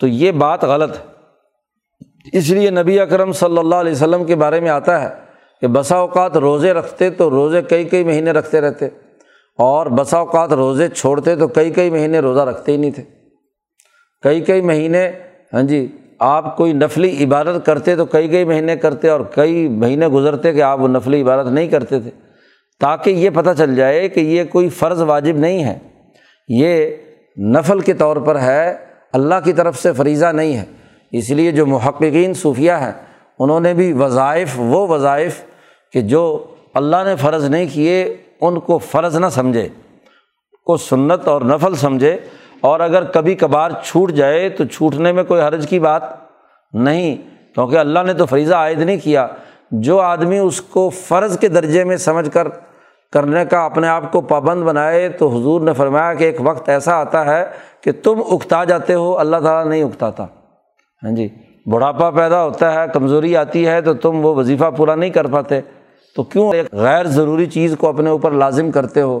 تو 0.00 0.06
یہ 0.06 0.32
بات 0.32 0.64
غلط 0.64 0.96
ہے۔ 0.96 2.38
اس 2.38 2.48
لیے 2.50 2.70
نبی 2.70 2.98
اکرم 3.00 3.32
صلی 3.32 3.58
اللہ 3.58 3.74
علیہ 3.74 3.92
وسلم 3.92 4.24
کے 4.24 4.36
بارے 4.36 4.60
میں 4.60 4.70
آتا 4.70 5.00
ہے 5.02 5.08
کہ 5.62 5.66
بسا 5.66 5.96
اوقات 5.96 6.36
روزے 6.36 6.72
رکھتے 6.72 7.10
تو 7.10 7.30
روزے 7.30 7.62
کئی 7.62 7.84
کئی 7.84 8.04
مہینے 8.04 8.30
رکھتے 8.30 8.60
رہتے، 8.60 8.86
اور 9.58 9.86
بسا 9.86 10.18
اوقات 10.18 10.52
روزے 10.52 10.88
چھوڑتے 10.88 11.36
تو 11.36 11.48
کئی 11.48 11.70
کئی 11.70 11.90
مہینے 11.90 12.18
روزہ 12.18 12.40
رکھتے 12.40 12.72
ہی 12.72 12.76
نہیں 12.76 12.90
تھے۔ 12.90 13.02
کئی 14.24 14.40
کئی 14.40 14.60
مہینے 14.60 15.10
ہاں 15.52 15.62
جی 15.62 15.88
آپ 16.18 16.56
کوئی 16.56 16.72
نفلی 16.72 17.24
عبادت 17.24 17.66
کرتے 17.66 17.96
تو 17.96 18.04
کئی 18.04 18.28
کئی 18.28 18.44
مہینے 18.44 18.76
کرتے 18.76 19.08
اور 19.08 19.20
کئی 19.20 19.68
مہینے 19.68 20.06
گزرتے 20.06 20.52
کہ 20.52 20.62
آپ 20.62 20.80
وہ 20.80 20.88
نفلی 20.88 21.22
عبادت 21.22 21.48
نہیں 21.48 21.68
کرتے 21.68 22.00
تھے۔ 22.00 22.10
تاکہ 22.80 23.10
یہ 23.10 23.30
پتہ 23.34 23.50
چل 23.58 23.76
جائے 23.76 24.08
کہ 24.08 24.20
یہ 24.20 24.44
کوئی 24.44 24.68
فرض 24.68 25.02
واجب 25.02 25.36
نہیں 25.36 25.64
ہے۔ 25.64 25.78
یہ 26.48 26.96
نفل 27.38 27.80
کے 27.80 27.92
طور 27.92 28.16
پر 28.16 28.40
ہے، 28.40 28.74
اللہ 29.12 29.34
کی 29.44 29.52
طرف 29.52 29.78
سے 29.78 29.92
فریضہ 29.92 30.26
نہیں 30.26 30.56
ہے۔ 30.56 30.64
اس 31.12 31.30
لیے 31.30 31.50
جو 31.50 31.66
محققین 31.66 32.34
صوفیہ 32.34 32.72
ہیں، 32.72 32.92
انہوں 33.38 33.60
نے 33.60 33.74
بھی 33.74 33.92
وظائف، 33.92 34.48
وہ 34.56 34.88
وظائف 34.88 35.42
کہ 35.92 36.00
جو 36.00 36.44
اللہ 36.74 36.96
نے 37.04 37.16
فرض 37.16 37.44
نہیں 37.44 37.66
کیے، 37.72 38.16
ان 38.40 38.60
کو 38.60 38.78
فرض 38.78 39.16
نہ 39.16 39.26
سمجھے، 39.30 39.68
کو 40.64 40.76
سنت 40.76 41.28
اور 41.28 41.40
نفل 41.40 41.74
سمجھے۔ 41.74 42.16
اور 42.64 42.80
اگر 42.80 43.04
کبھی 43.04 43.34
کبھار 43.34 43.70
چھوٹ 43.84 44.12
جائے 44.12 44.48
تو 44.48 44.64
چھوٹنے 44.64 45.12
میں 45.12 45.24
کوئی 45.24 45.42
حرج 45.42 45.66
کی 45.68 45.78
بات 45.78 46.02
نہیں، 46.72 47.16
کیونکہ 47.54 47.76
اللہ 47.76 47.98
نے 48.06 48.14
تو 48.14 48.26
فریضہ 48.26 48.54
عائد 48.54 48.78
نہیں 48.78 48.96
کیا۔ 49.04 49.26
جو 49.70 50.00
آدمی 50.00 50.38
اس 50.38 50.60
کو 50.60 50.90
فرض 50.90 51.38
کے 51.38 51.48
درجے 51.48 51.84
میں 51.84 51.96
سمجھ 51.96 52.30
کر 52.30 52.48
کرنے 53.12 53.44
کا 53.44 53.64
اپنے 53.64 53.88
آپ 53.88 54.12
کو 54.12 54.20
پابند 54.20 54.62
بنائے 54.62 55.08
تو 55.08 55.28
حضور 55.28 55.60
نے 55.60 55.72
فرمایا 55.72 56.14
کہ 56.14 56.24
ایک 56.24 56.36
وقت 56.40 56.68
ایسا 56.68 56.94
آتا 56.94 57.26
ہے 57.26 57.44
کہ 57.80 57.92
تم 57.92 58.20
اکتا 58.30 58.64
جاتے 58.64 58.94
ہو، 58.94 59.18
اللہ 59.18 59.36
تعالیٰ 59.36 59.70
نہیں 59.70 59.82
اکتاتا۔ 59.82 60.24
ہاں 61.02 61.16
جی 61.16 61.28
بڑھاپا 61.66 62.10
پیدا 62.10 62.44
ہوتا 62.44 62.74
ہے، 62.74 62.86
کمزوری 62.92 63.36
آتی 63.36 63.66
ہے 63.66 63.80
تو 63.80 63.94
تم 63.94 64.24
وہ 64.24 64.34
وظیفہ 64.34 64.70
پورا 64.76 64.94
نہیں 64.94 65.10
کر 65.10 65.26
پاتے۔ 65.26 65.60
تو 66.16 66.22
کیوں 66.22 66.52
ایک 66.52 66.66
غیر 66.72 67.06
ضروری 67.06 67.46
چیز 67.46 67.76
کو 67.78 67.88
اپنے 67.88 68.10
اوپر 68.10 68.30
لازم 68.30 68.70
کرتے 68.70 69.00
ہو؟ 69.00 69.20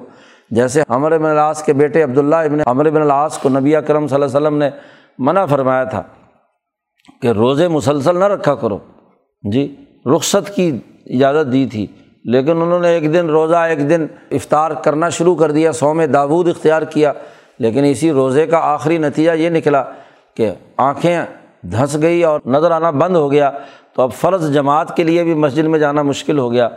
جیسے 0.50 0.82
عمر 0.88 1.12
ابن 1.12 1.26
العاص 1.26 1.62
کے 1.62 1.72
بیٹے 1.72 2.02
عبداللہ 2.02 2.36
ابن 2.36 2.60
عمر 2.66 2.86
ابن 2.86 3.00
العاص 3.02 3.38
کو 3.38 3.48
نبی 3.48 3.74
کرم 3.86 4.06
صلی 4.06 4.14
اللہ 4.14 4.24
علیہ 4.26 4.36
وسلم 4.36 4.58
نے 4.58 4.70
منع 5.18 5.44
فرمایا 5.44 5.84
تھا 5.84 6.02
کہ 7.22 7.28
روزے 7.28 7.68
مسلسل 7.68 8.18
نہ 8.18 8.24
رکھا 8.24 8.54
کرو۔ 8.54 8.78
جی 9.44 9.74
رخصت 10.14 10.54
کی 10.54 10.70
اجازت 11.06 11.52
دی 11.52 11.66
تھی، 11.66 11.86
لیکن 12.24 12.62
انہوں 12.62 12.80
نے 12.80 12.88
ایک 12.88 13.12
دن 13.12 13.26
روزہ، 13.26 13.56
ایک 13.56 13.88
دن 13.90 14.06
افطار 14.30 14.70
کرنا 14.84 15.08
شروع 15.08 15.34
کر 15.36 15.50
دیا 15.50 15.72
سو 15.72 15.92
میں 15.94 16.06
داود 16.06 16.48
اختیار 16.48 16.82
کیا، 16.82 17.12
لیکن 17.58 17.84
اسی 17.84 18.12
روزے 18.12 18.46
کا 18.46 18.58
آخری 18.62 18.98
نتیجہ 18.98 19.32
یہ 19.32 19.50
نکلا 19.50 19.82
کہ 20.36 20.50
آنکھیں 20.76 21.24
دھنس 21.62 21.96
گئی 22.02 22.22
اور 22.24 22.40
نظر 22.46 22.70
آنا 22.70 22.90
بند 22.90 23.16
ہو 23.16 23.30
گیا۔ 23.32 23.50
تو 23.96 24.02
اب 24.02 24.12
فرض 24.12 24.52
جماعت 24.54 24.96
کے 24.96 25.04
لیے 25.04 25.22
بھی 25.24 25.34
مسجد 25.34 25.64
میں 25.64 25.78
جانا 25.78 26.02
مشکل 26.02 26.38
ہو 26.38 26.50
گیا۔ 26.52 26.68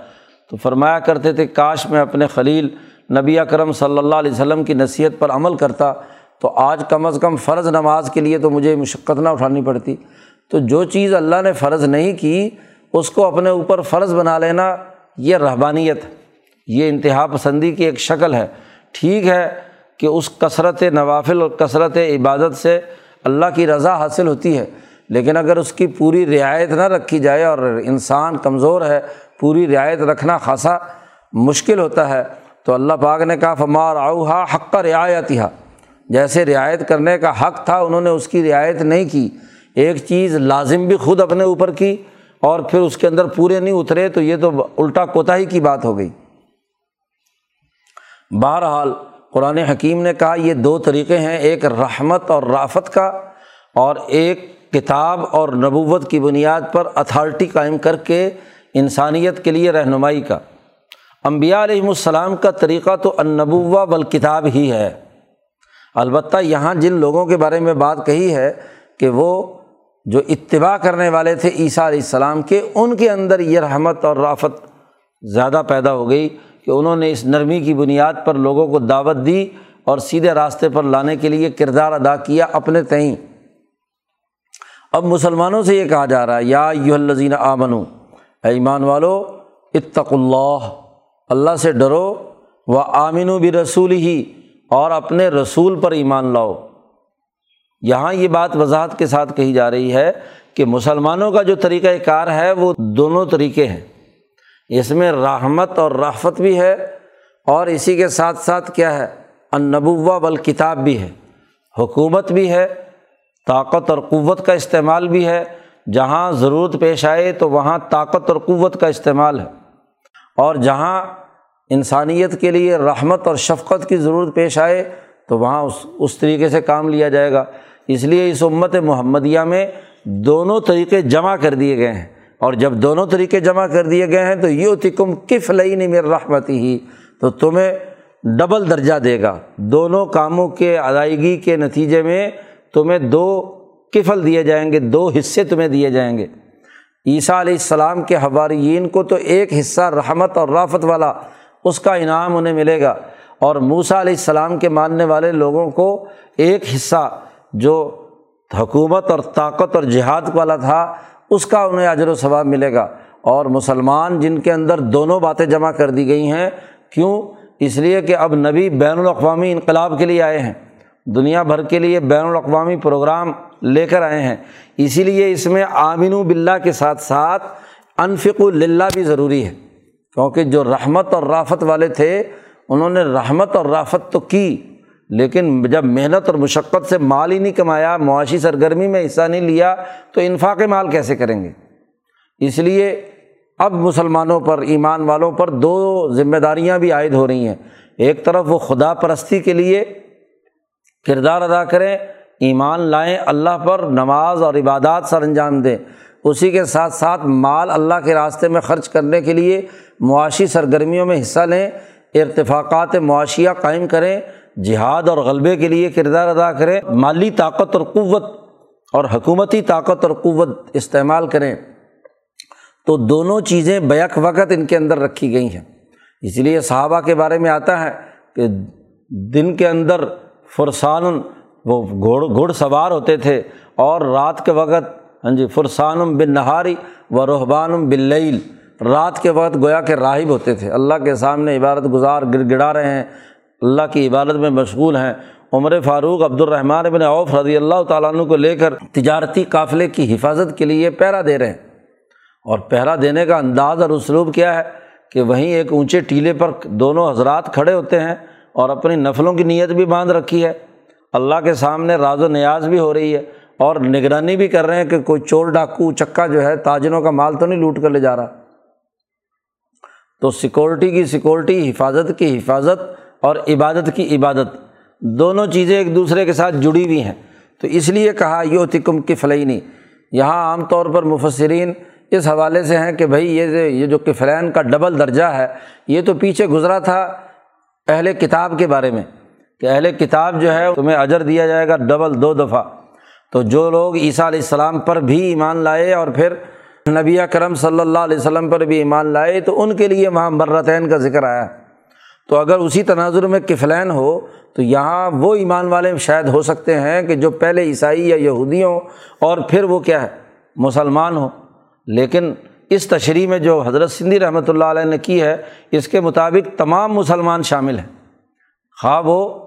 تو 0.52 0.58
فرمایا 0.58 1.00
کرتے 1.00 1.34
تھے، 1.34 1.48
کاش 1.48 1.86
میں 1.90 2.00
اپنے 2.02 2.28
خلیل 2.28 2.68
نبی 3.10 3.39
اکرم 3.39 3.72
صلی 3.72 3.98
اللہ 3.98 4.15
علیہ 4.15 4.32
وسلم 4.32 4.63
کی 4.63 4.74
نصیحت 4.74 5.20
پر 5.20 5.32
عمل 5.32 5.56
کرتا 5.56 5.91
تو 6.41 6.50
آج 6.60 6.84
کم 6.89 7.06
از 7.06 7.17
کم 7.22 7.36
فرض 7.36 7.67
نماز 7.67 8.10
کے 8.13 8.22
لیے 8.22 8.38
تو 8.38 8.50
مجھے 8.50 8.76
مشقت 8.76 9.20
نہ 9.20 9.30
اٹھانی 9.30 9.62
پڑتی۔ 9.62 9.96
تو 10.52 10.60
جو 10.60 10.84
چیز 10.84 11.13
اللہ 11.13 11.41
نے 11.43 11.54
فرض 11.54 11.84
نہیں 11.84 12.13
کی، 12.17 12.50
اس 12.93 13.10
کو 13.12 13.26
اپنے 13.26 13.50
اوپر 13.50 13.82
فرض 13.82 14.13
بنا 14.15 14.38
لینا 14.39 14.76
یہ 15.17 15.38
رحبانیت 15.38 16.06
یہ 16.67 16.89
انتہا 16.89 17.26
پسندی 17.28 17.72
کی 17.72 17.84
ایک 17.84 18.00
شکل 18.00 18.34
ہے۔ 18.34 18.46
ٹھیک 18.91 19.26
ہے 19.28 19.48
کہ 20.00 20.06
اس 20.06 20.30
کثرت 20.39 20.84
نوافل 20.84 21.41
اور 21.41 21.50
کثرت 21.50 21.98
عبادت 21.98 22.56
سے 22.58 22.80
اللہ 23.24 23.46
کی 23.56 23.67
رضا 23.67 23.96
حاصل 23.98 24.28
ہوتی 24.28 24.58
ہے، 24.58 24.65
لیکن 25.10 25.38
اگر 25.38 25.58
اس 25.58 25.74
کی 25.74 25.88
پوری 25.88 26.26
رعایت 26.26 26.72
نہ 26.72 26.88
رکھی 26.88 27.20
جائے 27.20 27.43
اور 27.43 27.58
انسان 27.86 28.38
کمزور 28.38 28.82
ہے، 28.82 29.00
پوری 29.39 29.67
رعایت 29.67 30.02
رکھنا 30.02 30.38
خاصا 30.38 30.78
مشکل 31.34 31.80
ہوتا 31.80 32.10
ہے۔ 32.10 32.24
تو 32.68 32.74
اللہ 32.74 32.94
پاک 32.94 33.22
نے 33.22 33.38
کہا 33.38 33.54
فمار 33.54 33.96
آؤ 33.96 34.24
حق 34.24 34.72
کا 34.72 34.84
رعایت 34.84 35.32
ہا 35.32 35.50
جیسے 36.10 36.46
رعایت 36.46 36.88
کرنے 36.88 37.18
کا 37.18 37.32
حق 37.42 37.66
تھا، 37.66 37.80
انہوں 37.80 38.02
نے 38.02 38.10
اس 38.10 38.28
کی 38.28 38.52
رعایت 38.52 38.82
نہیں 38.82 39.06
کی۔ 39.10 39.30
ایک 39.76 39.98
چیز 39.98 40.36
لازم 40.36 40.88
بھی 40.88 40.96
خود 40.96 41.22
اپنے 41.22 41.44
اوپر 41.44 41.72
کی 41.72 41.96
اور 42.40 42.60
پھر 42.60 42.80
اس 42.80 42.98
کے 42.98 43.08
اندر 43.08 43.26
پورے 43.26 43.60
نہیں 43.60 43.74
اترے، 43.74 44.10
تو 44.10 44.22
یہ 44.22 44.36
تو 44.38 44.68
الٹا 44.78 45.06
کوتاہی 45.06 45.46
کی 45.46 45.60
بات 45.60 45.86
ہو 45.86 45.98
گئی۔ 45.98 46.10
بہرحال، 48.32 48.94
قرآن 49.34 49.58
حکیم 49.58 50.02
نے 50.02 50.14
کہا، 50.14 50.36
یہ 50.36 50.54
دو 50.54 50.78
طریقے 50.78 51.18
ہیں، 51.18 51.38
ایک 51.38 51.66
رحمت 51.66 52.32
اور 52.32 52.44
رافت 52.44 52.94
کا 52.94 53.08
اور 53.76 53.96
ایک 54.08 54.72
کتاب 54.74 55.26
اور 55.32 55.50
نبوت 55.50 56.10
کی 56.12 56.20
بنیاد 56.20 56.62
پر 56.72 56.88
اتھارٹی 56.96 57.46
قائم 57.46 57.78
کر 57.78 57.96
کے 57.96 58.30
انسانیت 58.74 59.44
کے 59.44 59.52
لیے 59.52 59.72
رہنمائی 59.72 60.22
کا۔ 60.22 60.40
امبیا 61.28 61.63
علیہم 61.63 61.88
السلام 61.88 62.36
کا 62.36 62.52
طریقہ 62.52 62.96
تو 62.96 63.13
انبوا 63.18 63.84
بالکتاب 63.86 64.46
ہی 64.46 64.72
ہے۔ 64.72 64.90
البتہ 65.96 66.38
یہاں 66.38 66.74
جن 66.76 66.94
لوگوں 66.94 67.26
کے 67.26 67.38
بارے 67.38 67.60
میں 67.60 67.74
بات 67.74 68.06
کہی 68.06 68.36
ہے 68.36 68.52
کہ 69.00 69.10
وہ 69.10 69.54
جو 70.06 70.20
اتباع 70.30 70.78
کرنے 70.78 71.10
والے 71.10 71.36
تھے 71.36 71.50
عیسیٰ 71.50 71.88
علیہ 71.88 72.00
السلام 72.00 72.42
کے، 72.42 72.62
ان 72.76 72.96
کے 72.96 73.10
اندر 73.10 73.40
یہ 73.40 73.60
رحمت 73.60 74.06
اور 74.06 74.18
رافت 74.18 74.66
زیادہ 75.22 75.62
پیدا 75.68 75.94
ہو 75.94 76.10
گئی 76.10 76.30
کہ 76.66 76.72
انہوں 76.72 76.96
نے 76.96 77.12
اس 77.12 77.26
نرمی 77.26 77.60
کی 77.60 77.74
بنیاد 77.74 78.13
پر 78.26 78.34
لوگوں 78.36 78.68
کو 78.68 78.80
دعوت 78.80 79.18
دی 79.26 79.50
اور 79.84 79.98
سیدھے 79.98 80.32
راستے 80.32 80.70
پر 80.70 80.84
لانے 80.84 81.16
کے 81.16 81.30
لیے 81.30 81.50
کردار 81.50 81.92
ادا 81.92 82.16
کیا 82.16 82.48
اپنے 82.52 82.84
تئیں۔ 82.84 83.16
اب 84.92 85.04
مسلمانوں 85.04 85.63
سے 85.63 85.76
یہ 85.76 85.86
کہا 85.86 86.06
جا 86.06 86.26
رہا 86.26 86.38
ہے، 86.38 86.44
یا 86.44 86.72
یو 86.76 86.94
الزین 86.94 87.34
آمن 87.34 87.74
اے 87.74 88.50
ایمان 88.50 88.84
والو 88.84 89.16
اتق 89.74 90.13
اللہ۔ 90.13 90.70
اللہ 91.30 91.56
سے 91.56 91.72
ڈرو 91.72 92.32
و 92.68 92.78
آمین 92.78 93.30
و 93.30 93.40
بھی 93.40 93.52
رسول 93.52 93.92
ہی 93.92 94.34
اور 94.70 94.92
اپنے 94.92 95.28
رسول 95.28 95.80
پر 95.80 95.92
ایمان 95.92 96.34
لاؤ۔ 96.34 96.68
یہاں 97.82 98.13
یہ 98.13 98.28
بات 98.28 98.56
وضاحت 98.56 99.00
کے 99.00 99.08
ساتھ 99.08 99.34
کہی 99.36 99.54
جا 99.54 99.72
رہی 99.72 99.94
ہے 99.94 100.12
کہ 100.54 100.66
مسلمانوں 100.66 101.32
کا 101.32 101.42
جو 101.42 101.56
طریقۂ 101.56 102.06
کار 102.06 102.28
ہے، 102.28 102.52
وہ 102.52 102.74
دونوں 102.78 103.26
طریقے 103.26 103.68
ہیں۔ 103.68 103.82
اس 104.70 104.92
میں 104.92 105.12
رحمت 105.12 105.80
اور 105.80 105.92
رافت 105.92 106.42
بھی 106.42 106.60
ہے، 106.60 106.74
اور 107.48 107.68
اسی 107.68 107.98
کے 107.98 108.08
ساتھ 108.08 108.38
ساتھ 108.38 108.72
کیا 108.72 108.98
ہے 108.98 109.08
انبوا 109.52 110.17
بالکتاب 110.17 110.78
بھی 110.78 111.02
ہے۔ 111.02 111.10
حکومت 111.80 112.32
بھی 112.32 112.52
ہے، 112.52 112.67
طاقت 113.48 113.90
اور 113.90 113.98
قوت 113.98 114.46
کا 114.46 114.54
استعمال 114.54 115.08
بھی 115.08 115.28
ہے۔ 115.28 115.44
جہاں 115.94 116.32
ضرورت 116.32 116.80
پیش 116.80 117.06
آئے 117.06 117.32
تو 117.32 117.50
وہاں 117.50 117.80
طاقت 117.90 118.30
اور 118.30 118.38
قوت 118.40 118.80
کا 118.80 118.88
استعمال 118.88 119.40
ہے۔ 119.40 119.67
اور 120.38 120.56
جہاں 120.56 121.06
انسانیت 121.69 122.42
کے 122.42 122.52
لیے 122.52 122.77
رحمت 122.77 123.27
اور 123.27 123.35
شفقت 123.35 123.90
کی 123.90 123.98
ضرورت 123.98 124.35
پیش 124.35 124.58
آئے، 124.58 124.90
تو 125.29 125.40
وہاں 125.40 125.62
اس 125.62 125.73
اس 126.00 126.17
طریقے 126.17 126.50
سے 126.50 126.62
کام 126.62 126.90
لیا 126.90 127.10
جائے 127.10 127.31
گا۔ 127.31 127.46
اس 127.88 128.04
لیے 128.04 128.29
اس 128.29 128.44
امت 128.44 128.75
محمدیہ 128.75 129.40
میں 129.40 129.67
دونوں 130.04 130.60
طریقے 130.60 131.02
جمع 131.02 131.35
کر 131.35 131.54
دیے 131.54 131.77
گئے 131.77 131.92
ہیں۔ 131.92 132.06
اور 132.38 132.54
جب 132.54 132.73
دونوں 132.73 133.06
طریقے 133.06 133.40
جمع 133.40 133.67
کر 133.67 133.88
دیے 133.88 134.08
گئے 134.08 134.25
ہیں، 134.25 134.35
تو 134.35 134.48
یہ 134.48 134.75
تکم 134.75 135.15
کف 135.15 135.50
لئی 135.50 135.75
نہیں 135.75 135.88
میرا 135.88 136.10
رحمتی 136.10 136.60
ہی 136.60 136.79
تو 137.21 137.29
تمہیں 137.29 137.73
ڈبل 138.23 138.69
درجہ 138.69 139.00
دے 139.00 139.21
گا۔ 139.21 139.40
دونوں 139.56 140.06
کاموں 140.06 140.48
کے 140.48 140.77
ادائیگی 140.77 141.38
کے 141.38 141.58
نتیجے 141.58 142.02
میں 142.02 142.29
تمہیں 142.73 143.00
دو 143.00 143.42
کفل 143.94 144.25
دیے 144.25 144.44
جائیں 144.44 144.71
گے، 144.71 144.79
دو 144.79 145.10
حصے 145.19 145.44
تمہیں 145.44 145.67
دیے 145.67 145.90
جائیں 145.90 146.17
گے۔ 146.17 146.27
عیسیٰ 147.06 147.39
علیہ 147.39 147.54
السلام 147.54 148.02
کے 148.02 148.15
حواریین 148.15 148.89
کو 148.89 149.04
تو 149.04 149.15
ایک 149.15 149.54
حصہ 149.60 149.81
رحمت 149.81 150.37
اور 150.37 150.50
رافت 150.50 150.85
والا 150.85 151.13
اس 151.63 151.79
کا 151.79 151.93
انعام 151.93 152.35
انہیں 152.35 152.54
ملے 152.54 152.81
گا۔ 152.81 152.95
اور 153.39 153.56
موسا 153.56 154.02
علیہ 154.02 154.13
السلام 154.13 154.58
کے 154.58 154.69
ماننے 154.69 155.04
والے 155.04 155.31
لوگوں 155.31 155.69
کو 155.69 156.06
ایک 156.37 156.63
حصہ 156.75 157.19
جو 157.54 158.08
حکومت 158.60 159.12
اور 159.12 159.19
طاقت 159.19 159.75
اور 159.75 159.83
جہاد 159.83 160.21
والا 160.33 160.56
تھا، 160.56 160.93
اس 161.29 161.45
کا 161.45 161.63
انہیں 161.63 161.87
اجر 161.87 162.08
و 162.08 162.15
ثواب 162.15 162.45
ملے 162.45 162.73
گا۔ 162.73 162.87
اور 163.21 163.45
مسلمان 163.45 164.19
جن 164.19 164.39
کے 164.39 164.54
اندر 164.54 164.79
دونوں 164.79 165.19
باتیں 165.19 165.45
جمع 165.45 165.71
کر 165.71 165.89
دی 165.89 166.08
گئی 166.08 166.31
ہیں، 166.31 166.50
کیوں؟ 166.89 167.21
اس 167.60 167.77
لیے 167.77 168.02
کہ 168.02 168.15
اب 168.15 168.33
نبی 168.35 168.69
بین 168.69 169.00
الاقوامی 169.00 169.52
انقلاب 169.52 170.00
کے 170.00 170.06
لیے 170.06 170.23
آئے 170.23 170.39
ہیں۔ 170.39 170.54
دنیا 171.06 171.43
بھر 171.43 171.63
کے 171.63 171.79
لیے 171.79 172.00
بین 172.00 172.25
الاقوامی 172.25 172.75
پروگرام 172.75 173.31
لے 173.62 173.86
کر 173.86 174.02
آئے 174.02 174.22
ہیں۔ 174.22 174.36
اسی 174.78 175.04
لیے 175.04 175.32
اس 175.32 175.48
میں 175.48 175.66
آمین 175.72 176.14
و 176.14 176.24
بلّہ 176.24 176.58
کے 176.64 176.72
ساتھ 176.72 177.02
ساتھ 177.02 177.44
انفق 177.98 178.42
اللہ 178.42 178.84
بھی 178.94 179.04
ضروری 179.04 179.46
ہے۔ 179.46 179.54
کیونکہ 180.14 180.44
جو 180.44 180.64
رحمت 180.64 181.14
اور 181.14 181.24
رافت 181.24 181.64
والے 181.64 181.88
تھے، 181.88 182.24
انہوں 182.70 182.90
نے 182.90 183.04
رحمت 183.04 183.56
اور 183.56 183.66
رافت 183.66 184.12
تو 184.12 184.20
کی، 184.20 184.76
لیکن 185.10 185.64
جب 185.64 185.86
محنت 185.86 186.30
اور 186.30 186.34
مشقت 186.34 186.86
سے 186.90 186.98
مال 186.98 187.32
ہی 187.32 187.40
نہیں 187.40 187.54
کمایا، 187.54 187.98
معاشی 187.98 188.38
سرگرمی 188.38 188.88
میں 188.88 189.06
حصہ 189.06 189.22
نہیں 189.22 189.42
لیا، 189.42 189.76
تو 190.12 190.22
انفاق 190.22 190.62
مال 190.62 190.90
کیسے 190.90 191.16
کریں 191.16 191.44
گے؟ 191.44 191.52
اس 192.40 192.60
لیے 192.60 193.02
اب 193.60 193.74
مسلمانوں 193.74 194.40
پر، 194.40 194.58
ایمان 194.62 195.02
والوں 195.02 195.32
پر 195.32 195.50
دو 195.50 196.08
ذمہ 196.14 196.38
داریاں 196.38 196.80
بھی 196.80 196.92
عائد 196.92 197.14
ہو 197.14 197.28
رہی 197.28 197.48
ہیں۔ 197.48 197.56
ایک 197.98 198.26
طرف 198.26 198.46
وہ 198.48 198.58
خدا 198.58 198.94
پرستی 198.94 199.40
کے 199.40 199.54
لیے 199.54 199.86
کردار 201.08 201.42
ادا 201.42 201.64
کریں 201.64 201.98
ایمان 202.40 202.79
لائیں، 202.79 203.17
اللہ 203.25 203.58
پر 203.58 203.79
نماز 203.79 204.44
اور 204.44 204.54
عبادات 204.54 205.06
سر 205.06 205.21
انجام 205.21 205.62
دیں۔ 205.62 205.77
اسی 206.23 206.52
کے 206.52 206.65
ساتھ 206.65 206.94
ساتھ 206.94 207.25
مال 207.25 207.69
اللہ 207.69 207.94
کے 208.06 208.13
راستے 208.13 208.48
میں 208.48 208.62
خرچ 208.62 208.90
کرنے 208.90 209.21
کے 209.21 209.33
لیے 209.33 209.62
معاشی 210.00 210.48
سرگرمیوں 210.48 211.06
میں 211.06 211.21
حصہ 211.21 211.40
لیں۔ 211.40 211.69
ارتفاقات 212.13 212.96
معاشیہ 212.96 213.50
قائم 213.62 213.88
کریں۔ 213.88 214.21
جہاد 214.63 215.04
اور 215.10 215.17
غلبے 215.17 215.56
کے 215.56 215.67
لیے 215.67 215.90
کردار 215.90 216.27
ادا 216.27 216.52
کریں۔ 216.52 216.81
مالی 216.94 217.31
طاقت 217.31 217.75
اور 217.75 217.85
قوت 217.85 218.23
اور 218.94 219.06
حکومتی 219.13 219.62
طاقت 219.62 220.06
اور 220.06 220.12
قوت 220.12 220.69
استعمال 220.73 221.27
کریں۔ 221.27 221.56
تو 222.85 222.98
دونوں 222.98 223.42
چیزیں 223.42 223.79
بیک 223.79 224.12
وقت 224.15 224.52
ان 224.52 224.65
کے 224.65 224.77
اندر 224.77 225.00
رکھی 225.00 225.33
گئی 225.33 225.48
ہیں۔ 225.48 225.63
اس 226.21 226.38
لیے 226.38 226.62
صحابہ 226.62 227.02
کے 227.02 227.15
بارے 227.15 227.40
میں 227.40 227.50
آتا 227.50 227.83
ہے 227.83 227.92
کہ 228.35 228.48
دن 229.10 229.56
کے 229.56 229.67
اندر 229.67 230.04
فرسان 230.58 231.21
وہ 231.68 231.84
گھوڑ 231.84 232.26
گھڑ 232.26 232.52
سوار 232.52 232.92
ہوتے 232.92 233.18
تھے 233.18 233.42
اور 233.76 234.02
رات 234.02 234.46
کے 234.46 234.52
وقت 234.52 234.88
ہاں 235.24 235.32
جی 235.32 235.48
فرسان 235.48 236.18
بن 236.18 236.34
نہاری 236.34 236.76
و 237.12 237.26
رحبان 237.26 237.90
بلعیل 237.90 238.40
رات 238.82 239.20
کے 239.20 239.30
وقت 239.30 239.56
گویا 239.56 239.82
کے 239.82 239.96
راہب 239.96 240.30
ہوتے 240.30 240.56
تھے۔ 240.56 240.72
اللہ 240.72 240.94
کے 241.04 241.15
سامنے 241.15 241.58
عبادت 241.58 241.94
گزار 241.94 242.22
گڑ 242.22 242.42
گڑا 242.52 242.74
رہے 242.74 242.90
ہیں، 242.90 243.04
اللہ 243.62 243.82
کی 243.92 244.08
عبادت 244.08 244.36
میں 244.36 244.50
مشغول 244.50 244.96
ہیں۔ 244.96 245.13
عمر 245.54 245.80
فاروق 245.80 246.22
عبد 246.24 246.42
الرحمٰن 246.42 246.86
بن 246.90 247.02
اوف 247.02 247.36
رضی 247.36 247.58
اللہ 247.58 247.84
تعالیٰ 247.84 248.10
عنہ 248.10 248.24
کو 248.24 248.36
لے 248.36 248.56
کر 248.56 248.74
تجارتی 248.92 249.44
قافلے 249.44 249.88
کی 249.88 250.15
حفاظت 250.15 250.58
کے 250.58 250.65
لیے 250.65 250.90
پیرا 250.90 251.22
دے 251.22 251.38
رہے 251.38 251.48
ہیں۔ 251.48 251.54
اور 252.46 252.60
پہرا 252.60 252.96
دینے 253.02 253.26
کا 253.26 253.38
انداز 253.38 253.82
اور 253.82 253.90
اسلوب 253.90 254.34
کیا 254.34 254.56
ہے 254.56 254.63
کہ 255.12 255.22
وہیں 255.22 255.46
ایک 255.46 255.74
اونچے 255.74 256.00
ٹیلے 256.00 256.34
پر 256.34 256.52
دونوں 256.65 257.12
حضرات 257.12 257.54
کھڑے 257.54 257.74
ہوتے 257.74 258.00
ہیں 258.00 258.15
اور 258.54 258.70
اپنی 258.70 258.96
نفلوں 258.96 259.34
کی 259.34 259.44
نیت 259.44 259.70
بھی 259.70 259.86
باندھ 259.86 260.12
رکھی 260.12 260.46
ہے۔ 260.46 260.54
اللہ 261.14 261.36
کے 261.44 261.54
سامنے 261.54 261.96
راز 261.96 262.22
و 262.22 262.28
نیاز 262.28 262.68
بھی 262.68 262.80
ہو 262.80 262.94
رہی 262.94 263.16
ہے 263.16 263.22
اور 263.58 263.76
نگرانی 263.76 264.36
بھی 264.36 264.48
کر 264.48 264.68
رہے 264.68 264.76
ہیں 264.76 264.86
کہ 264.86 265.02
کوئی 265.02 265.22
چور 265.22 265.48
ڈاکو 265.48 265.92
چکا 265.92 266.28
جو 266.28 266.42
ہے 266.42 266.56
تاجروں 266.56 267.02
کا 267.02 267.12
مال 267.12 267.34
تو 267.40 267.46
نہیں 267.46 267.60
لوٹ 267.60 267.82
کر 267.82 267.90
لے 267.90 268.00
جا 268.00 268.16
رہا۔ 268.16 268.28
تو 270.22 270.32
سیکورٹی 270.32 270.92
کی 270.92 271.06
سیکورٹی، 271.06 271.70
حفاظت 271.70 272.20
کی 272.20 272.38
حفاظت 272.38 273.02
اور 273.20 273.36
عبادت 273.36 273.90
کی 273.96 274.16
عبادت، 274.16 274.58
دونوں 275.02 275.48
چیزیں 275.48 275.78
ایک 275.78 275.96
دوسرے 275.96 276.26
کے 276.26 276.34
ساتھ 276.34 276.56
جڑی 276.56 276.86
ہوئی 276.86 277.04
ہیں۔ 277.04 277.14
تو 277.62 277.68
اس 277.68 277.90
لیے 277.90 278.14
کہا 278.14 278.42
یو 278.46 278.66
تکم 278.66 279.02
کی 279.02 279.16
فلینی 279.16 279.60
یہاں 280.12 280.52
عام 280.52 280.66
طور 280.66 280.86
پر 280.86 281.04
مفسرین 281.04 281.74
اس 282.12 282.28
حوالے 282.28 282.64
سے 282.64 282.78
ہیں 282.78 282.92
کہ 282.92 283.06
بھائی 283.06 283.38
یہ 283.38 283.48
یہ 283.70 283.86
جو 283.86 283.98
کفلین 283.98 284.52
کا 284.52 284.62
ڈبل 284.62 285.00
درجہ 285.00 285.24
ہے، 285.24 285.48
یہ 285.88 286.02
تو 286.02 286.14
پیچھے 286.14 286.48
گزرا 286.48 286.80
تھا 286.80 287.18
اہل 287.88 288.14
کتاب 288.14 288.54
کے 288.60 288.68
بارے 288.68 288.92
میں۔ 288.92 289.04
کہ 289.60 289.66
اہل 289.66 289.92
کتاب 289.92 290.42
جو 290.42 290.54
ہے 290.54 290.74
تمہیں 290.76 290.98
اجر 290.98 291.22
دیا 291.22 291.48
جائے 291.48 291.68
گا 291.68 291.78
ڈبل 291.78 292.22
دو 292.22 292.34
دفعہ۔ 292.34 292.64
تو 293.32 293.42
جو 293.42 293.70
لوگ 293.70 293.96
عیسیٰ 293.96 294.28
علیہ 294.28 294.40
السلام 294.40 294.80
پر 294.80 295.00
بھی 295.00 295.22
ایمان 295.22 295.58
لائے 295.58 295.94
اور 295.94 296.08
پھر 296.08 296.34
نبی 296.90 297.18
کرم 297.32 297.56
صلی 297.56 297.80
اللہ 297.80 298.00
علیہ 298.00 298.18
وسلم 298.18 298.50
پر 298.50 298.60
بھی 298.60 298.78
ایمان 298.78 299.06
لائے، 299.06 299.42
تو 299.42 299.62
ان 299.62 299.76
کے 299.76 299.88
لیے 299.88 300.08
وہاں 300.08 300.32
برتین 300.32 300.90
کا 300.90 300.98
ذکر 300.98 301.24
آیا۔ 301.24 301.48
تو 302.30 302.36
اگر 302.36 302.58
اسی 302.58 302.84
تناظر 302.84 303.28
میں 303.28 303.40
کفلین 303.40 303.92
ہو، 303.92 304.20
تو 304.56 304.62
یہاں 304.62 305.12
وہ 305.12 305.36
ایمان 305.36 305.68
والے 305.68 305.98
شاید 305.98 306.28
ہو 306.28 306.42
سکتے 306.42 306.80
ہیں 306.80 307.02
کہ 307.02 307.16
جو 307.16 307.32
پہلے 307.32 307.62
عیسائی 307.62 308.10
یا 308.10 308.16
یہودی 308.16 308.64
ہوں 308.64 308.80
اور 309.20 309.38
پھر 309.38 309.64
وہ 309.64 309.80
کیا 309.80 310.02
ہے، 310.02 310.08
مسلمان 310.56 311.18
ہوں۔ 311.18 311.30
لیکن 311.88 312.34
اس 312.70 312.88
تشریح 312.88 313.28
میں 313.28 313.40
جو 313.40 313.62
حضرت 313.62 313.92
سندھی 313.92 314.20
رحمۃ 314.20 314.42
اللہ 314.48 314.66
علیہ 314.66 314.84
نے 314.84 314.98
کی 314.98 315.22
ہے، 315.22 315.38
اس 315.72 315.88
کے 315.88 316.00
مطابق 316.00 316.58
تمام 316.58 316.94
مسلمان 316.94 317.44
شامل 317.44 317.80
ہیں۔ 317.80 317.88
خواہ 318.82 319.02
وہ 319.06 319.46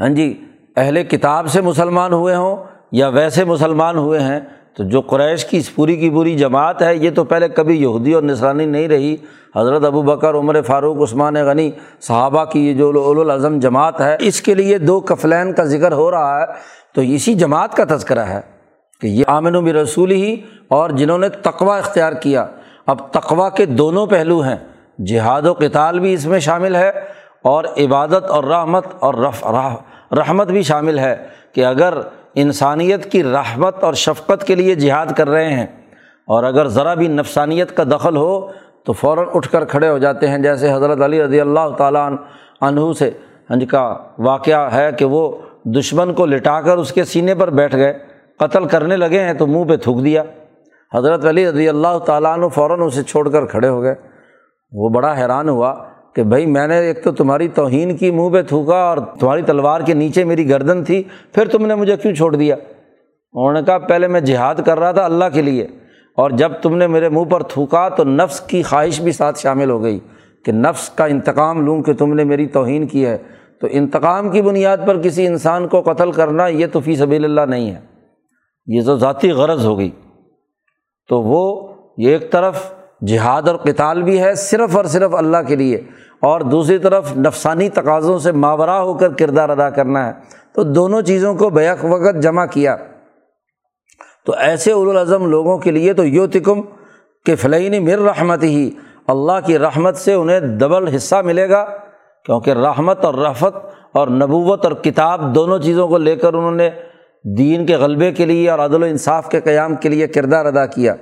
ہاں 0.00 0.08
جی 0.08 0.44
اہل 0.76 1.02
کتاب 1.02 1.48
سے 1.48 1.60
مسلمان 1.60 2.12
ہوئے 2.12 2.34
ہوں 2.34 2.56
یا 2.92 3.08
ویسے 3.08 3.44
مسلمان 3.44 3.96
ہوئے 3.96 4.20
ہیں، 4.20 4.40
تو 4.76 4.84
جو 4.84 5.00
قریش 5.00 5.44
کی 5.44 5.56
اس 5.56 5.74
پوری 5.74 5.96
کی 5.96 6.10
پوری 6.10 6.34
جماعت 6.34 6.82
ہے، 6.82 6.96
یہ 6.96 7.10
تو 7.10 7.24
پہلے 7.24 7.48
کبھی 7.48 7.82
یہودی 7.82 8.12
اور 8.12 8.22
نسرانی 8.22 8.66
نہیں 8.66 8.88
رہی۔ 8.88 9.16
حضرت 9.56 9.84
ابو 9.84 10.02
بکر، 10.02 10.34
عمر 10.34 10.62
فاروق، 10.62 11.10
عثمان 11.10 11.34
غنی، 11.34 11.70
صحابہ 12.00 12.44
کی 12.44 12.68
یہ 12.68 12.74
جو 12.74 13.20
الاظم 13.20 13.58
جماعت 13.58 14.00
ہے، 14.00 14.16
اس 14.20 14.42
کے 14.42 14.54
لیے 14.54 14.78
دو 14.78 15.00
کفلین 15.00 15.52
کا 15.52 15.64
ذکر 15.64 15.92
ہو 15.92 16.10
رہا 16.10 16.40
ہے۔ 16.40 16.46
تو 16.94 17.00
اسی 17.00 17.34
جماعت 17.34 17.74
کا 17.74 17.84
تذکرہ 17.84 18.20
ہے 18.20 18.40
کہ 19.00 19.06
یہ 19.06 19.24
آمن 19.26 19.56
و 19.56 19.60
بھی 19.60 19.72
رسول 19.72 20.10
ہی 20.10 20.40
اور 20.68 20.90
جنہوں 20.90 21.18
نے 21.18 21.28
تقوا 21.28 21.78
اختیار 21.78 22.12
کیا۔ 22.12 22.46
اب 22.86 23.12
تقوا 23.12 23.48
کے 23.48 23.66
دونوں 23.66 24.06
پہلو 24.06 24.40
ہیں۔ 24.40 24.56
جہاد 25.06 25.42
و 25.42 25.54
کتال 25.54 26.00
بھی 26.00 26.14
اس 26.14 26.26
میں 26.26 26.38
شامل 26.38 26.76
ہے۔ 26.76 26.90
اور 27.44 27.64
عبادت 27.64 28.30
اور 28.30 28.44
رحمت 28.44 28.86
اور 28.98 29.14
رف 29.14 29.44
رحمت 30.12 30.48
بھی 30.48 30.62
شامل 30.62 30.98
ہے 30.98 31.14
کہ 31.52 31.64
اگر 31.64 31.94
انسانیت 32.34 33.10
کی 33.12 33.22
رحمت 33.24 33.84
اور 33.84 33.94
شفقت 33.94 34.46
کے 34.46 34.54
لیے 34.54 34.74
جہاد 34.74 35.06
کر 35.16 35.28
رہے 35.28 35.52
ہیں 35.54 35.66
اور 36.28 36.44
اگر 36.44 36.68
ذرا 36.68 36.94
بھی 36.94 37.08
نفسانیت 37.08 37.76
کا 37.76 37.84
دخل 37.84 38.16
ہو 38.16 38.46
تو 38.84 38.92
فوراً 38.92 39.24
اٹھ 39.34 39.48
کر 39.48 39.64
کھڑے 39.64 39.88
ہو 39.88 39.98
جاتے 39.98 40.28
ہیں 40.28 40.38
جیسے 40.38 40.72
حضرت 40.72 41.00
علی 41.00 41.22
رضی 41.22 41.40
اللہ 41.40 41.68
تعالیٰ 41.78 42.08
عنہ 42.60 42.92
سے۔ 42.98 43.10
ہنج 43.50 43.64
کا 43.70 43.82
واقعہ 44.18 44.72
ہے 44.72 44.90
کہ 44.98 45.04
وہ 45.04 45.30
دشمن 45.64 46.12
کو 46.14 46.26
لٹا 46.26 46.60
کر 46.60 46.78
اس 46.78 46.92
کے 46.92 47.04
سینے 47.04 47.34
پر 47.34 47.50
بیٹھ 47.50 47.76
گئے، 47.76 47.92
قتل 48.40 48.66
کرنے 48.66 48.96
لگے 48.96 49.20
ہیں 49.20 49.34
تو 49.34 49.46
منہ 49.46 49.64
پہ 49.64 49.76
تھوک 49.76 50.04
دیا۔ 50.04 50.22
حضرت 50.92 51.24
علی 51.24 51.48
رضی 51.48 51.68
اللہ 51.68 51.98
تعالیٰ 52.06 52.32
عنہ 52.32 52.48
فوراً 52.48 52.82
اسے 52.82 53.02
چھوڑ 53.02 53.28
کر 53.28 53.46
کھڑے 53.46 53.68
ہو 53.68 53.82
گئے۔ 53.82 53.94
وہ 54.72 54.88
بڑا 54.88 55.16
حیران 55.16 55.48
ہوا 55.48 55.74
کہ 56.16 56.22
بھائی 56.22 56.46
میں 56.46 56.66
نے 56.66 56.78
ایک 56.78 57.04
تو 57.04 57.12
تمہاری 57.12 57.48
توہین 57.48 57.96
کی، 57.96 58.10
منہ 58.10 58.30
پہ 58.30 58.42
تھوکا 58.42 58.76
اور 58.76 58.98
تمہاری 59.20 59.42
تلوار 59.42 59.80
کے 59.80 59.94
نیچے 59.94 60.24
میری 60.24 60.48
گردن 60.48 60.84
تھی، 60.84 61.02
پھر 61.32 61.48
تم 61.48 61.66
نے 61.66 61.74
مجھے 61.74 61.96
کیوں 61.96 62.14
چھوڑ 62.14 62.36
دیا؟ 62.36 62.56
انہوں 63.32 63.52
نے 63.52 63.62
کہا، 63.62 63.78
پہلے 63.78 64.08
میں 64.08 64.20
جہاد 64.20 64.54
کر 64.66 64.78
رہا 64.78 64.92
تھا 64.92 65.04
اللہ 65.04 65.24
کے 65.32 65.42
لیے، 65.42 65.66
اور 66.16 66.30
جب 66.30 66.52
تم 66.62 66.76
نے 66.76 66.86
میرے 66.86 67.08
منہ 67.08 67.24
پر 67.24 67.42
تھوکا 67.42 67.88
تو 67.88 68.04
نفس 68.04 68.40
کی 68.40 68.62
خواہش 68.62 69.00
بھی 69.00 69.12
ساتھ 69.12 69.38
شامل 69.38 69.70
ہو 69.70 69.82
گئی 69.82 70.00
کہ 70.44 70.52
نفس 70.52 70.88
کا 70.88 71.04
انتقام 71.04 71.66
لوں 71.66 71.82
کہ 71.82 71.92
تم 71.92 72.14
نے 72.14 72.24
میری 72.24 72.46
توہین 72.46 72.86
کی 72.86 73.06
ہے۔ 73.06 73.18
تو 73.60 73.66
انتقام 73.70 74.30
کی 74.30 74.42
بنیاد 74.42 74.76
پر 74.86 75.02
کسی 75.02 75.26
انسان 75.26 75.68
کو 75.68 75.82
قتل 75.82 76.12
کرنا 76.12 76.46
یہ 76.46 76.66
تو 76.72 76.80
فی 76.80 76.96
سبیل 76.96 77.24
اللہ 77.24 77.40
نہیں 77.40 77.70
ہے۔ 77.70 77.80
یہ 78.66 78.82
تو 78.82 78.96
ذاتی 78.96 79.30
غرض 79.30 79.66
ہو 79.66 79.78
گئی۔ 79.78 79.90
تو 81.08 81.22
وہ 81.22 81.72
یہ 81.98 82.10
ایک 82.10 82.30
طرف 82.30 82.74
جہاد 83.06 83.42
اور 83.48 83.56
کتال 83.56 84.02
بھی 84.02 84.22
ہے 84.22 84.34
صرف 84.34 84.76
اور 84.76 84.84
صرف 84.84 85.14
اللہ 85.14 85.36
کے 85.46 85.56
لیے 85.56 85.76
اور 86.20 86.40
دوسری 86.40 86.78
طرف 86.78 87.16
نفسانی 87.16 87.68
تقاضوں 87.68 88.18
سے 88.18 88.32
ماورا 88.32 88.82
ہو 88.82 88.94
کر 88.94 89.12
کردار 89.12 89.48
ادا 89.48 89.70
کرنا 89.70 90.06
ہے۔ 90.06 90.12
تو 90.52 90.62
دونوں 90.62 91.02
چیزوں 91.02 91.34
کو 91.34 91.50
بیک 91.50 91.84
وقت 91.84 92.22
جمع 92.22 92.46
کیا۔ 92.46 92.76
تو 94.26 94.34
ایسے 94.34 94.72
الاظم 94.72 95.26
لوگوں 95.26 95.58
کے 95.58 95.70
لیے 95.70 95.92
تو 95.92 96.04
یو 96.04 96.26
تکم 96.26 96.60
کہ 97.26 97.36
فلعین 97.36 97.84
مر 97.84 97.98
رحمت 97.98 98.42
ہی 98.42 98.70
اللہ 99.06 99.46
کی 99.46 99.58
رحمت 99.58 99.96
سے 99.96 100.12
انہیں 100.12 100.40
ڈبل 100.40 100.88
حصہ 100.88 101.16
ملے 101.16 101.50
گا، 101.50 101.64
کیونکہ 102.24 102.50
رحمت 102.50 103.04
اور 103.04 103.14
رفت 103.14 103.56
اور 103.92 104.08
نبوت 104.08 104.64
اور 104.64 104.72
کتاب 104.72 105.34
دونوں 105.34 105.58
چیزوں 105.58 105.88
کو 105.88 105.98
لے 105.98 106.16
کر 106.16 106.34
انہوں 106.34 106.52
نے 106.52 106.70
دین 107.38 107.66
کے 107.66 107.76
غلبے 107.76 108.12
کے 108.12 108.26
لیے 108.26 108.50
اور 108.50 108.58
عدل 108.58 108.82
و 108.82 108.86
انصاف 108.86 109.28
کے 109.28 109.40
قیام 109.40 109.74
کے 109.74 109.88
لیے 109.88 110.06
کردار 110.06 110.46
ادا 110.46 110.66
کیا۔ 110.66 110.94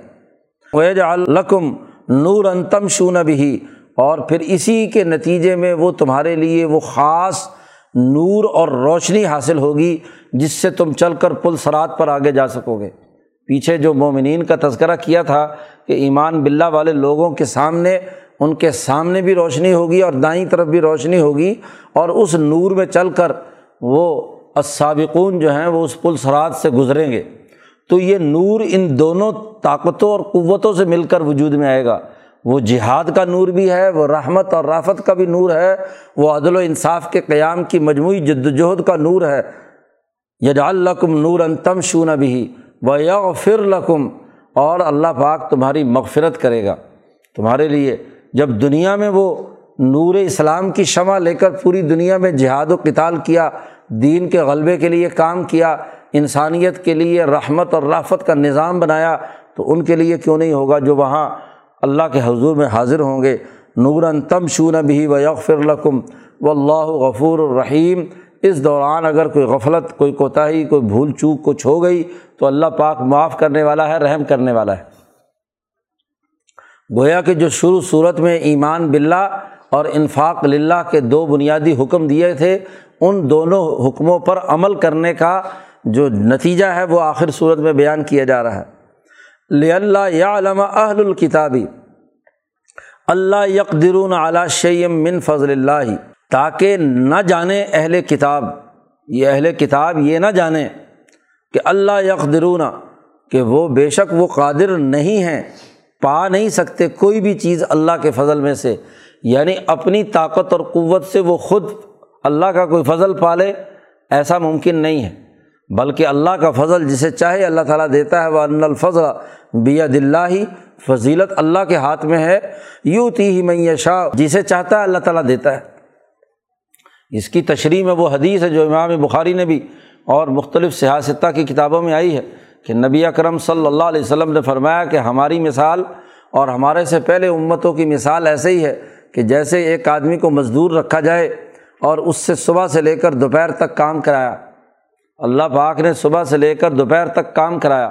ویج 0.74 1.00
الکم 1.00 1.72
نور 2.09 2.44
انتم 2.44 2.88
شون 2.88 3.16
بھی 3.26 3.59
اور 3.96 4.18
پھر 4.18 4.40
اسی 4.40 4.86
کے 4.86 5.05
نتیجے 5.05 5.57
میں 5.57 5.72
وہ 5.74 5.90
تمہارے 5.92 6.36
لیے 6.36 6.64
وہ 6.64 6.80
خاص 6.80 7.46
نور 7.94 8.44
اور 8.44 8.68
روشنی 8.68 9.24
حاصل 9.24 9.59
ہوگی، 9.59 9.96
جس 10.32 10.53
سے 10.53 10.70
تم 10.70 10.92
چل 10.92 11.14
کر 11.14 11.32
پل 11.32 11.57
سرات 11.57 11.98
پر 11.98 12.09
آگے 12.09 12.32
جا 12.32 12.46
سکو 12.48 12.78
گے۔ 12.80 12.90
پیچھے 13.48 13.76
جو 13.78 13.94
مومنین 13.94 14.42
کا 14.42 14.57
تذکرہ 14.62 14.96
کیا 14.96 15.22
تھا 15.22 15.46
کہ 15.86 15.92
ایمان 15.92 16.42
بلّہ 16.42 16.68
والے 16.72 16.92
لوگوں 16.92 17.30
کے 17.30 17.44
سامنے، 17.44 17.98
ان 18.40 18.55
کے 18.55 18.70
سامنے 18.70 19.22
بھی 19.22 19.34
روشنی 19.34 19.72
ہوگی 19.72 20.00
اور 20.03 20.12
دائیں 20.12 20.44
طرف 20.46 20.68
بھی 20.68 20.80
روشنی 20.80 21.20
ہوگی، 21.20 21.55
اور 21.92 22.09
اس 22.09 22.34
نور 22.34 22.70
میں 22.70 22.86
چل 22.86 23.11
کر 23.11 23.32
وہ 23.80 24.36
اسابقون 24.57 25.38
جو 25.38 25.53
ہیں 25.53 25.66
وہ 25.66 25.84
اس 25.84 26.00
پل 26.03 26.16
سرات 26.16 26.55
سے 26.55 26.70
گزریں 26.70 27.12
گے۔ 27.12 27.22
تو 27.93 27.99
یہ 27.99 28.18
نور 28.18 28.61
ان 28.64 28.99
دونوں 28.99 29.32
طاقتوں 29.62 30.11
اور 30.11 30.20
قوتوں 30.20 30.72
سے 30.72 30.84
مل 30.84 31.03
کر 31.03 31.20
وجود 31.20 31.55
میں 31.55 31.68
آئے 31.68 31.84
گا۔ 31.84 31.99
وہ 32.45 32.61
جہاد 32.61 33.05
کا 33.16 33.24
نور 33.24 33.49
بھی 33.49 33.70
ہے، 33.70 33.88
وہ 33.88 34.07
رحمت 34.07 34.55
اور 34.55 34.64
رافت 34.64 35.07
کا 35.07 35.14
بھی 35.14 35.26
نور 35.26 35.51
ہے، 35.51 35.76
وہ 36.16 36.30
عدل 36.30 36.57
و 36.57 36.59
انصاف 36.59 37.11
کے 37.11 37.20
قیام 37.20 37.64
کی 37.64 37.78
مجموعی 37.78 38.18
جد 38.18 38.47
وجہد 38.47 38.82
کا 38.82 38.97
نور 38.97 39.22
ہے۔ 39.22 39.43
یجا 40.40 40.68
القم 40.68 41.20
نور 41.20 41.40
ان 41.40 41.57
تم 41.57 41.80
شون 41.80 42.18
بھی 42.18 42.55
و 42.82 42.97
یغ 42.97 43.32
فر 43.32 43.59
لقم 43.59 44.09
اور 44.55 44.80
اللہ 44.80 45.12
پاک 45.20 45.51
تمہاری 45.51 45.84
مغفرت 45.84 46.40
کرے 46.40 46.64
گا۔ 46.64 46.74
تمہارے 47.36 47.68
لیے 47.68 47.97
جب 48.32 48.49
دنیا 48.49 48.97
میں 48.97 49.09
وہ 49.09 49.36
نور 49.78 50.14
اسلام 50.14 50.70
کی 50.70 50.84
شمع 50.84 51.18
لے 51.18 51.34
کر 51.34 51.51
پوری 51.51 51.82
دنیا 51.82 52.16
میں 52.16 52.30
جہاد 52.30 52.66
و 52.66 52.76
کتال 52.76 53.16
کیا، 53.16 53.51
دین 53.88 54.28
کے 54.28 54.40
غلبے 54.40 54.76
کے 54.76 54.88
لیے 54.88 55.09
کام 55.09 55.43
کیا 55.43 55.76
انسانیت 56.12 56.84
کے 56.84 56.94
لیے 56.94 57.24
رحمت 57.24 57.74
اور 57.74 57.82
رافت 57.82 58.26
کا 58.26 58.34
نظام 58.34 58.80
بنایا 58.80 59.16
تو 59.56 59.72
ان 59.72 59.84
کے 59.84 59.96
لیے 59.96 60.18
کیوں 60.18 60.38
نہیں 60.38 60.52
ہوگا 60.52 60.78
جو 60.78 60.96
وہاں 60.96 61.30
اللہ 61.82 62.02
کے 62.12 62.20
حضور 62.24 62.56
میں 62.56 62.66
حاضر 62.66 63.00
ہوں 63.00 63.22
گے؟ 63.22 63.36
نوراً 63.76 64.20
تم 64.20 64.46
شون 64.46 64.86
بھی 64.86 65.06
و 65.06 65.18
یغفر 65.18 65.58
القم 65.58 66.00
و 66.40 66.50
اللہ 66.50 66.86
غفور 66.90 67.38
الرحیم۔ 67.38 68.04
اس 68.42 68.64
دوران 68.64 69.06
اگر 69.06 69.28
کوئی 69.28 69.44
غفلت، 69.44 69.98
کوئی 69.98 70.12
کوتاہی، 70.12 70.64
کوئی 70.64 70.82
بھول 70.82 71.12
چوک 71.12 71.44
کچھ 71.44 71.66
ہو 71.66 71.82
گئی 71.82 72.02
تو 72.38 72.46
اللہ 72.46 72.66
پاک 72.66 73.00
معاف 73.00 73.38
کرنے 73.38 73.62
والا 73.62 73.88
ہے، 73.88 73.96
رحم 73.96 74.24
کرنے 74.24 74.52
والا 74.52 74.78
ہے۔ 74.78 74.82
گویا 76.96 77.20
کہ 77.20 77.34
جو 77.34 77.48
شروع 77.48 77.80
صورت 77.80 78.20
میں 78.20 78.38
ایمان 78.38 78.90
بلّہ 78.90 79.38
اور 79.70 79.84
انفاق 79.92 80.44
للہ 80.44 80.82
کے 80.90 81.00
دو 81.00 81.26
بنیادی 81.26 81.74
حکم 81.82 82.06
دیے 82.06 82.34
تھے، 82.34 82.58
ان 83.00 83.30
دونوں 83.30 83.88
حکموں 83.88 84.18
پر 84.18 84.38
عمل 84.38 84.74
کرنے 84.74 85.14
کا 85.14 85.42
جو 85.84 86.08
نتیجہ 86.08 86.64
ہے 86.64 86.84
وہ 86.84 87.00
آخر 87.00 87.30
صورت 87.30 87.58
میں 87.58 87.72
بیان 87.72 88.04
کیا 88.04 88.24
جا 88.24 88.42
رہا 88.42 88.62
ہے۔ 88.62 88.82
اللہ 89.72 90.08
یا 90.12 90.38
علامہ 90.38 90.62
اہل 90.62 91.06
الکتابی 91.06 91.66
اللہ 93.06 93.48
یکدرون 93.48 94.12
اعلیٰ 94.12 94.48
شیم 94.48 95.04
من 95.04 95.20
فضل 95.20 95.50
اللہ، 95.50 95.94
تاکہ 96.30 96.76
نہ 96.76 97.22
جانے 97.26 97.64
اہل 97.72 98.00
کتاب۔ 98.00 98.44
یہ 99.08 99.28
اہل 99.28 99.52
کتاب 99.52 99.98
یہ 99.98 100.18
نہ 100.18 100.26
جانے 100.26 100.68
کہ 101.52 101.60
اللہ 101.64 102.02
یکدرون 102.04 102.60
کہ 103.30 103.42
وہ 103.42 103.68
بے 103.68 103.90
شک 103.90 104.12
وہ 104.12 104.26
قادر 104.26 104.76
نہیں 104.78 105.24
ہیں، 105.24 105.42
پا 106.02 106.28
نہیں 106.28 106.48
سکتے 106.48 106.88
کوئی 106.88 107.20
بھی 107.20 107.34
چیز 107.34 107.64
اللہ 107.68 107.92
کے 108.02 108.10
فضل 108.10 108.40
میں 108.40 108.54
سے۔ 108.54 108.76
یعنی 109.22 109.54
اپنی 109.66 110.04
طاقت 110.04 110.52
اور 110.52 110.60
قوت 110.60 111.04
سے 111.04 111.20
وہ 111.20 111.36
خود 111.36 111.70
اللہ 112.24 112.46
کا 112.46 112.66
کوئی 112.66 112.84
فضل 112.84 113.16
پالے، 113.16 113.52
ایسا 114.10 114.38
ممکن 114.38 114.76
نہیں 114.76 115.04
ہے۔ 115.04 115.31
بلکہ 115.76 116.06
اللہ 116.06 116.30
کا 116.30 116.50
فضل 116.50 116.88
جسے 116.88 117.10
چاہے 117.10 117.44
اللہ 117.44 117.60
تعالیٰ 117.60 117.86
دیتا 117.92 118.22
ہے 118.22 118.28
وہ 118.28 118.40
ان 118.40 118.64
الفضل 118.64 119.02
بیا 119.54 119.86
دلہ 119.86 120.18
ہی 120.30 120.44
فضیلت 120.88 121.32
اللہ 121.36 121.58
کے 121.68 121.76
ہاتھ 121.76 122.06
میں 122.06 122.24
ہے۔ 122.24 122.38
یوں 122.84 123.10
تی 123.10 123.28
ہی 123.28 123.42
میں 123.42 123.76
شاہ 123.76 124.08
جسے 124.14 124.42
چاہتا 124.42 124.78
ہے 124.78 124.82
اللہ 124.82 124.98
تعالیٰ 124.98 125.28
دیتا 125.28 125.54
ہے۔ 125.54 125.72
اس 127.10 127.28
کی 127.28 127.42
تشریح 127.42 127.84
میں 127.84 127.92
وہ 127.92 128.08
حدیث 128.08 128.42
ہے 128.42 128.48
جو 128.48 128.66
امام 128.66 129.02
بخاری 129.02 129.32
نے 129.32 129.44
بھی 129.44 129.68
اور 130.04 130.28
مختلف 130.28 130.74
سیاستہ 130.74 131.26
کی 131.34 131.44
کتابوں 131.44 131.82
میں 131.82 131.92
آئی 131.92 132.16
ہے 132.16 132.20
کہ 132.66 132.74
نبی 132.74 133.06
اکرم 133.06 133.38
صلی 133.38 133.66
اللہ 133.66 133.84
علیہ 133.84 134.00
وسلم 134.00 134.32
نے 134.32 134.40
فرمایا 134.40 134.84
کہ 134.84 134.96
ہماری 134.96 135.40
مثال 135.40 135.82
اور 136.30 136.48
ہمارے 136.48 136.84
سے 136.84 137.00
پہلے 137.00 137.28
امتوں 137.28 137.72
کی 137.72 137.86
مثال 137.86 138.26
ایسے 138.26 138.50
ہی 138.50 138.64
ہے 138.64 138.80
کہ 139.14 139.22
جیسے 139.22 139.62
ایک 139.62 139.88
آدمی 139.88 140.16
کو 140.16 140.30
مزدور 140.30 140.70
رکھا 140.70 141.00
جائے 141.00 141.28
اور 141.80 141.98
اس 141.98 142.16
سے 142.16 142.34
صبح 142.34 142.66
سے 142.66 142.80
لے 142.80 142.96
کر 142.96 143.14
دوپہر 143.14 143.50
تک 143.50 143.76
کام 143.76 144.00
کرایا۔ 144.00 144.36
اللہ 145.22 145.42
پاک 145.52 145.80
نے 145.80 145.92
صبح 145.92 146.24
سے 146.24 146.36
لے 146.36 146.54
کر 146.54 146.70
دوپہر 146.70 147.08
تک 147.08 147.34
کام 147.34 147.58
کرایا۔ 147.58 147.90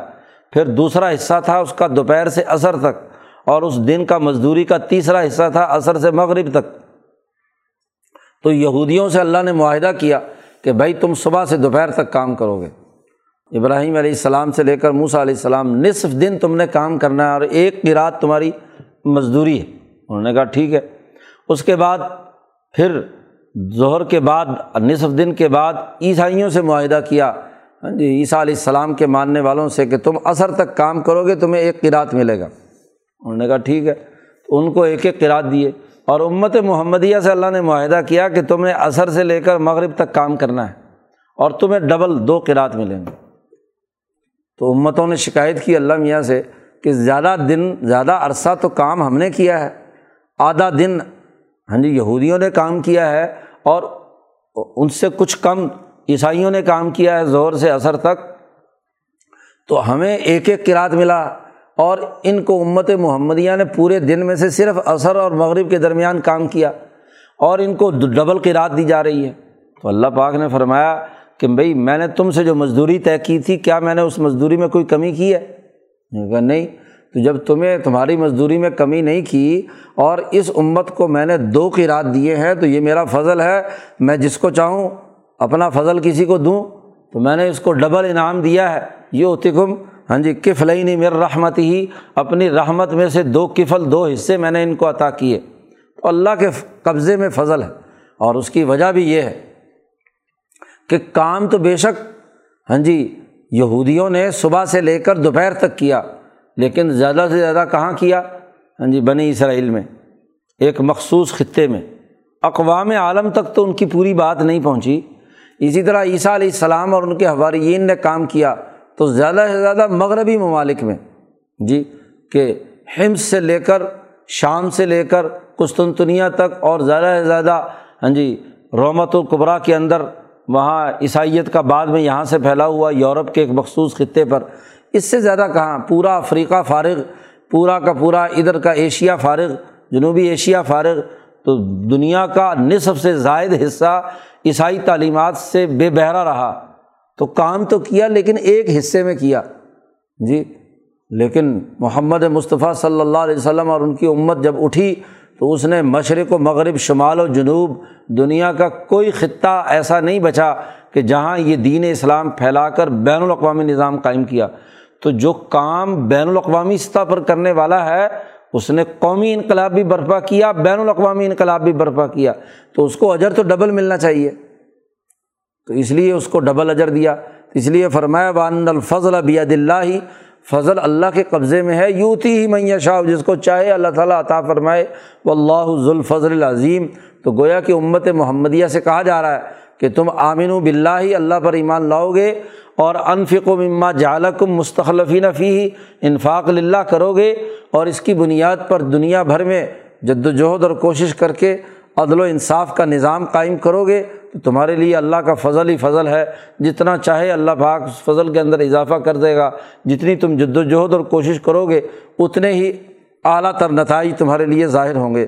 پھر 0.54 0.66
دوسرا 0.66 1.14
حصہ 1.14 1.34
تھا 1.46 1.58
اس 1.60 1.74
کا 1.74 1.88
دوپہر 1.88 2.30
سے 2.30 2.44
عصر 2.48 2.76
تک، 2.78 2.98
اور 3.46 3.62
اس 3.62 3.78
دن 3.88 4.06
کا 4.06 4.18
مزدوری 4.18 4.64
کا 4.64 4.78
تیسرا 4.78 5.26
حصہ 5.28 5.50
تھا 5.52 5.66
عصر 5.70 5.98
سے 5.98 6.12
مغرب 6.12 6.52
تک۔ 6.52 6.78
تو 8.44 8.52
یہودیوں 8.52 9.10
سے 9.10 9.20
اللہ 9.20 9.38
نے 9.44 9.52
معاہدہ 9.52 9.92
کیا 10.00 10.20
کہ 10.62 10.72
بھائی 10.72 10.94
تم 10.94 11.14
صبح 11.14 11.46
سے 11.46 11.58
دوپہر 11.58 11.92
تک 11.92 12.12
کام 12.14 12.36
کرو 12.36 12.60
گے۔ 12.62 12.70
ابراہیم 13.52 13.96
علیہ 13.96 14.12
السلام 14.12 14.52
سے 14.52 14.64
لے 14.64 14.78
کر 14.78 14.92
موسا 14.92 15.22
علیہ 15.22 15.34
السلام 15.34 15.76
نصف 15.76 16.12
دن 16.12 16.38
تم 16.40 16.56
نے 16.56 16.68
کام 16.68 16.98
کرنا 16.98 17.28
ہے 17.28 17.32
اور 17.32 17.42
ایک 17.42 17.82
کی 17.82 17.94
رات 17.94 18.20
تمہاری 18.22 18.52
مزدوری 19.06 19.60
ہے۔ 19.60 19.66
انہوں 20.10 20.22
نے 20.22 20.34
کہا 20.34 20.44
ٹھیک 20.44 20.74
ہے۔ 20.74 20.80
اس 21.50 21.64
کے 21.64 21.76
بعد 21.76 22.00
پھر 22.76 23.00
ظہر 23.78 24.04
کے 24.04 24.20
بعد، 24.20 24.46
نصف 24.80 25.18
دن 25.18 25.34
کے 25.34 25.48
بعد 25.48 25.74
عیسائیوں 26.02 26.50
سے 26.50 26.62
معاہدہ 26.62 27.00
کیا۔ 27.10 27.34
ہاں 27.84 27.92
جی 27.92 28.06
عیسیٰ 28.06 28.40
علیہ 28.40 28.54
السلام 28.54 28.94
کے 28.94 29.06
ماننے 29.06 29.40
والوں 29.40 29.70
سے 29.70 29.86
کہ 29.86 29.98
تم 29.98 30.12
اثر 30.24 30.52
تک 30.52 30.78
کام 30.78 31.02
کرو 31.02 31.28
گے، 31.28 31.36
تمہیں 31.36 31.62
ایک 31.62 31.82
قرات 31.82 32.14
ملے 32.14 32.40
گا۔ 32.40 32.46
انہوں 33.20 33.38
نے 33.38 33.48
کہا، 33.48 33.58
ٹھیک 33.58 33.88
ہے۔ 33.88 33.94
تو 34.48 34.58
ان 34.58 34.74
کو 34.74 34.84
ایک 34.84 35.06
ایک 35.06 35.20
قرات 35.20 35.52
دیے۔ 35.52 35.72
اور 36.06 36.20
امت 36.20 36.56
محمدیہ 36.56 37.20
سے 37.20 37.32
اللہ 37.32 37.46
نے 37.52 37.62
معاہدہ 37.62 38.02
کیا 38.08 38.30
کہ 38.30 38.42
تم 38.42 38.66
نے 38.66 38.72
اثر 38.72 39.10
سے 39.10 39.24
لے 39.24 39.42
کر 39.42 39.58
مغرب 39.58 39.92
تک 39.96 40.14
کام 40.14 40.36
کرنا 40.36 40.68
ہے 40.68 40.74
اور 41.38 41.52
تمہیں 41.52 41.80
ڈبل 41.80 42.28
دو 42.28 42.40
قرات 42.40 42.76
ملیں 42.76 43.00
گے۔ 43.00 43.28
تو 44.60 44.72
امتوں 44.72 45.08
نے 45.08 45.16
شکایت 45.16 45.64
کی 45.64 45.76
اللہ 45.76 45.94
میاں 45.94 46.22
سے 46.22 46.42
کہ 46.84 46.92
زیادہ 46.92 47.36
دن، 47.50 47.76
زیادہ 47.82 48.12
عرصہ 48.12 48.50
تو 48.62 48.70
کام 48.70 49.04
ہم 49.04 49.18
نے 49.18 49.30
کیا 49.30 49.64
ہے۔ 49.64 49.70
آدھا 50.40 50.70
دن 50.70 50.98
ہاں 51.72 51.78
جی 51.78 51.90
یہودیوں 51.90 52.38
نے 52.38 52.50
کام 52.50 52.80
کیا 52.82 53.10
ہے 53.12 53.24
اور 53.64 53.84
ان 54.56 54.90
سے 54.90 55.08
کچھ 55.18 55.38
کم 55.38 55.68
عیسائیوں 56.10 56.52
نے 56.52 56.62
کام 56.62 56.90
کیا 56.92 57.20
ہے 57.20 57.26
زور 57.26 57.54
سے 57.54 57.70
اثر 57.70 57.98
تک، 57.98 58.26
تو 59.70 59.92
ہمیں 59.92 60.18
ایک 60.18 60.50
ایک 60.50 60.66
کراط 60.66 60.94
ملا 60.94 61.22
اور 61.78 61.98
ان 62.24 62.42
کو 62.44 62.62
امت 62.62 62.90
محمدیہ 62.90 63.52
نے 63.52 63.66
پورے 63.66 64.00
دن 64.00 64.26
میں 64.26 64.36
سے 64.36 64.50
صرف 64.50 64.80
اثر 64.86 65.16
اور 65.16 65.32
مغرب 65.32 65.70
کے 65.70 65.78
درمیان 65.78 66.20
کام 66.22 66.48
کیا 66.48 66.72
اور 67.40 67.60
ان 67.60 67.76
کو 67.76 67.90
ڈبل 67.92 68.38
قرات 68.40 68.78
دی 68.78 68.84
جا 68.84 69.04
رہی 69.04 69.26
ہے۔ 69.26 69.32
تو 69.84 69.88
اللہ 69.88 70.08
پاک 70.08 70.36
نے 70.36 70.48
فرمایا 70.48 70.94
کہ 71.38 71.48
بھائی 71.48 71.74
میں 71.74 71.98
نے 71.98 72.08
تم 72.08 72.32
سے 72.32 72.44
جو 72.44 72.56
مزدوری 72.56 73.00
طے 73.00 73.18
کی 73.18 73.40
تھی، 73.40 73.58
کیا 73.58 73.80
میں 73.80 73.96
نے 73.96 74.02
اس 74.02 74.20
مزدوری 74.20 74.58
میں 74.58 74.68
کوئی 74.68 74.86
کمی 74.86 75.12
کی 75.12 75.34
ہے؟ 75.34 75.40
کہا، 76.30 76.40
نہیں 76.40 76.68
تو 77.14 77.24
جب 77.24 77.38
تمہیں 77.38 77.78
تمہاری 77.78 78.18
مزدوری 78.18 78.58
میں 78.58 78.70
کمی 78.70 79.02
نہیں 79.02 79.22
کی 79.30 79.62
اور 79.96 80.18
اس 80.32 80.52
امت 80.56 80.92
کو 80.92 81.08
میں 81.08 81.26
نے 81.26 81.38
دو 81.38 81.70
کی 81.70 81.88
رات 81.88 82.14
دیے 82.14 82.36
ہیں 82.36 82.54
تو 82.54 82.66
یہ 82.66 82.80
میرا 82.80 83.06
فضل 83.06 83.42
ہے، 83.42 83.62
میں 84.00 84.18
جس 84.18 84.38
کو 84.38 84.50
چاہوں 84.50 84.90
اپنا 85.40 85.70
فضل 85.70 86.00
کسی 86.00 86.26
کو 86.26 86.38
دوں۔ 86.38 86.64
تو 87.14 87.20
میں 87.20 87.36
نے 87.36 87.50
اس 87.50 87.60
کو 87.60 87.74
ڈبل 87.74 88.06
انعام 88.06 88.42
دیا 88.42 88.74
ہے۔ 88.74 88.82
یہ 89.12 89.26
اتکم 89.26 89.76
ہاں 90.10 90.20
جی 90.20 90.34
کفل 90.34 90.70
ہی 90.70 90.84
نہیں 90.84 90.96
میرا 90.96 91.20
رحمت 91.20 91.58
ہی 91.58 91.86
اپنی 92.16 92.50
رحمت 92.50 92.94
میں 92.94 93.10
سے 93.10 93.24
دو 93.24 93.48
کفل، 93.48 93.92
دو 93.92 94.06
حصے 94.06 94.38
میں 94.38 94.52
نے 94.52 94.64
ان 94.64 94.76
کو 94.76 94.90
عطا 94.90 95.10
کیے۔ 95.10 95.40
تو 96.02 96.08
اللہ 96.08 96.30
کے 96.40 96.48
قبضے 96.82 97.16
میں 97.16 97.30
فضل 97.30 97.64
ہے۔ 97.64 97.68
اور 98.18 98.36
اس 98.36 98.50
کی 98.50 98.64
وجہ 98.64 98.92
بھی 98.92 99.12
یہ 99.12 99.22
ہے 99.22 99.42
کہ 100.90 100.98
کام 101.12 101.48
تو 101.48 101.58
بے 101.58 101.78
شک 101.78 102.02
ہاں 102.70 102.78
جی 102.78 103.20
یہودیوں 103.52 104.10
نے 104.10 104.32
صبح 104.32 104.66
سے 104.66 104.82
لے 104.82 105.00
کر 105.00 105.18
دوپہر 105.18 105.54
تک 105.54 105.78
کیا۔ 105.78 106.02
لیکن 106.62 106.90
زیادہ 106.90 107.28
سے 107.32 107.38
زیادہ 107.40 107.66
کہاں 107.72 107.92
کیا؟ 107.94 108.22
ہاں 108.80 108.88
جی 108.88 109.02
بنی 109.02 109.30
اسرائیل 109.30 109.70
میں، 109.70 109.82
ایک 110.60 110.82
مخصوص 110.82 111.34
خطے 111.34 111.68
میں۔ 111.68 111.82
اقوام 112.42 112.92
عالم 112.92 113.30
تک 113.30 113.56
تو 113.56 113.64
ان 113.64 113.74
کی 113.74 113.86
پوری 113.86 114.14
بات 114.14 114.42
نہیں 114.42 114.60
پہنچی۔ 114.64 115.02
اسی 115.60 115.84
طرح 115.84 116.04
عیسیٰ 116.04 116.34
علیہ 116.34 116.48
السلام 116.48 116.94
اور 116.94 117.04
ان 117.04 117.18
کے 117.18 117.28
حواریین 117.28 117.88
نے 117.88 117.96
کام 117.96 118.26
کیا 118.26 118.56
تو 118.98 119.06
زیادہ 119.08 119.46
سے 119.52 119.60
زیادہ 119.60 119.88
مغربی 119.88 120.38
ممالک 120.38 120.84
میں۔ 120.84 120.96
جی 121.60 121.84
کہ 122.32 122.64
ہمس 122.98 123.22
سے 123.22 123.40
لے 123.40 123.60
کر 123.60 123.82
شام 124.28 124.70
سے 124.70 124.86
لے 124.86 125.04
کر 125.04 125.26
قسطنطنیہ 125.56 126.24
تک 126.36 126.54
اور 126.60 126.80
زیادہ 126.80 127.18
سے 127.20 127.26
زیادہ 127.26 127.68
ہاں 128.04 128.10
جی 128.10 128.44
رومت 128.74 129.16
القبرا 129.16 129.58
کے 129.58 129.76
اندر 129.76 130.02
وہاں 130.48 130.92
عیسائیت 131.02 131.54
کا 131.54 131.62
بعد 131.62 131.88
میں 131.88 132.02
یہاں 132.02 132.24
سے 132.24 132.38
پھیلا 132.40 132.66
ہوا، 132.66 132.92
یورپ 132.92 133.34
کے 133.34 133.42
ایک 133.42 133.50
مخصوص 133.52 133.96
خطے 133.96 134.26
پر۔ 134.26 134.44
اس 134.94 135.06
سے 135.06 135.20
زیادہ 135.20 135.48
کہاں؟ 135.54 135.80
پورا 135.80 136.18
افریقہ 136.18 136.64
فارغ، 136.64 137.02
پورا 137.52 137.80
کا 137.80 137.94
پورا 137.94 138.24
ادھر 138.24 138.60
کا 138.60 138.72
ایشیا 138.72 139.16
فارغ، 139.16 139.52
جنوبی 139.92 140.28
ایشیا 140.28 140.62
فارغ، 140.62 141.00
تو 141.46 141.58
دنیا 141.90 142.28
کا 142.28 142.54
نصف 142.54 143.02
سے 143.02 143.18
زائد 143.18 143.54
حصہ 143.64 144.02
عیسائی 144.46 144.80
تعلیمات 144.80 145.38
سے 145.38 145.66
بے 145.66 145.90
بہرا 145.90 146.24
رہا۔ 146.24 146.66
تو 147.18 147.26
کام 147.26 147.66
تو 147.66 147.80
کیا 147.80 148.08
لیکن 148.08 148.36
ایک 148.38 148.70
حصے 148.78 149.04
میں 149.04 149.16
کیا۔ 149.16 149.42
جی 150.28 150.54
لیکن 151.10 151.60
محمد 151.80 152.24
مصطفیٰ 152.24 152.74
صلی 152.74 153.02
اللہ 153.02 153.18
علیہ 153.18 153.36
وسلم 153.36 153.70
اور 153.70 153.82
ان 153.82 153.96
کی 153.96 154.08
امت 154.08 154.44
جب 154.44 154.56
اٹھی 154.64 154.96
تو 155.40 155.54
اس 155.54 155.66
نے 155.66 155.82
مشرق 155.82 156.34
و 156.34 156.38
مغرب، 156.38 156.76
شمال 156.76 157.20
و 157.20 157.28
جنوب، 157.28 157.84
دنیا 158.10 158.54
کا 158.54 158.70
کوئی 158.70 159.12
خطہ 159.12 159.64
ایسا 159.68 160.00
نہیں 160.00 160.20
بچا 160.20 160.54
کہ 160.94 161.02
جہاں 161.02 161.38
یہ 161.38 161.56
دین 161.56 161.84
اسلام 161.92 162.30
پھیلا 162.30 162.70
کر 162.70 162.88
بین 162.88 163.22
الاقوامی 163.22 163.64
نظام 163.64 164.00
قائم 164.00 164.24
کیا۔ 164.24 164.48
تو 165.02 165.12
جو 165.12 165.34
کام 165.34 166.08
بین 166.08 166.28
الاقوامی 166.28 166.78
سطح 166.78 167.00
پر 167.00 167.20
کرنے 167.20 167.52
والا 167.52 167.98
ہے، 167.98 168.08
اس 168.54 168.70
نے 168.70 168.84
قومی 169.00 169.34
انقلاب 169.34 169.74
بھی 169.74 169.84
برپا 169.84 170.20
کیا، 170.20 170.52
بین 170.52 170.80
الاقوامی 170.80 171.26
انقلاب 171.26 171.64
بھی 171.64 171.74
برپا 171.74 172.08
کیا۔ 172.08 172.34
تو 172.76 172.86
اس 172.86 172.96
کو 172.96 173.12
اجر 173.12 173.34
تو 173.34 173.44
ڈبل 173.44 173.72
ملنا 173.72 173.98
چاہیے۔ 173.98 174.32
تو 175.68 175.74
اس 175.74 175.92
لیے 175.92 176.12
اس 176.12 176.28
کو 176.28 176.40
ڈبل 176.40 176.70
اجر 176.70 176.90
دیا۔ 176.90 177.16
اس 177.54 177.68
لیے 177.68 177.90
فرمایا 177.90 178.32
بان 178.32 178.68
الفضل 178.68 179.16
ابید 179.16 179.52
اللہ 179.52 179.84
ہی 179.84 180.00
فضل 180.52 180.80
اللہ 180.80 181.06
کے 181.14 181.24
قبضے 181.24 181.62
میں 181.62 181.78
ہے۔ 181.78 181.92
یوتی 181.92 182.42
ہی 182.42 182.48
میاں 182.48 182.78
شاہ 182.78 183.02
جس 183.02 183.24
کو 183.24 183.36
چاہے 183.36 183.72
اللہ 183.72 183.88
تعالیٰ 183.88 184.20
عطا 184.20 184.42
فرمائے۔ 184.42 184.86
وہ 185.26 185.32
اللہ 185.32 185.84
ذوالفضل 185.84 186.32
العظیم 186.32 186.88
تو 187.24 187.32
گویا 187.32 187.60
کہ 187.60 187.72
امت 187.72 188.08
محمدیہ 188.08 188.68
سے 188.68 188.82
کہا 188.82 189.02
جا 189.02 189.22
رہا 189.22 189.36
ہے 189.36 189.61
کہ 189.82 189.90
تم 189.90 190.10
آمین 190.10 190.52
و 190.52 190.60
بلّہ 190.60 191.16
اللہ 191.16 191.40
پر 191.44 191.54
ایمان 191.54 191.90
لاؤ 191.90 192.12
گے 192.12 192.42
اور 192.76 192.96
انفق 192.96 193.48
و 193.48 193.56
مما 193.56 193.92
جالکم 193.92 194.52
مستخلفین 194.52 195.24
فی 195.38 195.70
انفاق 196.02 196.48
اللہ 196.48 196.78
کرو 196.78 197.16
گے 197.16 197.32
اور 197.72 197.86
اس 197.86 198.02
کی 198.02 198.14
بنیاد 198.14 198.58
پر 198.68 198.82
دنیا 198.82 199.24
بھر 199.24 199.44
میں 199.44 199.66
جد 200.02 200.26
وجہد 200.26 200.64
اور 200.64 200.72
کوشش 200.72 201.16
کر 201.16 201.32
کے 201.32 201.58
عدل 201.98 202.20
و 202.20 202.24
انصاف 202.24 202.76
کا 202.76 202.86
نظام 202.86 203.26
قائم 203.26 203.58
کرو 203.58 203.88
گے 203.88 204.04
تو 204.34 204.40
تمہارے 204.40 204.76
لیے 204.76 204.96
اللہ 204.96 205.16
کا 205.16 205.34
فضل 205.34 205.70
ہی 205.70 205.78
فضل 205.78 206.08
ہے۔ 206.08 206.26
جتنا 206.60 206.98
چاہے 206.98 207.32
اللہ 207.32 207.52
پاک 207.60 207.84
اس 207.84 208.02
فضل 208.04 208.34
کے 208.34 208.40
اندر 208.40 208.60
اضافہ 208.60 208.94
کر 208.94 209.18
دے 209.18 209.36
گا۔ 209.36 209.52
جتنی 209.86 210.16
تم 210.16 210.38
جد 210.38 210.58
وجہد 210.58 210.94
اور 210.94 211.02
کوشش 211.02 211.42
کرو 211.42 211.70
گے 211.70 211.82
اتنے 212.20 212.54
ہی 212.54 212.72
اعلیٰ 213.24 213.52
تر 213.60 213.72
نتائج 213.72 214.18
تمہارے 214.18 214.46
لیے 214.46 214.68
ظاہر 214.68 214.96
ہوں 214.96 215.16
گے۔ 215.16 215.28